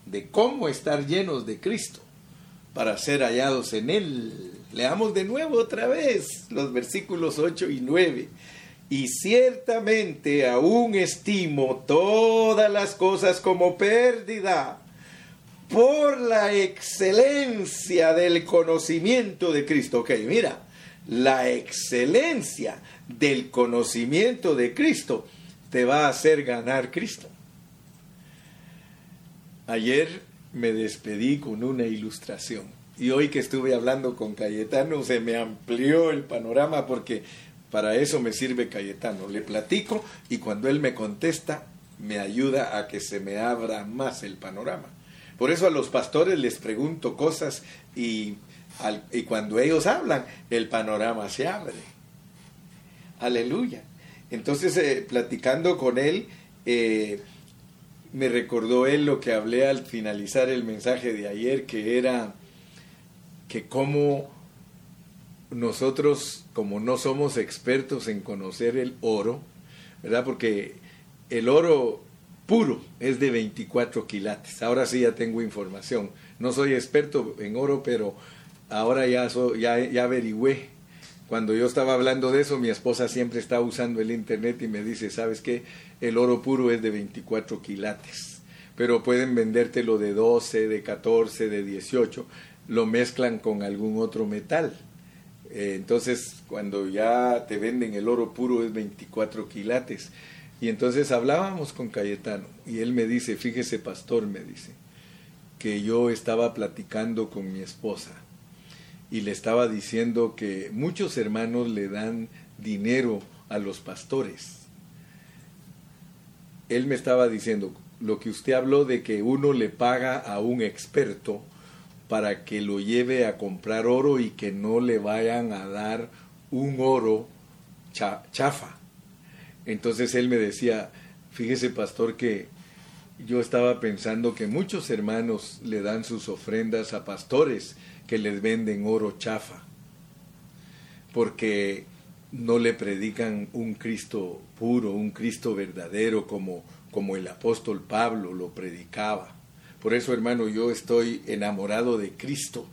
de 0.05 0.27
cómo 0.27 0.67
estar 0.67 1.07
llenos 1.07 1.45
de 1.45 1.59
Cristo 1.59 2.01
para 2.73 2.97
ser 2.97 3.21
hallados 3.21 3.71
en 3.71 3.89
Él. 3.89 4.51
Leamos 4.73 5.13
de 5.13 5.23
nuevo 5.23 5.57
otra 5.57 5.87
vez 5.87 6.47
los 6.49 6.73
versículos 6.73 7.39
8 7.39 7.69
y 7.69 7.79
9. 7.79 8.29
y 8.89 9.07
ciertamente 9.07 10.47
aún 10.47 10.93
estimo 10.93 11.83
todas 11.87 12.69
las 12.69 12.93
cosas 12.93 13.39
como 13.39 13.77
pérdida 13.77 14.82
por 15.69 16.19
la 16.19 16.53
excelencia 16.53 18.13
del 18.13 18.45
conocimiento 18.45 19.51
de 19.51 19.65
Cristo. 19.65 20.01
Ok, 20.01 20.11
mira, 20.27 20.63
la 21.07 21.49
excelencia 21.49 22.77
del 23.07 23.49
conocimiento 23.49 24.55
de 24.55 24.73
Cristo 24.73 25.27
te 25.69 25.85
va 25.85 26.05
a 26.05 26.09
hacer 26.09 26.43
ganar 26.43 26.91
Cristo. 26.91 27.27
Ayer 29.67 30.21
me 30.53 30.71
despedí 30.71 31.39
con 31.39 31.63
una 31.63 31.85
ilustración 31.85 32.65
y 32.97 33.09
hoy 33.09 33.29
que 33.29 33.39
estuve 33.39 33.73
hablando 33.73 34.15
con 34.15 34.35
Cayetano 34.35 35.03
se 35.03 35.19
me 35.19 35.37
amplió 35.37 36.11
el 36.11 36.23
panorama 36.23 36.85
porque 36.85 37.23
para 37.71 37.95
eso 37.95 38.19
me 38.21 38.33
sirve 38.33 38.69
Cayetano. 38.69 39.27
Le 39.27 39.41
platico 39.41 40.05
y 40.29 40.37
cuando 40.37 40.69
él 40.69 40.79
me 40.79 40.93
contesta 40.93 41.65
me 41.97 42.19
ayuda 42.19 42.77
a 42.77 42.87
que 42.87 42.99
se 42.99 43.19
me 43.19 43.39
abra 43.39 43.85
más 43.85 44.23
el 44.23 44.35
panorama. 44.35 44.89
Por 45.37 45.51
eso 45.51 45.67
a 45.67 45.71
los 45.71 45.89
pastores 45.89 46.37
les 46.39 46.57
pregunto 46.57 47.17
cosas 47.17 47.63
y, 47.95 48.35
cuando 49.27 49.59
ellos 49.59 49.87
hablan 49.87 50.25
el 50.49 50.67
panorama 50.69 51.29
se 51.29 51.47
abre. 51.47 51.73
Aleluya. 53.19 53.83
Entonces, 54.31 54.75
eh, 54.77 55.05
platicando 55.07 55.77
con 55.77 55.97
él, 55.97 56.27
eh, 56.65 57.21
me 58.13 58.29
recordó 58.29 58.85
él 58.87 59.05
lo 59.05 59.19
que 59.19 59.33
hablé 59.33 59.67
al 59.67 59.85
finalizar 59.85 60.49
el 60.49 60.63
mensaje 60.63 61.13
de 61.13 61.27
ayer, 61.27 61.65
que 61.65 61.97
era 61.97 62.33
que 63.47 63.67
como 63.67 64.31
nosotros, 65.51 66.45
como 66.53 66.79
no 66.79 66.97
somos 66.97 67.37
expertos 67.37 68.07
en 68.07 68.21
conocer 68.21 68.77
el 68.77 68.95
oro, 69.01 69.41
¿verdad? 70.01 70.23
Porque 70.23 70.75
el 71.29 71.49
oro 71.49 72.01
puro 72.45 72.81
es 72.99 73.19
de 73.19 73.31
24 73.31 74.07
quilates. 74.07 74.61
Ahora 74.61 74.85
sí 74.85 75.01
ya 75.01 75.13
tengo 75.15 75.41
información. 75.41 76.11
No 76.39 76.51
soy 76.51 76.73
experto 76.73 77.35
en 77.39 77.55
oro, 77.55 77.83
pero 77.83 78.15
ahora 78.69 79.07
ya, 79.07 79.27
ya, 79.57 79.79
ya 79.79 80.03
averigüé. 80.03 80.73
Cuando 81.27 81.53
yo 81.53 81.65
estaba 81.65 81.93
hablando 81.93 82.31
de 82.31 82.41
eso, 82.41 82.59
mi 82.59 82.69
esposa 82.69 83.07
siempre 83.07 83.39
está 83.39 83.59
usando 83.61 84.01
el 84.01 84.11
internet 84.11 84.61
y 84.61 84.67
me 84.67 84.83
dice, 84.83 85.09
¿sabes 85.09 85.41
qué? 85.41 85.63
El 86.01 86.17
oro 86.17 86.41
puro 86.41 86.69
es 86.69 86.81
de 86.81 86.91
24 86.91 87.61
quilates, 87.61 88.41
pero 88.75 89.03
pueden 89.03 89.33
vendértelo 89.33 89.97
de 89.97 90.13
12, 90.13 90.67
de 90.67 90.83
14, 90.83 91.47
de 91.49 91.63
18, 91.63 92.25
lo 92.67 92.85
mezclan 92.85 93.39
con 93.39 93.63
algún 93.63 93.97
otro 93.99 94.25
metal. 94.25 94.77
Eh, 95.49 95.73
entonces, 95.75 96.43
cuando 96.47 96.89
ya 96.89 97.45
te 97.47 97.57
venden 97.57 97.93
el 97.93 98.09
oro 98.09 98.33
puro 98.33 98.63
es 98.63 98.73
24 98.73 99.47
quilates. 99.47 100.11
Y 100.63 100.69
entonces 100.69 101.11
hablábamos 101.11 101.73
con 101.73 101.89
Cayetano 101.89 102.45
y 102.65 102.79
él 102.79 102.93
me 102.93 103.05
dice, 103.05 103.35
fíjese 103.35 103.79
pastor, 103.79 104.27
me 104.27 104.39
dice, 104.39 104.71
que 105.59 105.81
yo 105.81 106.09
estaba 106.09 106.53
platicando 106.53 107.29
con 107.29 107.51
mi 107.51 107.59
esposa 107.59 108.11
y 109.11 109.19
le 109.19 109.31
estaba 109.31 109.67
diciendo 109.67 110.37
que 110.37 110.69
muchos 110.71 111.17
hermanos 111.17 111.67
le 111.67 111.89
dan 111.89 112.29
dinero 112.59 113.19
a 113.49 113.57
los 113.57 113.81
pastores. 113.81 114.59
Él 116.69 116.87
me 116.87 116.95
estaba 116.95 117.27
diciendo, 117.27 117.73
lo 117.99 118.21
que 118.21 118.29
usted 118.29 118.53
habló 118.53 118.85
de 118.85 119.03
que 119.03 119.21
uno 119.21 119.51
le 119.51 119.67
paga 119.67 120.17
a 120.17 120.39
un 120.39 120.61
experto 120.61 121.41
para 122.07 122.45
que 122.45 122.61
lo 122.61 122.79
lleve 122.79 123.25
a 123.25 123.37
comprar 123.37 123.85
oro 123.85 124.17
y 124.17 124.29
que 124.29 124.53
no 124.53 124.79
le 124.79 124.97
vayan 124.97 125.51
a 125.51 125.67
dar 125.67 126.09
un 126.51 126.77
oro 126.79 127.27
chafa. 127.91 128.77
Entonces 129.65 130.15
él 130.15 130.27
me 130.27 130.37
decía, 130.37 130.91
fíjese 131.31 131.69
pastor 131.69 132.17
que 132.17 132.47
yo 133.25 133.39
estaba 133.39 133.79
pensando 133.79 134.35
que 134.35 134.47
muchos 134.47 134.89
hermanos 134.89 135.61
le 135.63 135.81
dan 135.81 136.03
sus 136.03 136.29
ofrendas 136.29 136.93
a 136.93 137.05
pastores 137.05 137.75
que 138.07 138.17
les 138.17 138.41
venden 138.41 138.85
oro 138.85 139.17
chafa, 139.17 139.63
porque 141.13 141.85
no 142.31 142.59
le 142.59 142.73
predican 142.73 143.47
un 143.53 143.75
Cristo 143.75 144.41
puro, 144.57 144.91
un 144.91 145.11
Cristo 145.11 145.55
verdadero 145.55 146.27
como, 146.27 146.63
como 146.91 147.15
el 147.15 147.27
apóstol 147.27 147.81
Pablo 147.81 148.33
lo 148.33 148.49
predicaba. 148.49 149.35
Por 149.81 149.93
eso, 149.93 150.13
hermano, 150.13 150.47
yo 150.47 150.71
estoy 150.71 151.21
enamorado 151.27 151.97
de 151.97 152.11
Cristo 152.11 152.67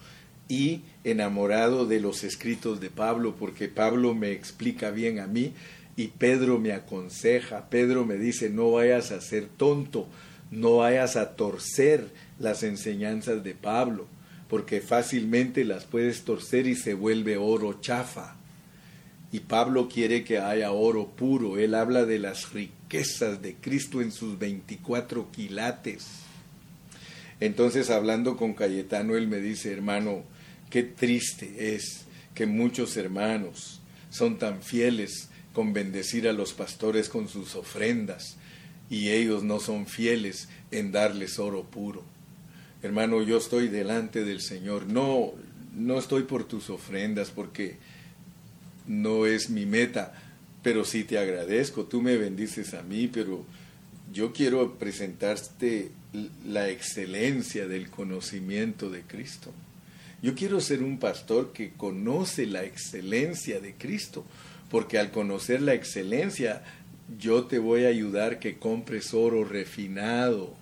y 0.49 0.83
enamorado 1.05 1.87
de 1.87 2.01
los 2.01 2.25
escritos 2.25 2.81
de 2.81 2.91
Pablo, 2.91 3.37
porque 3.39 3.69
Pablo 3.69 4.15
me 4.15 4.33
explica 4.33 4.91
bien 4.91 5.21
a 5.21 5.27
mí 5.27 5.53
y 5.97 6.09
Pedro 6.09 6.59
me 6.59 6.73
aconseja, 6.73 7.69
Pedro 7.69 8.05
me 8.05 8.17
dice, 8.17 8.51
no 8.51 8.73
vayas 8.73 9.11
a 9.13 9.21
ser 9.21 9.47
tonto, 9.47 10.09
no 10.51 10.79
vayas 10.79 11.17
a 11.17 11.37
torcer 11.37 12.09
las 12.39 12.63
enseñanzas 12.63 13.45
de 13.45 13.55
Pablo, 13.55 14.07
porque 14.49 14.81
fácilmente 14.81 15.65
las 15.65 15.85
puedes 15.85 16.23
torcer 16.25 16.67
y 16.67 16.75
se 16.75 16.95
vuelve 16.95 17.37
oro 17.37 17.81
chafa. 17.81 18.37
Y 19.33 19.41
Pablo 19.41 19.89
quiere 19.89 20.25
que 20.25 20.39
haya 20.39 20.73
oro 20.73 21.07
puro. 21.07 21.57
Él 21.57 21.77
habla 21.77 22.05
de 22.05 22.19
las 22.19 22.53
riquezas 22.53 23.41
de 23.43 23.55
Cristo 23.55 24.01
en 24.01 24.11
sus 24.11 24.39
24 24.39 25.31
quilates. 25.31 26.07
Entonces, 27.39 27.91
hablando 27.91 28.37
con 28.37 28.55
Cayetano, 28.55 29.17
él 29.17 29.29
me 29.29 29.39
dice, 29.41 29.73
hermano, 29.73 30.25
qué 30.69 30.83
triste 30.83 31.75
es 31.75 32.07
que 32.35 32.47
muchos 32.47 32.97
hermanos 32.97 33.81
son 34.11 34.39
tan 34.39 34.63
fieles 34.63 35.29
con 35.61 35.75
bendecir 35.75 36.27
a 36.27 36.33
los 36.33 36.55
pastores 36.55 37.11
con 37.11 37.29
sus 37.29 37.55
ofrendas, 37.55 38.39
y 38.89 39.11
ellos 39.11 39.45
no 39.45 39.61
son 39.61 39.87
fieles 39.87 40.49
en 40.71 40.91
darles 40.91 41.39
oro 41.39 41.65
puro. 41.65 42.03
Hermano, 42.83 43.21
yo 43.21 43.37
estoy 43.37 43.69
delante 43.69 44.25
del 44.25 44.41
Señor. 44.41 44.87
No, 44.87 45.33
no 45.77 45.99
estoy 45.99 46.23
por 46.23 46.45
tus 46.45 46.71
ofrendas 46.71 47.31
porque 47.31 47.77
no 48.87 49.27
es 49.27 49.51
mi 49.51 49.67
meta, 49.67 50.15
pero 50.63 50.87
sí 50.87 51.05
te 51.05 51.19
agradezco. 51.19 51.85
Tú 51.85 52.01
me 52.01 52.17
bendices 52.17 52.73
a 52.73 52.83
mí, 52.83 53.07
pero 53.07 53.45
yo 54.15 54.33
quiero 54.33 54.79
presentarte 54.79 55.91
la 56.47 56.71
excelencia 56.71 57.69
del 57.69 57.91
conocimiento 57.91 58.89
de 58.89 59.03
Cristo. 59.03 59.53
Yo 60.23 60.35
quiero 60.35 60.59
ser 60.63 60.83
un 60.83 60.99
pastor 60.99 61.53
que 61.53 61.73
conoce 61.73 62.47
la 62.47 62.65
excelencia 62.65 63.61
de 63.61 63.75
Cristo 63.75 64.25
porque 64.71 64.99
al 64.99 65.11
conocer 65.11 65.61
la 65.61 65.75
excelencia, 65.75 66.63
yo 67.19 67.45
te 67.45 67.59
voy 67.59 67.85
a 67.85 67.89
ayudar 67.89 68.39
que 68.39 68.57
compres 68.59 69.13
oro 69.13 69.45
refinado. 69.45 70.55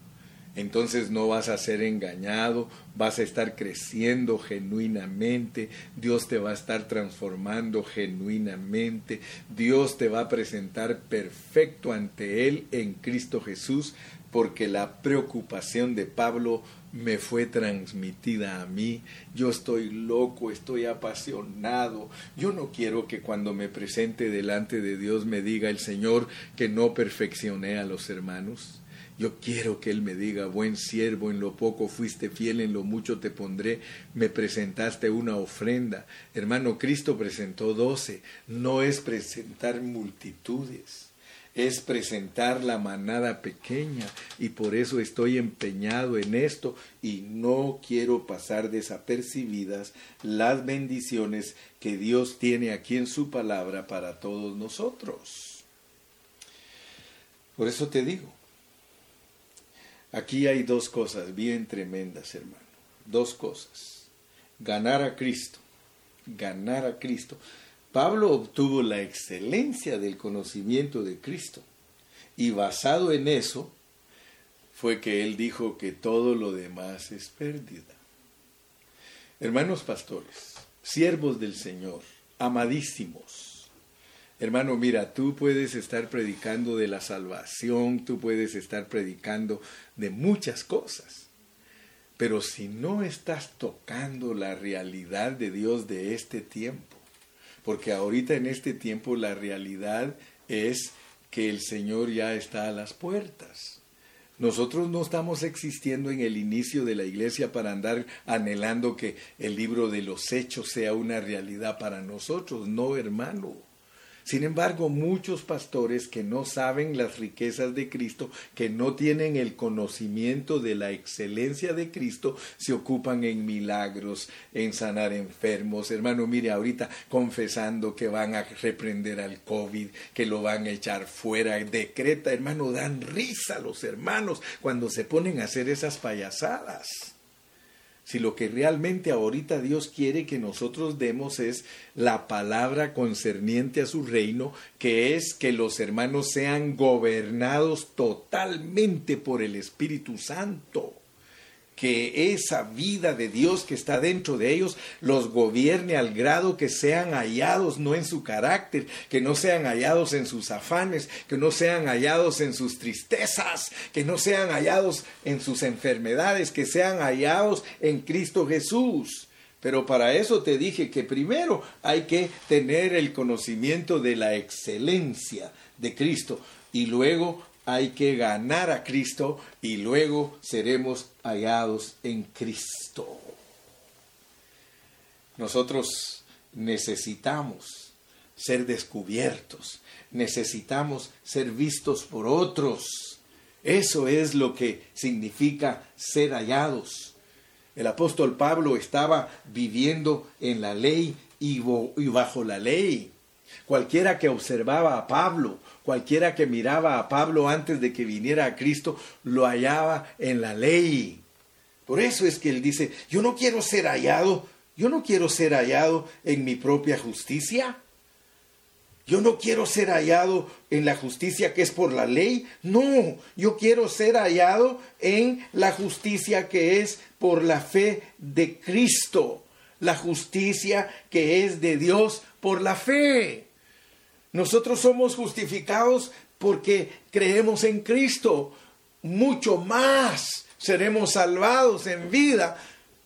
Entonces 0.57 1.11
no 1.11 1.29
vas 1.29 1.49
a 1.49 1.57
ser 1.57 1.83
engañado, 1.83 2.69
vas 2.97 3.21
a 3.21 3.23
estar 3.23 3.55
creciendo 3.55 4.39
genuinamente, 4.39 5.69
Dios 5.95 6.27
te 6.27 6.39
va 6.39 6.51
a 6.51 6.55
estar 6.55 6.89
transformando 6.89 7.85
genuinamente, 7.85 9.21
Dios 9.55 9.99
te 9.99 10.09
va 10.09 10.23
a 10.23 10.29
presentar 10.29 10.99
perfecto 11.03 11.93
ante 11.93 12.49
Él 12.49 12.67
en 12.73 12.95
Cristo 12.95 13.41
Jesús, 13.41 13.95
porque 14.33 14.67
la 14.67 15.01
preocupación 15.01 15.95
de 15.95 16.07
Pablo 16.07 16.65
me 16.99 17.19
fue 17.19 17.47
transmitida 17.47 18.61
a 18.61 18.67
mí. 18.67 19.03
Yo 19.35 19.51
estoy 19.51 19.91
loco, 19.91 20.51
estoy 20.51 20.85
apasionado. 20.85 22.11
Yo 22.37 22.53
no 22.53 22.73
quiero 22.73 23.07
que 23.07 23.21
cuando 23.21 23.55
me 23.55 23.69
presente 23.69 24.31
delante 24.31 24.81
de 24.81 24.97
Dios 24.97 25.25
me 25.25 25.41
diga 25.41 25.71
el 25.71 25.79
Señor 25.79 26.27
que 26.57 26.69
no 26.69 26.95
perfeccioné 26.95 27.79
a 27.79 27.85
los 27.85 28.11
hermanos. 28.11 28.81
Yo 29.17 29.39
quiero 29.41 29.81
que 29.81 29.91
Él 29.91 30.03
me 30.03 30.15
diga, 30.15 30.47
buen 30.47 30.77
siervo, 30.77 31.31
en 31.31 31.41
lo 31.41 31.57
poco 31.57 31.89
fuiste 31.89 32.31
fiel, 32.31 32.61
en 32.61 32.73
lo 32.73 32.85
mucho 32.85 33.19
te 33.19 33.31
pondré, 33.31 33.81
me 34.15 34.29
presentaste 34.29 35.11
una 35.11 35.37
ofrenda. 35.37 36.07
Hermano, 36.35 36.79
Cristo 36.79 37.19
presentó 37.19 37.75
doce, 37.75 38.23
no 38.47 38.83
es 38.83 39.01
presentar 39.01 39.81
multitudes 39.83 41.08
es 41.59 41.81
presentar 41.81 42.63
la 42.63 42.79
manada 42.79 43.43
pequeña 43.43 44.07
y 44.39 44.51
por 44.51 44.77
eso 44.77 45.01
estoy 45.01 45.39
empeñado 45.39 46.17
en 46.17 46.37
esto 46.37 46.77
y 47.03 47.23
no 47.23 47.81
quiero 47.85 48.29
pasar 48.29 48.71
desapercibidas 48.71 49.93
las 50.23 50.65
bendiciones 50.65 51.57
que 51.81 51.97
Dios 51.97 52.39
tiene 52.39 52.71
aquí 52.71 52.97
en 52.97 53.09
su 53.09 53.31
palabra 53.31 53.89
para 53.89 54.21
todos 54.21 54.57
nosotros. 54.57 55.65
Por 57.57 57.67
eso 57.67 57.89
te 57.89 58.05
digo, 58.05 58.33
aquí 60.13 60.47
hay 60.47 60.63
dos 60.63 60.89
cosas 60.89 61.35
bien 61.35 61.67
tremendas, 61.67 62.37
hermano, 62.37 62.57
dos 63.05 63.35
cosas. 63.35 64.05
Ganar 64.61 65.03
a 65.03 65.17
Cristo, 65.17 65.59
ganar 66.25 66.87
a 66.87 67.01
Cristo. 67.01 67.37
Pablo 67.99 68.31
obtuvo 68.31 68.81
la 68.81 69.03
excelencia 69.03 69.99
del 69.99 70.17
conocimiento 70.17 71.03
de 71.03 71.17
Cristo. 71.17 71.65
Y 72.37 72.53
basado 72.53 73.11
en 73.11 73.27
eso 73.27 73.73
fue 74.73 75.01
que 75.01 75.25
él 75.25 75.37
dijo 75.37 75.77
que 75.79 75.91
todo 75.91 76.37
lo 76.37 76.53
demás 76.53 77.11
es 77.11 77.29
pérdida. 77.29 77.97
Hermanos 79.41 79.83
pastores, 79.83 80.55
siervos 80.81 81.41
del 81.41 81.57
Señor, 81.57 82.03
amadísimos, 82.39 83.69
Hermano, 84.39 84.77
mira, 84.77 85.13
tú 85.13 85.35
puedes 85.35 85.75
estar 85.75 86.09
predicando 86.09 86.77
de 86.77 86.87
la 86.87 87.01
salvación, 87.01 88.05
tú 88.05 88.21
puedes 88.21 88.55
estar 88.55 88.87
predicando 88.87 89.61
de 89.97 90.11
muchas 90.11 90.63
cosas, 90.63 91.27
pero 92.17 92.43
si 92.43 92.69
no 92.69 93.03
estás 93.03 93.59
tocando 93.59 94.35
la 94.35 94.55
realidad 94.55 95.33
de 95.33 95.51
Dios 95.51 95.89
de 95.89 96.15
este 96.15 96.41
tiempo, 96.41 96.98
porque 97.69 97.93
ahorita 97.93 98.33
en 98.33 98.47
este 98.47 98.73
tiempo 98.73 99.15
la 99.15 99.35
realidad 99.35 100.17
es 100.49 100.93
que 101.31 101.51
el 101.51 101.61
Señor 101.61 102.11
ya 102.11 102.33
está 102.33 102.67
a 102.67 102.73
las 102.73 102.95
puertas. 102.95 103.83
Nosotros 104.39 104.89
no 104.89 105.03
estamos 105.03 105.43
existiendo 105.43 106.11
en 106.11 106.21
el 106.21 106.39
inicio 106.39 106.87
de 106.87 106.95
la 106.95 107.05
iglesia 107.05 107.53
para 107.53 107.71
andar 107.71 108.07
anhelando 108.25 108.97
que 108.97 109.17
el 109.39 109.55
libro 109.55 109.91
de 109.91 110.01
los 110.01 110.33
hechos 110.33 110.71
sea 110.71 110.95
una 110.95 111.21
realidad 111.21 111.79
para 111.79 112.01
nosotros, 112.01 112.67
no 112.69 112.97
hermano. 112.97 113.68
Sin 114.29 114.45
embargo, 114.45 114.91
muchos 114.91 115.41
pastores 115.41 116.07
que 116.07 116.23
no 116.23 116.45
saben 116.45 116.99
las 116.99 117.19
riquezas 117.19 117.75
de 117.75 117.89
Cristo, 117.89 118.31
que 118.55 118.69
no 118.69 118.95
tienen 118.95 119.37
el 119.37 119.57
conocimiento 119.57 120.59
de 120.59 120.75
la 120.75 120.91
excelencia 120.91 121.73
de 121.73 121.91
Cristo, 121.91 122.37
se 122.59 122.75
ocupan 122.75 123.25
en 123.25 123.47
milagros, 123.47 124.29
en 124.53 124.75
sanar 124.75 125.15
enfermos. 125.15 125.91
Hermano, 125.91 126.27
mire, 126.27 126.51
ahorita 126.51 126.91
confesando 127.09 127.97
que 127.97 128.09
van 128.09 128.35
a 128.35 128.43
reprender 128.43 129.19
al 129.19 129.41
COVID, 129.41 129.89
que 130.13 130.27
lo 130.27 130.43
van 130.43 130.67
a 130.67 130.73
echar 130.73 131.07
fuera, 131.07 131.57
decreta, 131.65 132.31
hermano, 132.31 132.71
dan 132.71 133.01
risa 133.01 133.61
los 133.61 133.83
hermanos 133.83 134.43
cuando 134.61 134.91
se 134.91 135.05
ponen 135.05 135.41
a 135.41 135.45
hacer 135.45 135.71
esas 135.71 135.97
payasadas 135.97 137.18
si 138.09 138.19
lo 138.19 138.35
que 138.35 138.49
realmente 138.49 139.11
ahorita 139.11 139.61
Dios 139.61 139.89
quiere 139.95 140.25
que 140.25 140.39
nosotros 140.39 140.99
demos 140.99 141.41
es 141.41 141.67
la 141.95 142.27
palabra 142.27 142.95
concerniente 142.95 143.83
a 143.83 143.87
su 143.87 144.03
reino, 144.03 144.55
que 144.79 145.15
es 145.15 145.35
que 145.35 145.53
los 145.53 145.79
hermanos 145.79 146.31
sean 146.31 146.75
gobernados 146.75 147.95
totalmente 147.95 149.19
por 149.19 149.43
el 149.43 149.57
Espíritu 149.57 150.17
Santo 150.17 150.95
que 151.79 152.33
esa 152.33 152.63
vida 152.63 153.15
de 153.15 153.29
Dios 153.29 153.63
que 153.63 153.75
está 153.75 154.01
dentro 154.01 154.37
de 154.37 154.53
ellos 154.53 154.77
los 155.01 155.31
gobierne 155.31 155.97
al 155.97 156.13
grado 156.13 156.57
que 156.57 156.69
sean 156.69 157.13
hallados 157.13 157.79
no 157.79 157.95
en 157.95 158.05
su 158.05 158.23
carácter, 158.23 158.87
que 159.09 159.21
no 159.21 159.35
sean 159.35 159.65
hallados 159.65 160.13
en 160.13 160.27
sus 160.27 160.51
afanes, 160.51 161.09
que 161.29 161.37
no 161.37 161.51
sean 161.51 161.87
hallados 161.87 162.41
en 162.41 162.55
sus 162.55 162.79
tristezas, 162.79 163.71
que 163.93 164.05
no 164.05 164.19
sean 164.19 164.51
hallados 164.51 165.05
en 165.25 165.41
sus 165.41 165.63
enfermedades, 165.63 166.51
que 166.51 166.67
sean 166.67 166.99
hallados 166.99 167.65
en 167.81 168.01
Cristo 168.01 168.47
Jesús. 168.47 169.29
Pero 169.61 169.87
para 169.87 170.15
eso 170.15 170.43
te 170.43 170.57
dije 170.57 170.91
que 170.91 171.03
primero 171.03 171.63
hay 171.83 172.03
que 172.03 172.31
tener 172.49 172.95
el 172.95 173.13
conocimiento 173.13 173.99
de 173.99 174.17
la 174.17 174.35
excelencia 174.35 175.53
de 175.79 175.95
Cristo 175.95 176.41
y 176.73 176.87
luego 176.87 177.43
hay 177.69 177.91
que 177.91 178.17
ganar 178.17 178.71
a 178.71 178.83
Cristo 178.83 179.39
y 179.61 179.77
luego 179.77 180.39
seremos 180.41 181.11
hallados 181.23 181.97
en 182.03 182.23
Cristo. 182.23 183.21
Nosotros 185.37 186.25
necesitamos 186.55 187.93
ser 188.35 188.65
descubiertos, 188.65 189.81
necesitamos 190.11 191.11
ser 191.23 191.51
vistos 191.51 192.05
por 192.05 192.27
otros. 192.27 192.87
Eso 193.63 194.09
es 194.09 194.35
lo 194.35 194.55
que 194.55 194.85
significa 194.95 195.83
ser 195.95 196.33
hallados. 196.33 197.17
El 197.77 197.87
apóstol 197.87 198.39
Pablo 198.39 198.79
estaba 198.79 199.29
viviendo 199.45 200.27
en 200.41 200.63
la 200.63 200.73
ley 200.73 201.15
y, 201.39 201.61
bajo 201.61 202.45
la 202.45 202.59
ley. 202.59 203.13
Cualquiera 203.67 204.19
que 204.19 204.31
observaba 204.31 204.97
a 204.97 205.07
Pablo 205.07 205.59
Cualquiera 205.89 206.35
que 206.35 206.45
miraba 206.45 206.99
a 206.99 207.09
Pablo 207.09 207.49
antes 207.49 207.81
de 207.81 207.95
que 207.95 208.05
viniera 208.05 208.45
a 208.45 208.57
Cristo 208.57 209.01
lo 209.25 209.47
hallaba 209.47 210.07
en 210.19 210.43
la 210.43 210.53
ley. 210.53 211.19
Por 211.87 211.99
eso 211.99 212.27
es 212.27 212.39
que 212.39 212.51
él 212.51 212.61
dice, 212.61 212.93
yo 213.09 213.23
no 213.23 213.35
quiero 213.35 213.63
ser 213.63 213.87
hallado, 213.87 214.47
yo 214.77 214.91
no 214.91 215.03
quiero 215.03 215.31
ser 215.31 215.55
hallado 215.55 216.07
en 216.25 216.45
mi 216.45 216.57
propia 216.57 216.99
justicia. 216.99 217.79
Yo 219.07 219.23
no 219.23 219.39
quiero 219.39 219.65
ser 219.65 219.89
hallado 219.89 220.51
en 220.69 220.85
la 220.85 220.95
justicia 220.95 221.55
que 221.55 221.63
es 221.63 221.71
por 221.71 221.91
la 221.91 222.05
ley. 222.05 222.47
No, 222.63 223.17
yo 223.35 223.57
quiero 223.57 223.89
ser 223.89 224.17
hallado 224.17 224.83
en 225.01 225.47
la 225.55 225.73
justicia 225.73 226.51
que 226.51 226.83
es 226.83 227.01
por 227.19 227.43
la 227.43 227.63
fe 227.63 228.03
de 228.19 228.61
Cristo. 228.61 229.43
La 229.81 229.95
justicia 229.95 230.95
que 231.09 231.47
es 231.47 231.63
de 231.63 231.79
Dios 231.79 232.25
por 232.43 232.61
la 232.61 232.75
fe. 232.75 233.48
Nosotros 234.39 234.79
somos 234.79 235.17
justificados 235.17 236.13
porque 236.39 236.93
creemos 237.11 237.65
en 237.65 237.81
Cristo. 237.81 238.55
Mucho 239.03 239.57
más 239.57 240.47
seremos 240.59 241.15
salvados 241.15 241.89
en 241.89 242.09
vida. 242.09 242.57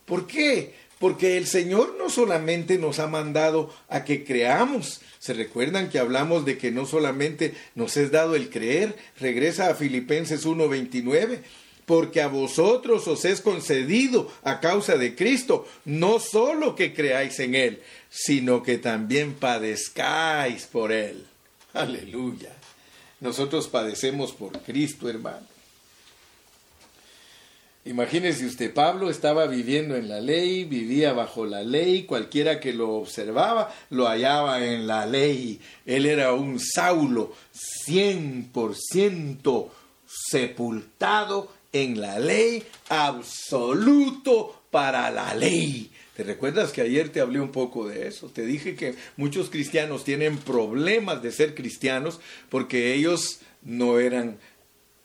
¿Por 0.05 0.27
qué? 0.27 0.75
Porque 0.99 1.39
el 1.39 1.47
Señor 1.47 1.97
no 1.99 2.11
solamente 2.11 2.77
nos 2.77 2.99
ha 2.99 3.07
mandado 3.07 3.75
a 3.89 4.05
que 4.05 4.25
creamos. 4.25 5.01
Se 5.21 5.33
recuerdan 5.33 5.89
que 5.89 5.99
hablamos 5.99 6.45
de 6.45 6.59
que 6.59 6.71
no 6.71 6.85
solamente 6.85 7.55
nos 7.75 7.97
es 7.97 8.11
dado 8.11 8.37
el 8.37 8.51
creer. 8.51 8.95
Regresa 9.19 9.71
a 9.71 9.75
Filipenses 9.75 10.45
1:29 10.45 11.41
porque 11.87 12.23
a 12.23 12.29
vosotros 12.29 13.07
os 13.09 13.25
es 13.25 13.41
concedido 13.41 14.31
a 14.43 14.61
causa 14.61 14.97
de 14.97 15.15
Cristo, 15.15 15.67
no 15.85 16.21
solo 16.21 16.75
que 16.75 16.95
creáis 16.95 17.39
en 17.41 17.55
Él, 17.55 17.83
sino 18.11 18.63
que 18.63 18.79
también 18.79 19.35
padezcáis 19.35 20.65
por 20.67 20.93
Él. 20.93 21.27
Aleluya. 21.73 22.53
Nosotros 23.21 23.69
padecemos 23.69 24.33
por 24.33 24.53
Cristo, 24.63 25.09
hermano. 25.09 25.53
Imagínese 27.85 28.47
usted, 28.47 28.73
Pablo 28.73 29.11
estaba 29.11 29.47
viviendo 29.47 29.97
en 29.97 30.09
la 30.09 30.21
ley, 30.21 30.65
vivía 30.65 31.13
bajo 31.15 31.47
la 31.47 31.65
ley, 31.65 32.05
cualquiera 32.05 32.61
que 32.61 32.73
lo 32.73 32.91
observaba 32.91 33.75
lo 33.91 34.07
hallaba 34.07 34.65
en 34.65 34.87
la 34.87 35.05
ley. 35.05 35.61
Él 35.85 36.07
era 36.07 36.33
un 36.33 36.61
Saulo, 36.61 37.33
cien 37.51 38.51
por 38.53 38.77
ciento 38.77 39.73
sepultado 40.07 41.51
en 41.73 42.01
la 42.01 42.19
ley, 42.19 42.63
absoluto 42.89 44.63
para 44.71 45.11
la 45.11 45.35
ley. 45.35 45.91
¿Te 46.17 46.25
recuerdas 46.25 46.73
que 46.73 46.83
ayer 46.83 47.09
te 47.09 47.21
hablé 47.21 47.41
un 47.41 47.53
poco 47.53 47.89
de 47.89 48.07
eso? 48.07 48.29
Te 48.29 48.45
dije 48.45 48.75
que 48.77 48.95
muchos 49.17 49.49
cristianos 49.49 50.05
tienen 50.05 50.37
problemas 50.39 51.23
de 51.23 51.33
ser 51.33 51.55
cristianos 51.55 52.21
porque 52.51 52.93
ellos 52.93 53.41
no 53.63 53.99
eran, 53.99 54.39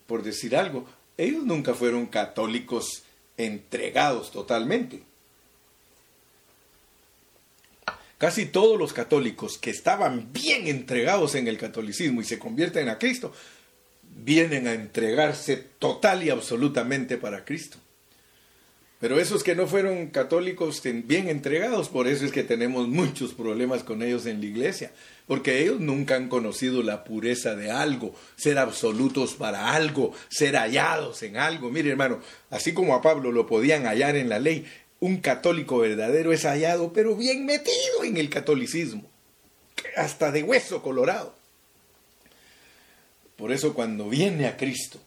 por 0.06 0.22
decir 0.22 0.54
algo, 0.54 0.86
ellos 1.16 1.44
nunca 1.44 1.74
fueron 1.74 2.06
católicos 2.06 3.02
entregados 3.38 4.30
totalmente. 4.30 5.02
Casi 8.18 8.46
todos 8.46 8.78
los 8.78 8.92
católicos 8.92 9.58
que 9.58 9.70
estaban 9.70 10.32
bien 10.32 10.66
entregados 10.66 11.36
en 11.36 11.46
el 11.46 11.56
catolicismo 11.56 12.20
y 12.20 12.24
se 12.24 12.38
convierten 12.38 12.88
a 12.88 12.98
Cristo, 12.98 13.32
vienen 14.24 14.66
a 14.66 14.74
entregarse 14.74 15.56
total 15.56 16.22
y 16.24 16.30
absolutamente 16.30 17.16
para 17.16 17.44
Cristo. 17.44 17.78
Pero 19.00 19.20
esos 19.20 19.44
que 19.44 19.54
no 19.54 19.68
fueron 19.68 20.08
católicos 20.08 20.82
bien 21.04 21.28
entregados, 21.28 21.88
por 21.88 22.08
eso 22.08 22.24
es 22.24 22.32
que 22.32 22.42
tenemos 22.42 22.88
muchos 22.88 23.32
problemas 23.32 23.84
con 23.84 24.02
ellos 24.02 24.26
en 24.26 24.40
la 24.40 24.46
iglesia, 24.46 24.90
porque 25.28 25.62
ellos 25.62 25.78
nunca 25.78 26.16
han 26.16 26.28
conocido 26.28 26.82
la 26.82 27.04
pureza 27.04 27.54
de 27.54 27.70
algo, 27.70 28.12
ser 28.34 28.58
absolutos 28.58 29.34
para 29.34 29.72
algo, 29.72 30.12
ser 30.28 30.56
hallados 30.56 31.22
en 31.22 31.36
algo. 31.36 31.70
Mire 31.70 31.90
hermano, 31.90 32.18
así 32.50 32.74
como 32.74 32.96
a 32.96 33.02
Pablo 33.02 33.30
lo 33.30 33.46
podían 33.46 33.84
hallar 33.84 34.16
en 34.16 34.28
la 34.28 34.40
ley, 34.40 34.66
un 34.98 35.18
católico 35.18 35.78
verdadero 35.78 36.32
es 36.32 36.44
hallado, 36.44 36.92
pero 36.92 37.14
bien 37.14 37.46
metido 37.46 38.02
en 38.02 38.16
el 38.16 38.28
catolicismo, 38.28 39.08
hasta 39.96 40.32
de 40.32 40.42
hueso 40.42 40.82
colorado. 40.82 41.37
Por 43.38 43.52
eso 43.52 43.72
cuando 43.72 44.08
viene 44.08 44.46
a 44.46 44.56
Cristo, 44.56 44.98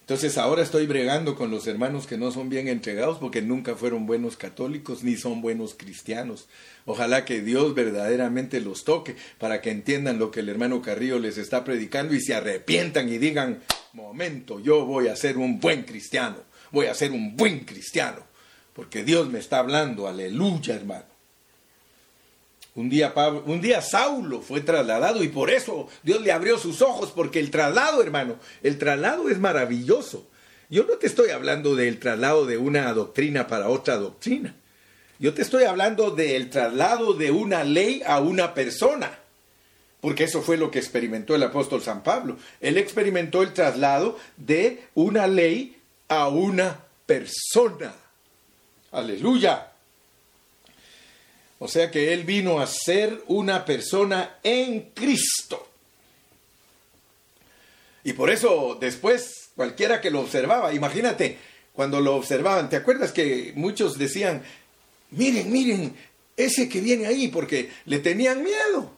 entonces 0.00 0.38
ahora 0.38 0.62
estoy 0.62 0.86
bregando 0.86 1.36
con 1.36 1.52
los 1.52 1.68
hermanos 1.68 2.08
que 2.08 2.18
no 2.18 2.32
son 2.32 2.48
bien 2.48 2.66
entregados 2.66 3.18
porque 3.18 3.42
nunca 3.42 3.76
fueron 3.76 4.06
buenos 4.06 4.36
católicos 4.36 5.04
ni 5.04 5.16
son 5.16 5.40
buenos 5.40 5.74
cristianos. 5.74 6.48
Ojalá 6.84 7.24
que 7.24 7.40
Dios 7.40 7.74
verdaderamente 7.74 8.60
los 8.60 8.82
toque 8.82 9.14
para 9.38 9.60
que 9.60 9.70
entiendan 9.70 10.18
lo 10.18 10.32
que 10.32 10.40
el 10.40 10.48
hermano 10.48 10.82
Carrillo 10.82 11.20
les 11.20 11.38
está 11.38 11.62
predicando 11.62 12.12
y 12.12 12.20
se 12.20 12.34
arrepientan 12.34 13.08
y 13.08 13.18
digan, 13.18 13.62
momento, 13.92 14.58
yo 14.58 14.84
voy 14.84 15.06
a 15.06 15.16
ser 15.16 15.38
un 15.38 15.60
buen 15.60 15.84
cristiano, 15.84 16.38
voy 16.72 16.86
a 16.86 16.94
ser 16.94 17.12
un 17.12 17.36
buen 17.36 17.60
cristiano, 17.60 18.20
porque 18.74 19.04
Dios 19.04 19.28
me 19.28 19.38
está 19.38 19.58
hablando, 19.58 20.08
aleluya 20.08 20.74
hermano. 20.74 21.15
Un 22.76 22.90
día, 22.90 23.14
un 23.46 23.62
día 23.62 23.80
Saulo 23.80 24.42
fue 24.42 24.60
trasladado 24.60 25.24
y 25.24 25.28
por 25.28 25.50
eso 25.50 25.88
Dios 26.02 26.20
le 26.20 26.30
abrió 26.30 26.58
sus 26.58 26.82
ojos, 26.82 27.10
porque 27.10 27.40
el 27.40 27.50
traslado, 27.50 28.02
hermano, 28.02 28.36
el 28.62 28.76
traslado 28.76 29.30
es 29.30 29.38
maravilloso. 29.38 30.28
Yo 30.68 30.84
no 30.84 30.94
te 30.94 31.06
estoy 31.06 31.30
hablando 31.30 31.74
del 31.74 31.98
traslado 31.98 32.44
de 32.44 32.58
una 32.58 32.92
doctrina 32.92 33.46
para 33.46 33.70
otra 33.70 33.96
doctrina. 33.96 34.54
Yo 35.18 35.32
te 35.32 35.40
estoy 35.40 35.64
hablando 35.64 36.10
del 36.10 36.50
traslado 36.50 37.14
de 37.14 37.30
una 37.30 37.64
ley 37.64 38.02
a 38.06 38.20
una 38.20 38.52
persona. 38.52 39.20
porque 40.02 40.24
eso 40.24 40.42
fue 40.42 40.56
lo 40.56 40.70
que 40.70 40.78
experimentó 40.78 41.34
el 41.34 41.42
apóstol 41.42 41.82
San 41.82 42.04
Pablo. 42.04 42.36
Él 42.60 42.76
experimentó 42.76 43.42
el 43.42 43.52
traslado 43.52 44.16
de 44.36 44.84
una 44.94 45.26
ley 45.26 45.78
a 46.08 46.28
una 46.28 46.78
persona. 47.06 47.92
Aleluya. 48.92 49.72
O 51.58 51.68
sea 51.68 51.90
que 51.90 52.12
él 52.12 52.24
vino 52.24 52.60
a 52.60 52.66
ser 52.66 53.22
una 53.28 53.64
persona 53.64 54.38
en 54.42 54.90
Cristo. 54.94 55.66
Y 58.04 58.12
por 58.12 58.30
eso 58.30 58.76
después 58.78 59.50
cualquiera 59.56 60.00
que 60.00 60.10
lo 60.10 60.20
observaba, 60.20 60.72
imagínate, 60.74 61.38
cuando 61.72 62.00
lo 62.00 62.14
observaban, 62.14 62.68
¿te 62.68 62.76
acuerdas 62.76 63.12
que 63.12 63.52
muchos 63.56 63.98
decían, 63.98 64.42
miren, 65.10 65.50
miren, 65.50 65.96
ese 66.36 66.68
que 66.68 66.80
viene 66.80 67.06
ahí, 67.06 67.28
porque 67.28 67.70
le 67.86 67.98
tenían 67.98 68.42
miedo? 68.42 68.90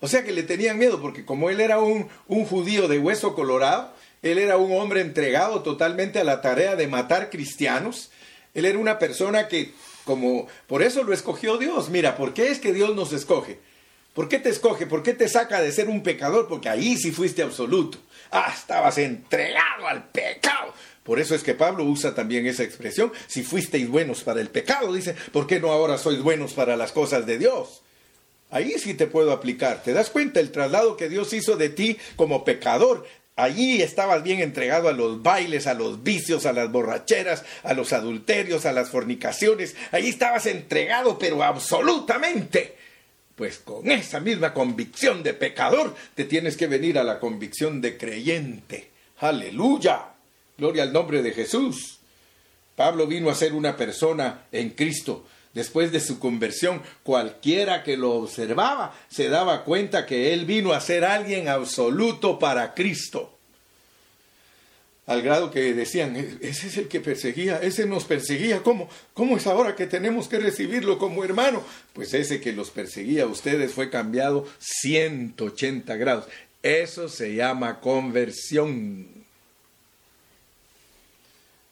O 0.00 0.08
sea 0.08 0.24
que 0.24 0.32
le 0.32 0.42
tenían 0.42 0.78
miedo, 0.78 1.00
porque 1.00 1.24
como 1.24 1.50
él 1.50 1.60
era 1.60 1.78
un, 1.78 2.08
un 2.26 2.44
judío 2.44 2.88
de 2.88 2.98
hueso 2.98 3.34
colorado, 3.34 3.92
él 4.22 4.38
era 4.38 4.56
un 4.56 4.72
hombre 4.72 5.00
entregado 5.00 5.62
totalmente 5.62 6.18
a 6.18 6.24
la 6.24 6.40
tarea 6.40 6.76
de 6.76 6.88
matar 6.88 7.30
cristianos, 7.30 8.10
él 8.54 8.64
era 8.64 8.78
una 8.78 8.98
persona 8.98 9.48
que, 9.48 9.72
como, 10.04 10.46
por 10.66 10.82
eso 10.82 11.02
lo 11.02 11.12
escogió 11.12 11.58
Dios. 11.58 11.90
Mira, 11.90 12.16
¿por 12.16 12.34
qué 12.34 12.50
es 12.50 12.58
que 12.58 12.72
Dios 12.72 12.94
nos 12.94 13.12
escoge? 13.12 13.58
¿Por 14.14 14.28
qué 14.28 14.38
te 14.38 14.50
escoge? 14.50 14.86
¿Por 14.86 15.02
qué 15.02 15.14
te 15.14 15.28
saca 15.28 15.60
de 15.60 15.72
ser 15.72 15.88
un 15.88 16.02
pecador? 16.02 16.48
Porque 16.48 16.68
ahí 16.68 16.96
sí 16.96 17.12
fuiste 17.12 17.42
absoluto. 17.42 17.98
Ah, 18.30 18.52
estabas 18.54 18.98
entregado 18.98 19.86
al 19.88 20.08
pecado. 20.08 20.74
Por 21.02 21.18
eso 21.18 21.34
es 21.34 21.42
que 21.42 21.54
Pablo 21.54 21.84
usa 21.84 22.14
también 22.14 22.46
esa 22.46 22.62
expresión. 22.62 23.10
Si 23.26 23.42
fuisteis 23.42 23.88
buenos 23.88 24.22
para 24.22 24.40
el 24.40 24.48
pecado, 24.48 24.92
dice, 24.92 25.16
¿por 25.32 25.46
qué 25.46 25.60
no 25.60 25.72
ahora 25.72 25.98
sois 25.98 26.20
buenos 26.20 26.52
para 26.52 26.76
las 26.76 26.92
cosas 26.92 27.26
de 27.26 27.38
Dios? 27.38 27.82
Ahí 28.50 28.78
sí 28.78 28.92
te 28.92 29.06
puedo 29.06 29.32
aplicar. 29.32 29.82
¿Te 29.82 29.94
das 29.94 30.10
cuenta 30.10 30.38
el 30.40 30.52
traslado 30.52 30.98
que 30.98 31.08
Dios 31.08 31.32
hizo 31.32 31.56
de 31.56 31.70
ti 31.70 31.96
como 32.16 32.44
pecador 32.44 33.06
Allí 33.42 33.82
estabas 33.82 34.22
bien 34.22 34.38
entregado 34.38 34.88
a 34.88 34.92
los 34.92 35.20
bailes, 35.20 35.66
a 35.66 35.74
los 35.74 36.04
vicios, 36.04 36.46
a 36.46 36.52
las 36.52 36.70
borracheras, 36.70 37.44
a 37.64 37.74
los 37.74 37.92
adulterios, 37.92 38.66
a 38.66 38.72
las 38.72 38.88
fornicaciones. 38.88 39.74
Allí 39.90 40.10
estabas 40.10 40.46
entregado, 40.46 41.18
pero 41.18 41.42
absolutamente. 41.42 42.76
Pues 43.34 43.58
con 43.58 43.90
esa 43.90 44.20
misma 44.20 44.54
convicción 44.54 45.24
de 45.24 45.34
pecador 45.34 45.96
te 46.14 46.24
tienes 46.24 46.56
que 46.56 46.68
venir 46.68 47.00
a 47.00 47.02
la 47.02 47.18
convicción 47.18 47.80
de 47.80 47.98
creyente. 47.98 48.90
Aleluya. 49.18 50.10
Gloria 50.56 50.84
al 50.84 50.92
nombre 50.92 51.20
de 51.20 51.32
Jesús. 51.32 51.98
Pablo 52.76 53.08
vino 53.08 53.28
a 53.28 53.34
ser 53.34 53.54
una 53.54 53.76
persona 53.76 54.44
en 54.52 54.70
Cristo. 54.70 55.26
Después 55.54 55.92
de 55.92 56.00
su 56.00 56.18
conversión, 56.18 56.82
cualquiera 57.02 57.82
que 57.82 57.96
lo 57.96 58.12
observaba 58.12 58.94
se 59.08 59.28
daba 59.28 59.64
cuenta 59.64 60.06
que 60.06 60.32
él 60.32 60.46
vino 60.46 60.72
a 60.72 60.80
ser 60.80 61.04
alguien 61.04 61.48
absoluto 61.48 62.38
para 62.38 62.72
Cristo. 62.74 63.38
Al 65.04 65.20
grado 65.20 65.50
que 65.50 65.74
decían, 65.74 66.16
e-, 66.16 66.38
ese 66.40 66.68
es 66.68 66.76
el 66.78 66.88
que 66.88 67.00
perseguía, 67.00 67.58
ese 67.60 67.86
nos 67.86 68.04
perseguía, 68.04 68.62
¿cómo, 68.62 68.88
¿cómo 69.12 69.36
es 69.36 69.46
ahora 69.46 69.76
que 69.76 69.86
tenemos 69.86 70.28
que 70.28 70.38
recibirlo 70.38 70.98
como 70.98 71.24
hermano? 71.24 71.62
Pues 71.92 72.14
ese 72.14 72.40
que 72.40 72.52
los 72.52 72.70
perseguía 72.70 73.24
a 73.24 73.26
ustedes 73.26 73.72
fue 73.72 73.90
cambiado 73.90 74.46
180 74.58 75.96
grados. 75.96 76.26
Eso 76.62 77.08
se 77.08 77.34
llama 77.34 77.80
conversión. 77.80 79.21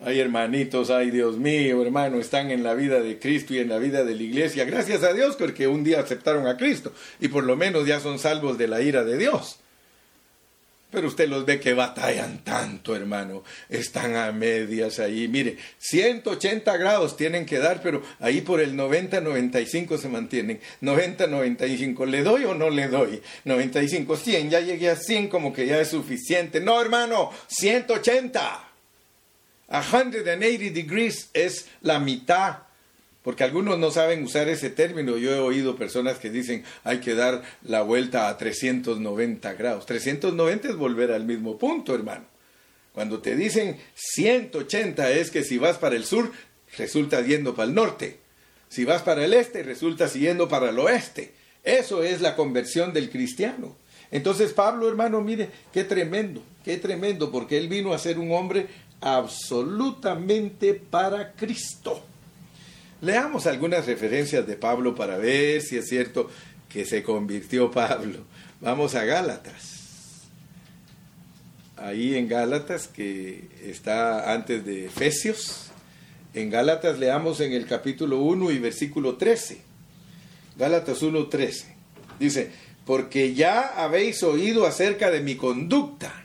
Ay, 0.02 0.18
hermanitos, 0.18 0.88
ay, 0.88 1.10
Dios 1.10 1.36
mío, 1.36 1.82
hermano, 1.82 2.18
están 2.18 2.50
en 2.50 2.62
la 2.62 2.72
vida 2.72 3.00
de 3.00 3.18
Cristo 3.18 3.52
y 3.52 3.58
en 3.58 3.68
la 3.68 3.78
vida 3.78 4.02
de 4.02 4.14
la 4.14 4.22
iglesia. 4.22 4.64
Gracias 4.64 5.02
a 5.02 5.12
Dios 5.12 5.36
porque 5.36 5.68
un 5.68 5.84
día 5.84 6.00
aceptaron 6.00 6.46
a 6.46 6.56
Cristo 6.56 6.94
y 7.20 7.28
por 7.28 7.44
lo 7.44 7.54
menos 7.54 7.86
ya 7.86 8.00
son 8.00 8.18
salvos 8.18 8.56
de 8.56 8.66
la 8.66 8.80
ira 8.80 9.04
de 9.04 9.18
Dios. 9.18 9.58
Pero 10.90 11.06
usted 11.06 11.28
los 11.28 11.44
ve 11.44 11.60
que 11.60 11.74
batallan 11.74 12.42
tanto, 12.42 12.96
hermano. 12.96 13.44
Están 13.68 14.16
a 14.16 14.32
medias 14.32 14.98
ahí. 14.98 15.28
Mire, 15.28 15.56
180 15.78 16.76
grados 16.78 17.16
tienen 17.16 17.46
que 17.46 17.58
dar, 17.58 17.80
pero 17.82 18.02
ahí 18.18 18.40
por 18.40 18.60
el 18.60 18.74
90-95 18.74 19.98
se 19.98 20.08
mantienen. 20.08 20.60
90-95, 20.80 22.06
¿le 22.06 22.22
doy 22.22 22.44
o 22.44 22.54
no 22.54 22.70
le 22.70 22.88
doy? 22.88 23.22
95, 23.44 24.16
100, 24.16 24.50
ya 24.50 24.60
llegué 24.60 24.88
a 24.90 24.96
100 24.96 25.28
como 25.28 25.52
que 25.52 25.66
ya 25.66 25.78
es 25.78 25.88
suficiente. 25.88 26.60
No, 26.60 26.80
hermano, 26.80 27.30
180. 27.48 28.69
180 29.70 30.74
degrees 30.74 31.30
es 31.32 31.68
la 31.80 32.00
mitad, 32.00 32.58
porque 33.22 33.44
algunos 33.44 33.78
no 33.78 33.90
saben 33.90 34.24
usar 34.24 34.48
ese 34.48 34.70
término. 34.70 35.16
Yo 35.16 35.32
he 35.32 35.38
oído 35.38 35.76
personas 35.76 36.18
que 36.18 36.30
dicen 36.30 36.64
hay 36.82 36.98
que 36.98 37.14
dar 37.14 37.42
la 37.62 37.82
vuelta 37.82 38.28
a 38.28 38.36
390 38.36 39.52
grados. 39.54 39.86
390 39.86 40.68
es 40.68 40.76
volver 40.76 41.12
al 41.12 41.24
mismo 41.24 41.58
punto, 41.58 41.94
hermano. 41.94 42.24
Cuando 42.92 43.20
te 43.20 43.36
dicen 43.36 43.78
180 43.94 45.10
es 45.12 45.30
que 45.30 45.44
si 45.44 45.58
vas 45.58 45.78
para 45.78 45.94
el 45.94 46.04
sur, 46.04 46.32
resulta 46.76 47.20
yendo 47.20 47.54
para 47.54 47.68
el 47.68 47.74
norte. 47.74 48.18
Si 48.68 48.84
vas 48.84 49.02
para 49.02 49.24
el 49.24 49.34
este, 49.34 49.62
resulta 49.62 50.08
yendo 50.08 50.48
para 50.48 50.70
el 50.70 50.78
oeste. 50.78 51.32
Eso 51.62 52.02
es 52.02 52.20
la 52.20 52.34
conversión 52.34 52.92
del 52.92 53.10
cristiano. 53.10 53.76
Entonces 54.10 54.52
Pablo, 54.52 54.88
hermano, 54.88 55.20
mire, 55.20 55.48
qué 55.72 55.84
tremendo, 55.84 56.42
qué 56.64 56.78
tremendo, 56.78 57.30
porque 57.30 57.58
él 57.58 57.68
vino 57.68 57.92
a 57.92 57.98
ser 57.98 58.18
un 58.18 58.32
hombre 58.32 58.66
absolutamente 59.00 60.74
para 60.74 61.32
Cristo. 61.32 62.04
Leamos 63.00 63.46
algunas 63.46 63.86
referencias 63.86 64.46
de 64.46 64.56
Pablo 64.56 64.94
para 64.94 65.16
ver 65.16 65.62
si 65.62 65.78
es 65.78 65.88
cierto 65.88 66.30
que 66.68 66.84
se 66.84 67.02
convirtió 67.02 67.70
Pablo. 67.70 68.18
Vamos 68.60 68.94
a 68.94 69.04
Gálatas. 69.04 69.78
Ahí 71.76 72.14
en 72.14 72.28
Gálatas, 72.28 72.88
que 72.88 73.48
está 73.64 74.34
antes 74.34 74.66
de 74.66 74.86
Efesios. 74.86 75.70
En 76.34 76.50
Gálatas 76.50 76.98
leamos 76.98 77.40
en 77.40 77.54
el 77.54 77.66
capítulo 77.66 78.18
1 78.18 78.50
y 78.50 78.58
versículo 78.58 79.16
13. 79.16 79.62
Gálatas 80.58 81.00
1, 81.00 81.26
13. 81.26 81.74
Dice, 82.18 82.50
porque 82.84 83.34
ya 83.34 83.60
habéis 83.82 84.22
oído 84.22 84.66
acerca 84.66 85.10
de 85.10 85.20
mi 85.20 85.36
conducta 85.36 86.24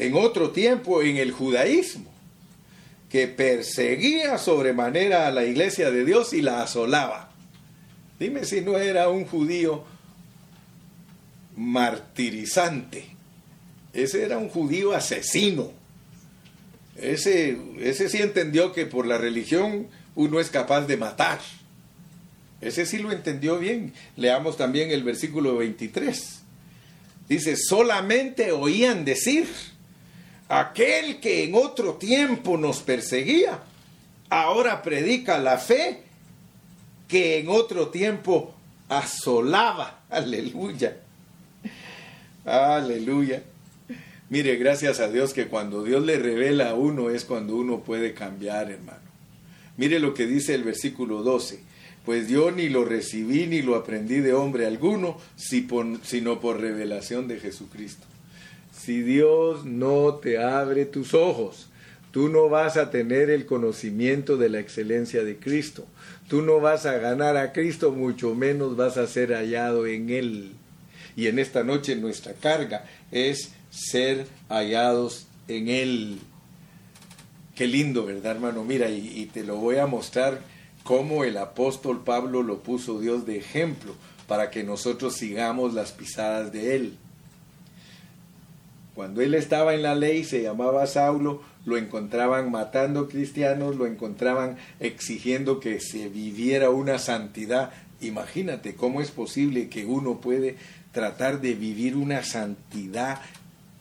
en 0.00 0.14
otro 0.14 0.50
tiempo 0.50 1.02
en 1.02 1.18
el 1.18 1.30
judaísmo, 1.30 2.10
que 3.10 3.28
perseguía 3.28 4.38
sobremanera 4.38 5.26
a 5.26 5.30
la 5.30 5.44
iglesia 5.44 5.90
de 5.90 6.06
Dios 6.06 6.32
y 6.32 6.40
la 6.40 6.62
asolaba. 6.62 7.30
Dime 8.18 8.46
si 8.46 8.62
no 8.62 8.78
era 8.78 9.10
un 9.10 9.26
judío 9.26 9.84
martirizante. 11.54 13.04
Ese 13.92 14.24
era 14.24 14.38
un 14.38 14.48
judío 14.48 14.94
asesino. 14.94 15.70
Ese, 16.96 17.58
ese 17.80 18.08
sí 18.08 18.22
entendió 18.22 18.72
que 18.72 18.86
por 18.86 19.06
la 19.06 19.18
religión 19.18 19.88
uno 20.14 20.40
es 20.40 20.48
capaz 20.48 20.86
de 20.86 20.96
matar. 20.96 21.40
Ese 22.62 22.86
sí 22.86 22.98
lo 23.00 23.12
entendió 23.12 23.58
bien. 23.58 23.92
Leamos 24.16 24.56
también 24.56 24.92
el 24.92 25.02
versículo 25.02 25.58
23. 25.58 26.40
Dice, 27.28 27.56
solamente 27.56 28.52
oían 28.52 29.04
decir 29.04 29.46
aquel 30.50 31.20
que 31.20 31.44
en 31.44 31.54
otro 31.54 31.94
tiempo 31.94 32.58
nos 32.58 32.80
perseguía, 32.80 33.60
ahora 34.28 34.82
predica 34.82 35.38
la 35.38 35.58
fe 35.58 36.02
que 37.06 37.38
en 37.38 37.48
otro 37.48 37.88
tiempo 37.88 38.52
asolaba. 38.88 40.00
Aleluya. 40.10 40.96
Aleluya. 42.44 43.44
Mire, 44.28 44.56
gracias 44.56 44.98
a 44.98 45.08
Dios 45.08 45.32
que 45.32 45.46
cuando 45.46 45.84
Dios 45.84 46.04
le 46.04 46.18
revela 46.18 46.70
a 46.70 46.74
uno 46.74 47.10
es 47.10 47.24
cuando 47.24 47.56
uno 47.56 47.80
puede 47.80 48.12
cambiar, 48.12 48.72
hermano. 48.72 48.98
Mire 49.76 50.00
lo 50.00 50.14
que 50.14 50.26
dice 50.26 50.54
el 50.54 50.64
versículo 50.64 51.22
12. 51.22 51.60
Pues 52.04 52.28
yo 52.28 52.50
ni 52.50 52.68
lo 52.68 52.84
recibí 52.84 53.46
ni 53.46 53.62
lo 53.62 53.76
aprendí 53.76 54.18
de 54.18 54.32
hombre 54.32 54.66
alguno, 54.66 55.16
sino 55.36 56.40
por 56.40 56.60
revelación 56.60 57.28
de 57.28 57.38
Jesucristo. 57.38 58.09
Si 58.82 59.02
Dios 59.02 59.66
no 59.66 60.14
te 60.14 60.38
abre 60.38 60.86
tus 60.86 61.12
ojos, 61.12 61.66
tú 62.12 62.30
no 62.30 62.48
vas 62.48 62.78
a 62.78 62.90
tener 62.90 63.28
el 63.28 63.44
conocimiento 63.44 64.38
de 64.38 64.48
la 64.48 64.58
excelencia 64.58 65.22
de 65.22 65.36
Cristo. 65.36 65.86
Tú 66.28 66.40
no 66.40 66.60
vas 66.60 66.86
a 66.86 66.96
ganar 66.96 67.36
a 67.36 67.52
Cristo, 67.52 67.92
mucho 67.92 68.34
menos 68.34 68.76
vas 68.76 68.96
a 68.96 69.06
ser 69.06 69.34
hallado 69.34 69.86
en 69.86 70.08
Él. 70.08 70.52
Y 71.14 71.26
en 71.26 71.38
esta 71.38 71.62
noche 71.62 71.94
nuestra 71.94 72.32
carga 72.32 72.86
es 73.12 73.52
ser 73.68 74.26
hallados 74.48 75.26
en 75.46 75.68
Él. 75.68 76.18
Qué 77.54 77.66
lindo, 77.66 78.06
¿verdad, 78.06 78.32
hermano? 78.36 78.64
Mira, 78.64 78.88
y, 78.88 79.12
y 79.14 79.26
te 79.26 79.44
lo 79.44 79.56
voy 79.56 79.76
a 79.76 79.86
mostrar 79.86 80.40
cómo 80.84 81.24
el 81.24 81.36
apóstol 81.36 82.02
Pablo 82.02 82.42
lo 82.42 82.60
puso 82.60 82.98
Dios 82.98 83.26
de 83.26 83.36
ejemplo 83.36 83.94
para 84.26 84.50
que 84.50 84.64
nosotros 84.64 85.16
sigamos 85.16 85.74
las 85.74 85.92
pisadas 85.92 86.50
de 86.50 86.76
Él. 86.76 86.96
Cuando 89.00 89.22
él 89.22 89.32
estaba 89.32 89.72
en 89.72 89.82
la 89.82 89.94
ley, 89.94 90.24
se 90.24 90.42
llamaba 90.42 90.86
Saulo, 90.86 91.40
lo 91.64 91.78
encontraban 91.78 92.50
matando 92.50 93.08
cristianos, 93.08 93.76
lo 93.76 93.86
encontraban 93.86 94.58
exigiendo 94.78 95.58
que 95.58 95.80
se 95.80 96.10
viviera 96.10 96.68
una 96.68 96.98
santidad. 96.98 97.70
Imagínate 98.02 98.74
cómo 98.74 99.00
es 99.00 99.10
posible 99.10 99.70
que 99.70 99.86
uno 99.86 100.20
puede 100.20 100.56
tratar 100.92 101.40
de 101.40 101.54
vivir 101.54 101.96
una 101.96 102.22
santidad, 102.22 103.22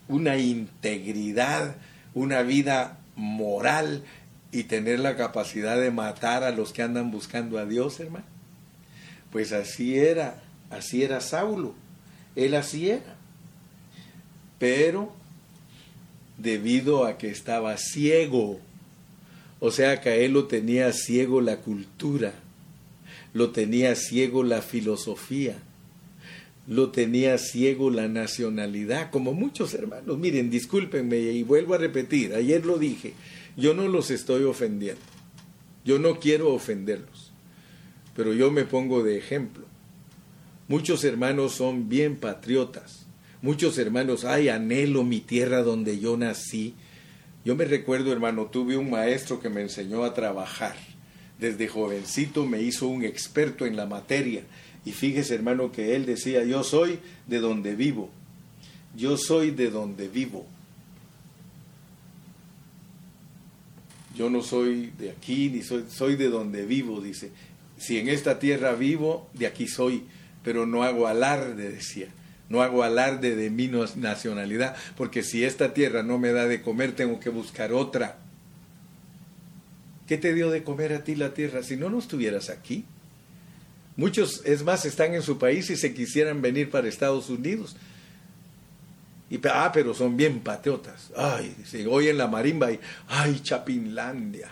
una 0.07 0.37
integridad, 0.37 1.75
una 2.13 2.41
vida 2.41 2.99
moral 3.17 4.05
y 4.53 4.63
tener 4.63 5.01
la 5.01 5.17
capacidad 5.17 5.77
de 5.77 5.91
matar 5.91 6.45
a 6.45 6.51
los 6.51 6.71
que 6.71 6.81
andan 6.81 7.11
buscando 7.11 7.59
a 7.59 7.65
Dios, 7.65 7.99
hermano. 7.99 8.25
Pues 9.33 9.51
así 9.51 9.97
era, 9.99 10.41
así 10.69 11.03
era 11.03 11.19
Saulo. 11.19 11.73
Él 12.37 12.55
así 12.55 12.89
era. 12.89 13.18
Pero 14.59 15.11
debido 16.37 17.05
a 17.05 17.17
que 17.17 17.29
estaba 17.29 17.77
ciego, 17.77 18.59
o 19.59 19.71
sea 19.71 20.01
que 20.01 20.09
a 20.09 20.15
él 20.15 20.33
lo 20.33 20.45
tenía 20.45 20.91
ciego 20.93 21.41
la 21.41 21.57
cultura, 21.57 22.33
lo 23.33 23.51
tenía 23.51 23.95
ciego 23.95 24.43
la 24.43 24.61
filosofía, 24.61 25.57
lo 26.67 26.91
tenía 26.91 27.37
ciego 27.37 27.89
la 27.89 28.07
nacionalidad, 28.07 29.11
como 29.11 29.33
muchos 29.33 29.73
hermanos. 29.73 30.17
Miren, 30.17 30.49
discúlpenme 30.49 31.19
y 31.19 31.43
vuelvo 31.43 31.73
a 31.73 31.77
repetir, 31.79 32.33
ayer 32.33 32.65
lo 32.65 32.77
dije, 32.77 33.13
yo 33.57 33.73
no 33.73 33.87
los 33.87 34.11
estoy 34.11 34.43
ofendiendo, 34.43 35.01
yo 35.83 35.99
no 35.99 36.19
quiero 36.19 36.53
ofenderlos, 36.53 37.31
pero 38.15 38.33
yo 38.33 38.51
me 38.51 38.65
pongo 38.65 39.03
de 39.03 39.17
ejemplo. 39.17 39.65
Muchos 40.67 41.03
hermanos 41.03 41.53
son 41.53 41.89
bien 41.89 42.15
patriotas, 42.15 43.07
muchos 43.41 43.77
hermanos, 43.77 44.25
ay, 44.25 44.49
anhelo 44.49 45.03
mi 45.03 45.19
tierra 45.19 45.63
donde 45.63 45.99
yo 45.99 46.17
nací. 46.17 46.73
Yo 47.45 47.55
me 47.55 47.65
recuerdo, 47.65 48.11
hermano, 48.11 48.45
tuve 48.47 48.77
un 48.77 48.89
maestro 48.89 49.39
que 49.39 49.49
me 49.49 49.61
enseñó 49.61 50.03
a 50.03 50.13
trabajar 50.13 50.75
desde 51.39 51.69
jovencito 51.69 52.45
me 52.45 52.61
hizo 52.61 52.87
un 52.87 53.03
experto 53.03 53.65
en 53.65 53.75
la 53.75 53.85
materia. 53.85 54.43
Y 54.85 54.91
fíjese, 54.91 55.35
hermano, 55.35 55.71
que 55.71 55.95
él 55.95 56.05
decía, 56.05 56.43
yo 56.43 56.63
soy 56.63 56.99
de 57.27 57.39
donde 57.39 57.75
vivo. 57.75 58.09
Yo 58.95 59.17
soy 59.17 59.51
de 59.51 59.69
donde 59.69 60.09
vivo. 60.09 60.45
Yo 64.15 64.29
no 64.29 64.41
soy 64.41 64.91
de 64.99 65.11
aquí, 65.11 65.49
ni 65.49 65.63
soy, 65.63 65.85
soy 65.89 66.17
de 66.17 66.29
donde 66.29 66.65
vivo, 66.65 66.99
dice. 66.99 67.31
Si 67.77 67.97
en 67.97 68.09
esta 68.09 68.39
tierra 68.39 68.73
vivo, 68.73 69.29
de 69.33 69.47
aquí 69.47 69.67
soy, 69.67 70.03
pero 70.43 70.65
no 70.65 70.83
hago 70.83 71.07
alarde, 71.07 71.71
decía. 71.71 72.09
No 72.49 72.63
hago 72.63 72.83
alarde 72.83 73.35
de 73.35 73.49
mi 73.51 73.67
nacionalidad, 73.67 74.75
porque 74.97 75.23
si 75.23 75.43
esta 75.43 75.73
tierra 75.73 76.01
no 76.01 76.17
me 76.17 76.31
da 76.31 76.47
de 76.47 76.61
comer, 76.61 76.93
tengo 76.93 77.19
que 77.19 77.29
buscar 77.29 77.71
otra. 77.71 78.17
¿Qué 80.07 80.17
te 80.17 80.33
dio 80.33 80.49
de 80.49 80.63
comer 80.63 80.93
a 80.93 81.03
ti 81.03 81.15
la 81.15 81.35
tierra 81.35 81.61
si 81.61 81.77
no 81.77 81.89
no 81.89 81.99
estuvieras 81.99 82.49
aquí? 82.49 82.85
Muchos, 83.95 84.41
es 84.45 84.63
más, 84.63 84.85
están 84.85 85.13
en 85.13 85.21
su 85.21 85.37
país 85.37 85.69
y 85.69 85.75
se 85.75 85.93
quisieran 85.93 86.41
venir 86.41 86.71
para 86.71 86.87
Estados 86.87 87.29
Unidos. 87.29 87.75
Y, 89.29 89.39
ah, 89.47 89.69
pero 89.71 89.93
son 89.93 90.17
bien 90.17 90.39
patriotas. 90.39 91.11
Ay, 91.15 91.55
si 91.65 91.85
oyen 91.85 92.17
la 92.17 92.27
marimba 92.27 92.71
y, 92.71 92.79
ay, 93.07 93.41
Chapinlandia. 93.43 94.49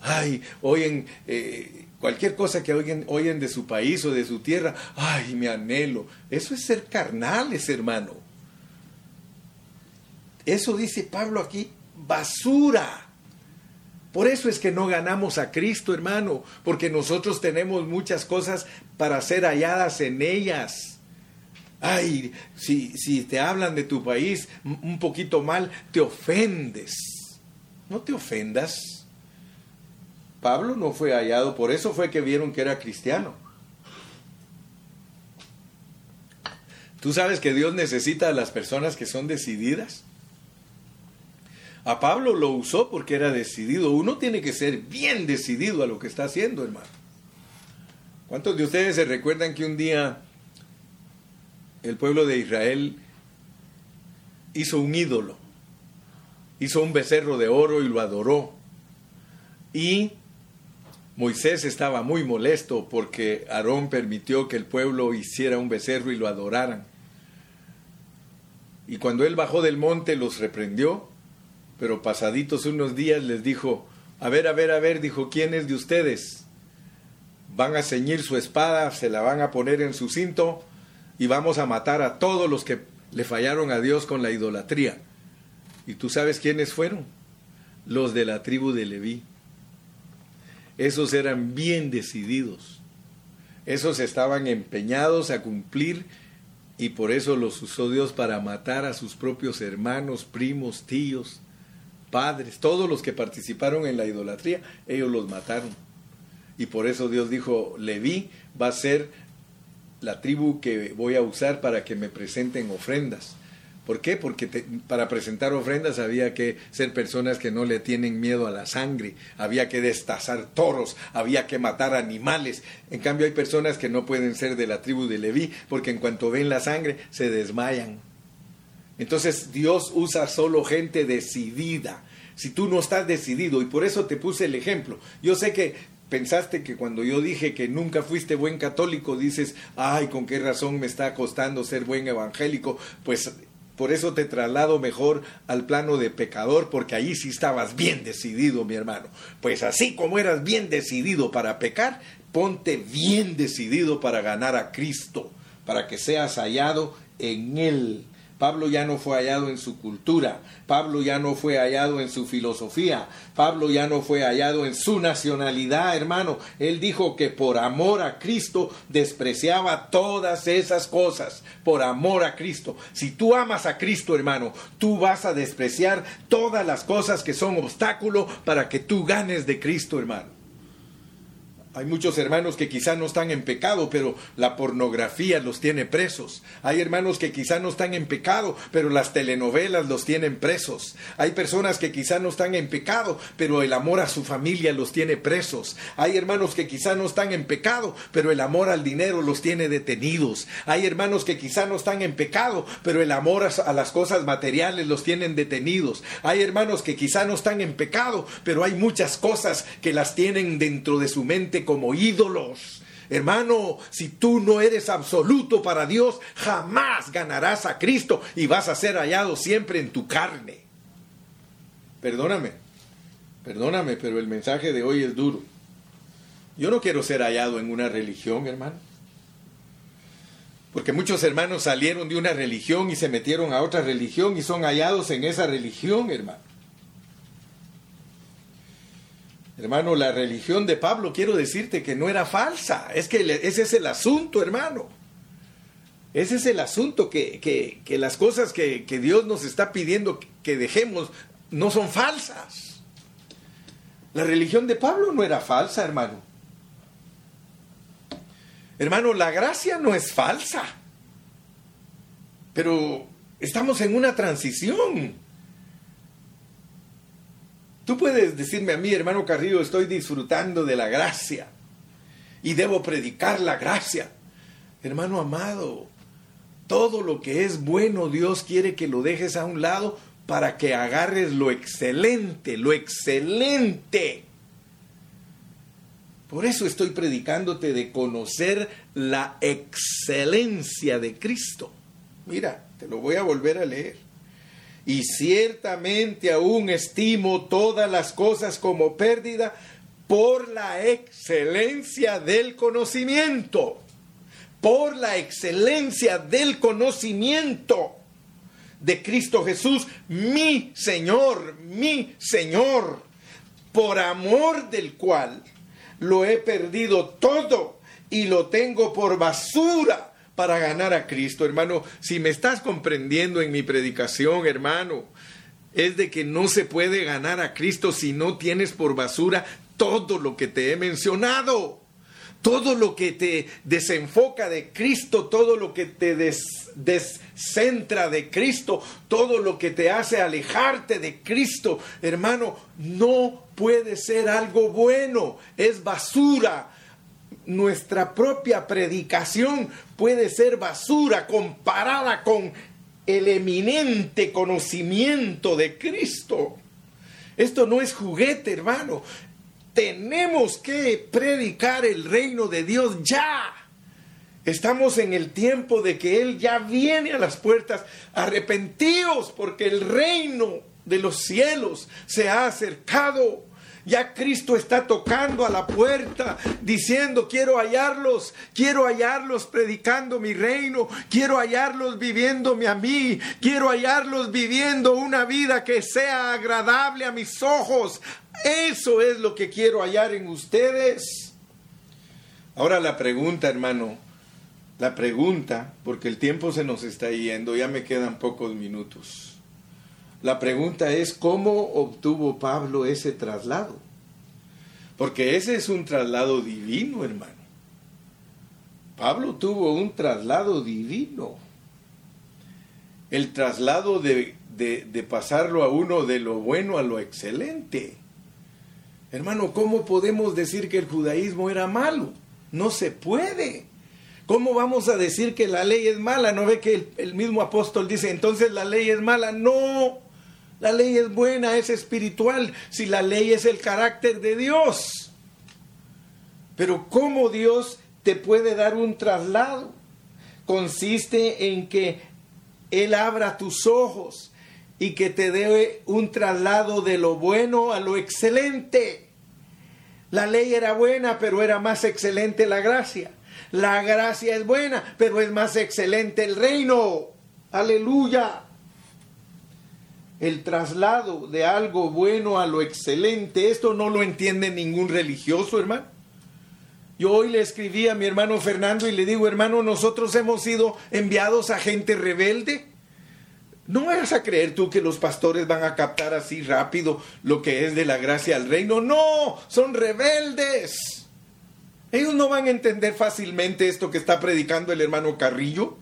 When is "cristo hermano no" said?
341.22-343.46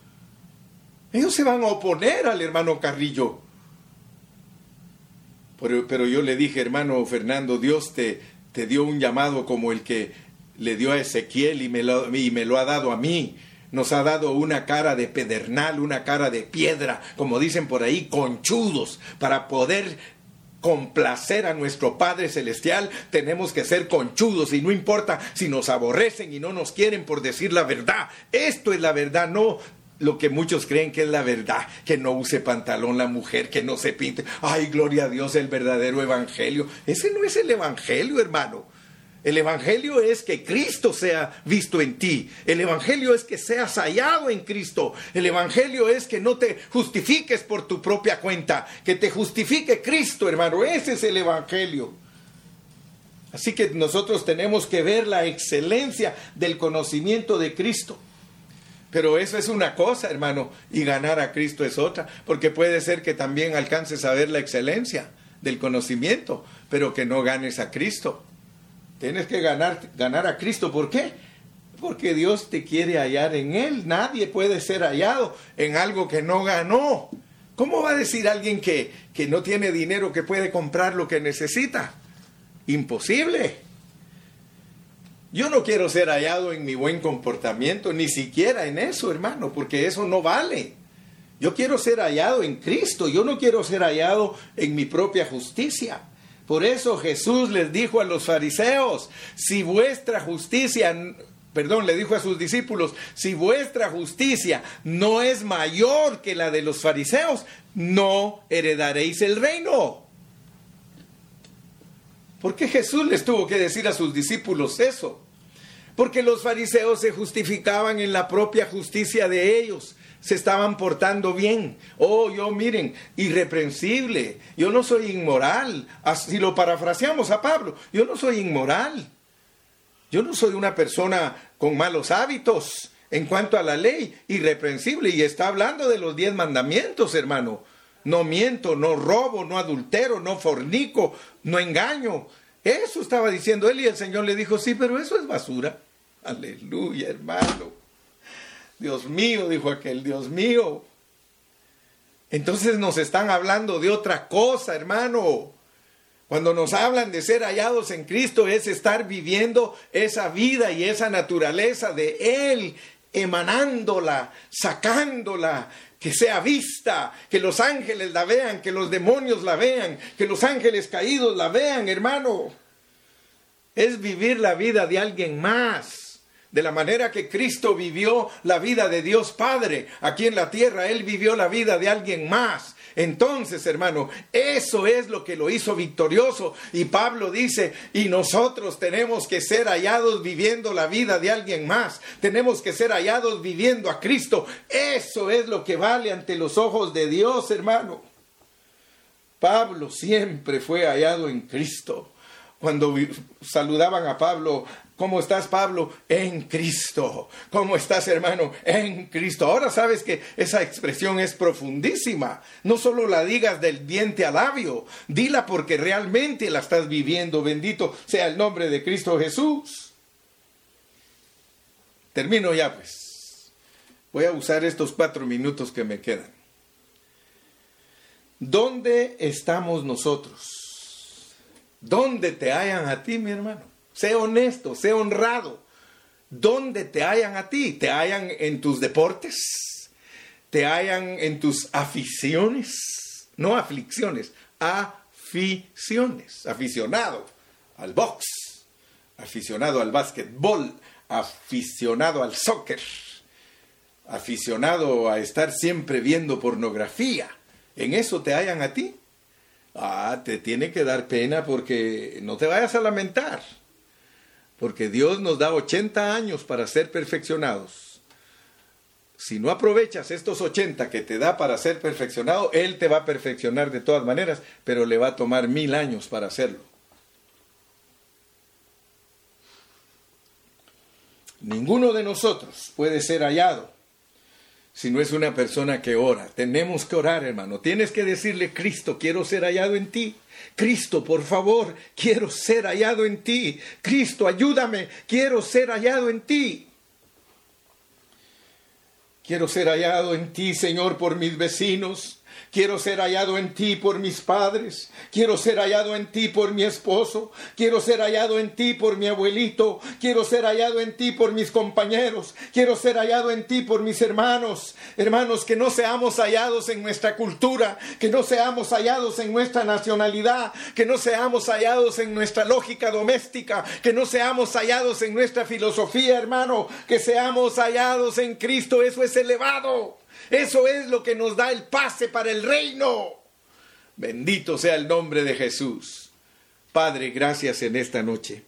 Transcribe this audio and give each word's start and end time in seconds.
Ellos 1.13 1.33
se 1.33 1.45
van 1.45 1.63
a 1.63 1.67
oponer 1.67 2.27
al 2.27 2.41
hermano 2.41 2.81
Carrillo. 2.81 3.39
Pero, 5.63 6.07
yo 6.07 6.23
le 6.23 6.37
dije, 6.37 6.61
hermano 6.61 7.05
Fernando, 7.07 7.59
Dios 7.59 7.95
te, 7.95 8.21
te 8.53 8.67
dio 8.67 8.85
un 8.85 8.99
llamado 8.99 9.47
como 9.47 9.73
el 9.73 9.83
que 9.83 10.13
le 10.59 10.77
dio 10.77 10.93
a 10.93 10.99
Ezequiel 10.99 11.63
y 11.63 11.69
me, 11.69 11.83
lo, 11.83 12.15
y 12.15 12.31
me 12.31 12.45
lo 12.45 12.59
ha 12.59 12.65
dado 12.65 12.93
a 12.93 12.97
mí. 12.97 13.37
Nos 13.71 13.93
ha 13.93 14.03
dado 14.03 14.33
una 14.33 14.67
cara 14.67 14.97
de 14.97 15.09
pedernal, 15.09 15.81
una 15.81 16.05
cara 16.05 16.31
de 16.31 16.43
piedra, 16.43 17.01
como 17.17 17.39
dicen 17.39 17.69
por 17.69 17.83
ahí, 17.83 18.07
conchudos, 18.11 19.01
para 19.19 19.49
poder 19.49 19.97
complacer 20.61 21.47
a 21.47 21.55
nuestro 21.55 21.99
Padre 21.99 22.29
Celestial, 22.29 22.89
tenemos 23.11 23.53
que 23.53 23.65
ser 23.65 23.89
conchudos 23.89 24.53
y 24.53 24.63
no 24.63 24.71
importa 24.71 25.19
si 25.35 25.49
nos 25.49 25.69
aborrecen 25.69 26.33
y 26.33 26.39
no 26.39 26.53
nos 26.53 26.73
quieren 26.73 27.05
por 27.05 27.21
decir 27.21 27.53
la 27.53 27.65
verdad. 27.65 28.09
Esto 28.31 28.73
es 28.73 28.81
la 28.81 28.93
verdad, 28.93 29.29
no 29.29 29.59
lo 30.03 30.19
que 30.19 30.29
muchos 30.29 30.67
creen 30.67 30.93
que 30.93 31.03
es 31.03 31.09
la 31.09 31.23
verdad, 31.23 31.67
que 31.85 31.97
no 31.97 32.11
use 32.11 32.41
pantalón 32.41 32.99
la 32.99 33.07
mujer, 33.07 33.49
que 33.51 33.63
no 33.63 33.77
se 33.77 33.93
pinte. 33.93 34.25
Ay, 34.41 34.67
gloria 34.67 35.05
a 35.05 35.09
Dios, 35.09 35.37
el 35.37 35.47
verdadero 35.47 36.03
evangelio. 36.03 36.67
Ese 36.87 37.13
no 37.13 37.25
es 37.25 37.37
el 37.37 37.51
evangelio, 37.51 38.21
hermano. 38.21 38.67
El 39.25 39.39
Evangelio 39.39 40.01
es 40.01 40.25
que 40.25 40.43
Cristo 40.43 40.93
sea 40.93 41.41
visto 41.45 41.81
en 41.81 41.97
ti. 41.97 42.29
El 42.45 42.61
Evangelio 42.61 43.15
es 43.15 43.23
que 43.23 43.39
seas 43.39 43.77
hallado 43.77 44.29
en 44.31 44.41
Cristo. 44.41 44.95
El 45.15 45.27
Evangelio 45.27 45.89
es 45.89 46.09
que 46.09 46.21
no 46.21 46.39
te 46.39 46.59
justifiques 46.71 47.45
por 47.45 47.69
tu 47.69 47.81
propia 47.81 48.21
cuenta, 48.21 48.67
que 48.85 48.97
te 48.97 49.11
justifique 49.11 49.81
Cristo, 49.81 50.29
hermano. 50.29 50.65
Ese 50.65 50.95
es 50.95 51.05
el 51.05 51.17
Evangelio. 51.17 51.93
Así 53.33 53.53
que 53.53 53.71
nosotros 53.71 54.25
tenemos 54.25 54.67
que 54.67 54.83
ver 54.83 55.07
la 55.07 55.25
excelencia 55.25 56.17
del 56.35 56.59
conocimiento 56.59 57.39
de 57.39 57.55
Cristo. 57.55 57.99
Pero 58.93 59.19
eso 59.19 59.39
es 59.39 59.49
una 59.49 59.75
cosa, 59.75 60.11
hermano, 60.11 60.53
y 60.71 60.85
ganar 60.85 61.19
a 61.19 61.33
Cristo 61.33 61.65
es 61.65 61.79
otra, 61.79 62.07
porque 62.27 62.51
puede 62.51 62.79
ser 62.83 63.01
que 63.01 63.15
también 63.15 63.57
alcances 63.57 64.05
a 64.05 64.13
ver 64.13 64.29
la 64.29 64.39
excelencia 64.39 65.09
del 65.41 65.59
conocimiento, 65.59 66.45
pero 66.69 66.93
que 66.93 67.07
no 67.07 67.23
ganes 67.23 67.59
a 67.59 67.71
Cristo. 67.71 68.23
Tienes 69.01 69.27
que 69.27 69.41
ganar, 69.41 69.81
ganar 69.97 70.27
a 70.27 70.37
Cristo. 70.37 70.71
¿Por 70.71 70.91
qué? 70.91 71.13
Porque 71.81 72.13
Dios 72.13 72.51
te 72.51 72.65
quiere 72.65 72.99
hallar 72.99 73.35
en 73.35 73.57
Él. 73.57 73.89
Nadie 73.89 74.27
puede 74.27 74.61
ser 74.61 74.83
hallado 74.83 75.35
en 75.57 75.77
algo 75.77 76.07
que 76.07 76.21
no 76.21 76.45
ganó. 76.45 77.09
¿Cómo 77.57 77.83
va 77.83 77.93
a 77.93 77.97
decir 77.97 78.29
alguien 78.29 78.61
que, 78.61 78.93
que 79.15 79.27
no 79.27 79.43
tiene 79.43 79.73
dinero 79.73 80.13
que 80.13 80.23
puede 80.23 80.51
comprar 80.51 80.95
lo 80.95 81.09
que 81.09 81.19
necesita? 81.19 81.95
Imposible. 82.67 83.57
Yo 85.33 85.49
no 85.49 85.65
quiero 85.65 85.89
ser 85.89 86.09
hallado 86.11 86.53
en 86.53 86.65
mi 86.67 86.75
buen 86.75 87.01
comportamiento, 87.01 87.95
ni 87.95 88.09
siquiera 88.09 88.67
en 88.67 88.79
eso, 88.79 89.11
hermano, 89.11 89.55
porque 89.55 89.87
eso 89.87 90.07
no 90.07 90.21
vale. 90.21 90.75
Yo 91.41 91.55
quiero 91.55 91.79
ser 91.79 92.01
hallado 92.01 92.43
en 92.43 92.57
Cristo, 92.57 93.09
yo 93.09 93.25
no 93.25 93.39
quiero 93.39 93.65
ser 93.65 93.83
hallado 93.83 94.37
en 94.57 94.75
mi 94.75 94.85
propia 94.85 95.25
justicia. 95.25 96.03
Por 96.47 96.65
eso 96.65 96.99
Jesús 96.99 97.49
les 97.49 97.73
dijo 97.73 98.03
a 98.03 98.05
los 98.05 98.25
fariseos, 98.25 99.09
si 99.35 99.63
vuestra 99.63 100.21
justicia, 100.21 100.95
perdón, 101.55 101.87
le 101.87 101.97
dijo 101.97 102.15
a 102.15 102.21
sus 102.21 102.39
discípulos, 102.39 102.93
si 103.15 103.33
vuestra 103.33 103.89
justicia 103.89 104.63
no 104.85 105.23
es 105.23 105.45
mayor 105.45 106.21
que 106.21 106.35
la 106.35 106.51
de 106.51 106.61
los 106.61 106.83
fariseos, 106.83 107.47
no 107.75 108.43
heredaréis 108.51 109.23
el 109.23 109.37
reino. 109.37 110.03
¿Por 112.43 112.55
qué 112.55 112.69
Jesús 112.69 113.07
les 113.07 113.25
tuvo 113.25 113.47
que 113.47 113.59
decir 113.59 113.89
a 113.89 113.93
sus 113.93 114.13
discípulos 114.13 114.79
eso? 114.79 115.22
Porque 115.97 116.23
los 116.23 116.43
fariseos 116.43 117.01
se 117.01 117.11
justificaban 117.11 118.01
en 118.01 118.13
la 118.13 118.29
propia 118.29 118.67
justicia 118.67 119.29
de 119.29 119.61
ellos 119.61 119.97
se 120.23 120.37
estaban 120.37 120.77
portando 120.77 121.35
bien. 121.35 121.77
Oh, 121.99 122.31
yo 122.31 122.51
miren, 122.53 122.95
irreprensible. 123.17 124.39
Yo 124.57 124.71
no 124.71 124.85
soy 124.85 125.11
inmoral. 125.11 125.89
Si 126.15 126.39
lo 126.39 126.55
parafraseamos 126.55 127.31
a 127.31 127.43
Pablo, 127.43 127.77
yo 127.93 128.07
no 128.07 128.17
soy 128.17 128.39
inmoral. 128.39 129.05
Yo 130.13 130.23
no 130.23 130.33
soy 130.33 130.55
una 130.55 130.75
persona 130.75 131.53
con 131.59 131.77
malos 131.77 132.13
hábitos 132.13 132.93
en 133.11 133.27
cuanto 133.27 133.59
a 133.59 133.63
la 133.63 133.77
ley, 133.77 134.17
irreprensible. 134.29 135.11
Y 135.11 135.23
está 135.23 135.49
hablando 135.49 135.89
de 135.89 135.99
los 135.99 136.15
diez 136.15 136.33
mandamientos, 136.33 137.17
hermano. 137.17 137.65
No 138.05 138.23
miento, 138.23 138.77
no 138.77 138.95
robo, 138.95 139.45
no 139.45 139.59
adultero, 139.59 140.21
no 140.21 140.39
fornico, 140.39 141.17
no 141.43 141.59
engaño. 141.59 142.29
Eso 142.65 143.01
estaba 143.01 143.31
diciendo 143.31 143.69
él 143.69 143.81
y 143.81 143.87
el 143.87 143.97
Señor 143.97 144.25
le 144.25 144.37
dijo, 144.37 144.59
sí, 144.59 144.75
pero 144.75 144.99
eso 144.99 145.17
es 145.19 145.27
basura. 145.27 145.79
Aleluya, 146.25 147.09
hermano. 147.09 147.73
Dios 148.79 149.07
mío, 149.07 149.49
dijo 149.49 149.71
aquel, 149.71 150.05
Dios 150.05 150.29
mío. 150.29 150.85
Entonces 152.31 152.79
nos 152.79 152.99
están 152.99 153.31
hablando 153.31 153.79
de 153.79 153.91
otra 153.91 154.29
cosa, 154.29 154.75
hermano. 154.75 155.53
Cuando 156.29 156.55
nos 156.55 156.73
hablan 156.73 157.13
de 157.13 157.21
ser 157.21 157.43
hallados 157.43 157.91
en 157.91 158.05
Cristo 158.05 158.49
es 158.49 158.67
estar 158.67 159.07
viviendo 159.07 159.79
esa 159.93 160.31
vida 160.31 160.73
y 160.73 160.85
esa 160.85 161.11
naturaleza 161.11 161.93
de 161.93 162.53
Él, 162.53 162.75
emanándola, 163.13 164.33
sacándola, 164.51 165.69
que 165.99 166.13
sea 166.13 166.41
vista, 166.41 167.13
que 167.31 167.39
los 167.39 167.61
ángeles 167.61 168.13
la 168.13 168.25
vean, 168.25 168.61
que 168.61 168.73
los 168.73 168.91
demonios 168.91 169.43
la 169.43 169.57
vean, 169.57 169.99
que 170.19 170.27
los 170.27 170.43
ángeles 170.43 170.89
caídos 170.89 171.37
la 171.37 171.49
vean, 171.49 171.89
hermano. 171.89 172.53
Es 173.75 174.01
vivir 174.01 174.41
la 174.41 174.55
vida 174.55 174.87
de 174.87 174.99
alguien 174.99 175.41
más 175.41 176.03
de 176.53 176.63
la 176.63 176.71
manera 176.71 177.11
que 177.11 177.29
Cristo 177.29 177.75
vivió 177.75 178.29
la 178.45 178.59
vida 178.59 178.89
de 178.89 179.03
Dios 179.03 179.33
Padre 179.33 179.89
aquí 180.03 180.27
en 180.27 180.35
la 180.35 180.51
tierra, 180.51 180.87
Él 180.87 181.03
vivió 181.03 181.35
la 181.35 181.49
vida 181.49 181.79
de 181.79 181.89
alguien 181.89 182.29
más. 182.29 182.77
Entonces, 182.97 183.67
hermano, 183.67 184.11
eso 184.33 184.87
es 184.87 185.09
lo 185.09 185.25
que 185.25 185.37
lo 185.37 185.51
hizo 185.51 185.75
victorioso. 185.75 186.55
Y 186.73 186.87
Pablo 186.87 187.31
dice, 187.31 187.73
y 187.93 188.07
nosotros 188.09 188.79
tenemos 188.79 189.27
que 189.27 189.41
ser 189.41 189.67
hallados 189.67 190.23
viviendo 190.23 190.73
la 190.73 190.87
vida 190.87 191.19
de 191.19 191.31
alguien 191.31 191.67
más. 191.67 192.01
Tenemos 192.21 192.63
que 192.63 192.73
ser 192.73 192.91
hallados 192.91 193.43
viviendo 193.43 193.91
a 193.91 194.01
Cristo. 194.01 194.47
Eso 194.69 195.31
es 195.31 195.49
lo 195.49 195.65
que 195.65 195.77
vale 195.77 196.13
ante 196.13 196.37
los 196.37 196.59
ojos 196.59 196.93
de 196.93 197.07
Dios, 197.07 197.51
hermano. 197.51 198.03
Pablo 199.39 199.91
siempre 199.91 200.61
fue 200.61 200.87
hallado 200.87 201.29
en 201.29 201.41
Cristo. 201.43 202.13
Cuando 202.61 202.95
saludaban 203.41 204.07
a 204.07 204.17
Pablo, 204.17 204.65
¿Cómo 204.97 205.21
estás, 205.21 205.49
Pablo? 205.49 205.93
En 206.09 206.43
Cristo. 206.43 207.29
¿Cómo 207.51 207.77
estás, 207.77 208.07
hermano? 208.09 208.53
En 208.65 209.07
Cristo. 209.07 209.47
Ahora 209.47 209.71
sabes 209.71 210.03
que 210.03 210.23
esa 210.37 210.63
expresión 210.63 211.19
es 211.19 211.35
profundísima. 211.35 212.43
No 212.63 212.77
solo 212.77 213.09
la 213.09 213.25
digas 213.25 213.61
del 213.61 213.87
diente 213.87 214.25
al 214.25 214.35
labio, 214.35 214.87
dila 215.09 215.47
porque 215.47 215.77
realmente 215.77 216.51
la 216.51 216.61
estás 216.61 216.89
viviendo. 216.89 217.43
Bendito 217.43 217.97
sea 218.07 218.27
el 218.27 218.37
nombre 218.37 218.69
de 218.69 218.85
Cristo 218.85 219.19
Jesús. 219.19 219.93
Termino 222.13 222.53
ya, 222.53 222.75
pues. 222.75 223.51
Voy 224.13 224.27
a 224.27 224.33
usar 224.33 224.63
estos 224.65 224.93
cuatro 224.93 225.25
minutos 225.25 225.73
que 225.73 225.85
me 225.85 226.01
quedan. 226.01 226.31
¿Dónde 228.39 229.17
estamos 229.19 229.85
nosotros? 229.85 231.33
¿Dónde 231.81 232.33
te 232.33 232.53
hallan 232.53 232.89
a 232.89 233.03
ti, 233.03 233.19
mi 233.19 233.31
hermano? 233.31 233.72
Sé 233.93 234.15
honesto, 234.15 234.75
sé 234.75 234.93
honrado. 234.93 235.63
¿Dónde 236.31 236.85
te 236.85 237.03
hallan 237.03 237.37
a 237.37 237.51
ti? 237.51 237.75
¿Te 237.75 237.91
hallan 237.91 238.29
en 238.31 238.61
tus 238.61 238.81
deportes? 238.81 239.91
¿Te 240.51 240.65
hallan 240.67 241.19
en 241.19 241.41
tus 241.41 241.69
aficiones? 241.73 243.29
No 243.37 243.57
aflicciones, 243.57 244.33
aficiones. 244.59 246.47
Aficionado 246.47 247.27
al 247.77 247.93
box, 247.93 248.25
aficionado 249.19 249.81
al 249.81 249.93
básquetbol, 249.93 250.73
aficionado 251.09 252.23
al 252.23 252.35
soccer, 252.35 252.81
aficionado 254.07 255.11
a 255.11 255.19
estar 255.19 255.53
siempre 255.53 256.01
viendo 256.01 256.41
pornografía. 256.41 257.29
¿En 257.77 257.95
eso 257.95 258.23
te 258.23 258.35
hallan 258.35 258.63
a 258.63 258.73
ti? 258.73 258.97
Ah, 259.75 260.23
te 260.25 260.39
tiene 260.39 260.71
que 260.71 260.85
dar 260.85 261.09
pena 261.09 261.45
porque 261.45 262.21
no 262.23 262.37
te 262.37 262.47
vayas 262.47 262.75
a 262.75 262.81
lamentar 262.81 263.43
porque 264.63 264.89
Dios 264.89 265.19
nos 265.19 265.41
da 265.41 265.53
80 265.53 266.15
años 266.15 266.45
para 266.45 266.69
ser 266.69 266.93
perfeccionados. 266.93 268.01
Si 269.17 269.41
no 269.41 269.51
aprovechas 269.51 270.13
estos 270.13 270.41
80 270.41 270.89
que 270.89 271.01
te 271.01 271.19
da 271.19 271.37
para 271.37 271.59
ser 271.59 271.81
perfeccionado, 271.81 272.49
Él 272.53 272.79
te 272.79 272.87
va 272.87 272.99
a 272.99 273.05
perfeccionar 273.05 273.73
de 273.73 273.81
todas 273.81 274.05
maneras, 274.05 274.41
pero 274.63 274.87
le 274.87 274.99
va 274.99 275.09
a 275.09 275.17
tomar 275.17 275.49
mil 275.49 275.75
años 275.75 276.07
para 276.07 276.29
hacerlo. 276.29 276.61
Ninguno 281.41 281.93
de 281.93 282.05
nosotros 282.05 282.73
puede 282.77 283.01
ser 283.01 283.23
hallado 283.23 283.69
si 284.73 284.91
no 284.91 285.01
es 285.01 285.13
una 285.13 285.35
persona 285.35 285.83
que 285.83 285.97
ora. 285.97 286.29
Tenemos 286.29 286.85
que 286.85 286.97
orar, 286.97 287.25
hermano. 287.25 287.61
Tienes 287.61 287.93
que 287.93 288.05
decirle, 288.05 288.53
Cristo, 288.53 288.99
quiero 288.99 289.25
ser 289.25 289.45
hallado 289.45 289.77
en 289.77 289.89
ti. 289.89 290.17
Cristo, 290.57 291.05
por 291.05 291.23
favor, 291.23 291.75
quiero 291.95 292.31
ser 292.31 292.65
hallado 292.65 293.05
en 293.05 293.23
ti. 293.23 293.61
Cristo, 293.83 294.27
ayúdame, 294.27 294.89
quiero 295.07 295.43
ser 295.43 295.71
hallado 295.71 296.09
en 296.09 296.21
ti. 296.21 296.69
Quiero 299.25 299.47
ser 299.47 299.69
hallado 299.69 300.15
en 300.15 300.33
ti, 300.33 300.55
Señor, 300.55 300.99
por 300.99 301.17
mis 301.17 301.37
vecinos. 301.37 302.22
Quiero 302.51 302.79
ser 302.79 303.01
hallado 303.01 303.39
en 303.39 303.55
ti 303.55 303.77
por 303.77 303.99
mis 303.99 304.21
padres. 304.21 304.91
Quiero 305.11 305.37
ser 305.37 305.59
hallado 305.59 305.97
en 305.97 306.11
ti 306.11 306.29
por 306.29 306.53
mi 306.53 306.65
esposo. 306.65 307.33
Quiero 307.57 307.81
ser 307.81 308.01
hallado 308.01 308.39
en 308.39 308.55
ti 308.55 308.75
por 308.75 308.97
mi 308.97 309.09
abuelito. 309.09 309.81
Quiero 310.01 310.25
ser 310.25 310.45
hallado 310.45 310.81
en 310.81 310.97
ti 310.97 311.13
por 311.13 311.33
mis 311.33 311.51
compañeros. 311.51 312.35
Quiero 312.53 312.77
ser 312.77 312.97
hallado 312.97 313.31
en 313.31 313.47
ti 313.47 313.63
por 313.63 313.83
mis 313.83 314.03
hermanos. 314.03 314.75
Hermanos, 314.97 315.45
que 315.45 315.57
no 315.57 315.71
seamos 315.71 316.17
hallados 316.17 316.69
en 316.69 316.83
nuestra 316.83 317.17
cultura. 317.17 317.79
Que 317.99 318.09
no 318.09 318.23
seamos 318.23 318.71
hallados 318.71 319.19
en 319.19 319.33
nuestra 319.33 319.65
nacionalidad. 319.65 320.53
Que 320.75 320.85
no 320.85 320.99
seamos 320.99 321.49
hallados 321.49 321.99
en 321.99 322.15
nuestra 322.15 322.45
lógica 322.45 322.91
doméstica. 322.91 323.65
Que 323.83 323.93
no 323.93 324.05
seamos 324.07 324.53
hallados 324.55 325.03
en 325.03 325.15
nuestra 325.15 325.45
filosofía, 325.47 326.19
hermano. 326.19 326.69
Que 326.87 326.99
seamos 326.99 327.57
hallados 327.57 328.19
en 328.19 328.35
Cristo. 328.35 328.83
Eso 328.83 329.03
es 329.03 329.17
elevado. 329.17 330.02
Eso 330.33 330.67
es 330.67 330.89
lo 330.89 331.03
que 331.03 331.15
nos 331.15 331.37
da 331.37 331.53
el 331.53 331.65
pase 331.65 332.09
para 332.09 332.31
el 332.31 332.43
reino. 332.43 333.11
Bendito 333.97 334.57
sea 334.57 334.75
el 334.77 334.89
nombre 334.89 335.25
de 335.25 335.35
Jesús. 335.35 336.11
Padre, 336.73 337.11
gracias 337.11 337.61
en 337.61 337.77
esta 337.77 338.03
noche. 338.03 338.43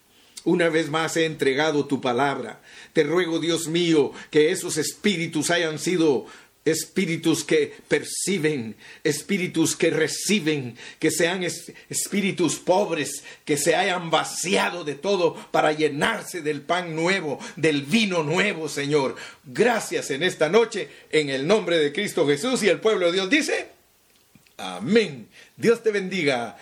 Una 0.45 0.71
vez 0.71 0.89
más 0.89 1.17
he 1.19 1.27
entregado 1.27 1.85
tu 1.87 2.01
palabra. 2.01 2.63
Te 2.95 3.03
ruego, 3.03 3.39
Dios 3.39 3.69
mío, 3.69 4.13
que 4.31 4.51
esos 4.51 4.79
espíritus 4.79 5.51
hayan 5.51 5.79
sido 5.79 6.27
espíritus 6.65 7.45
que 7.45 7.75
perciben, 7.89 8.75
espíritus 9.03 9.77
que 9.77 9.91
reciben, 9.91 10.77
que 10.99 11.11
sean 11.11 11.43
espíritus 11.43 12.57
pobres, 12.57 13.23
que 13.45 13.57
se 13.57 13.77
hayan 13.77 14.11
vaciado 14.11 14.85
de 14.85 14.95
todo 14.95 15.35
para 15.51 15.73
llenarse 15.73 16.41
del 16.41 16.63
pan 16.63 16.97
nuevo, 16.97 17.39
del 17.57 17.83
vino 17.83 18.23
nuevo, 18.23 18.69
Señor. 18.69 19.17
Gracias 19.45 20.11
en 20.11 20.23
esta 20.23 20.49
noche, 20.49 20.89
en 21.11 21.29
el 21.29 21.47
nombre 21.47 21.79
de 21.79 21.93
Cristo 21.93 22.27
Jesús 22.27 22.63
y 22.63 22.69
el 22.69 22.81
pueblo 22.81 23.07
de 23.07 23.13
Dios 23.13 23.31
dice, 23.31 23.69
amén. 24.57 25.29
Dios 25.57 25.83
te 25.83 25.91
bendiga 25.91 26.53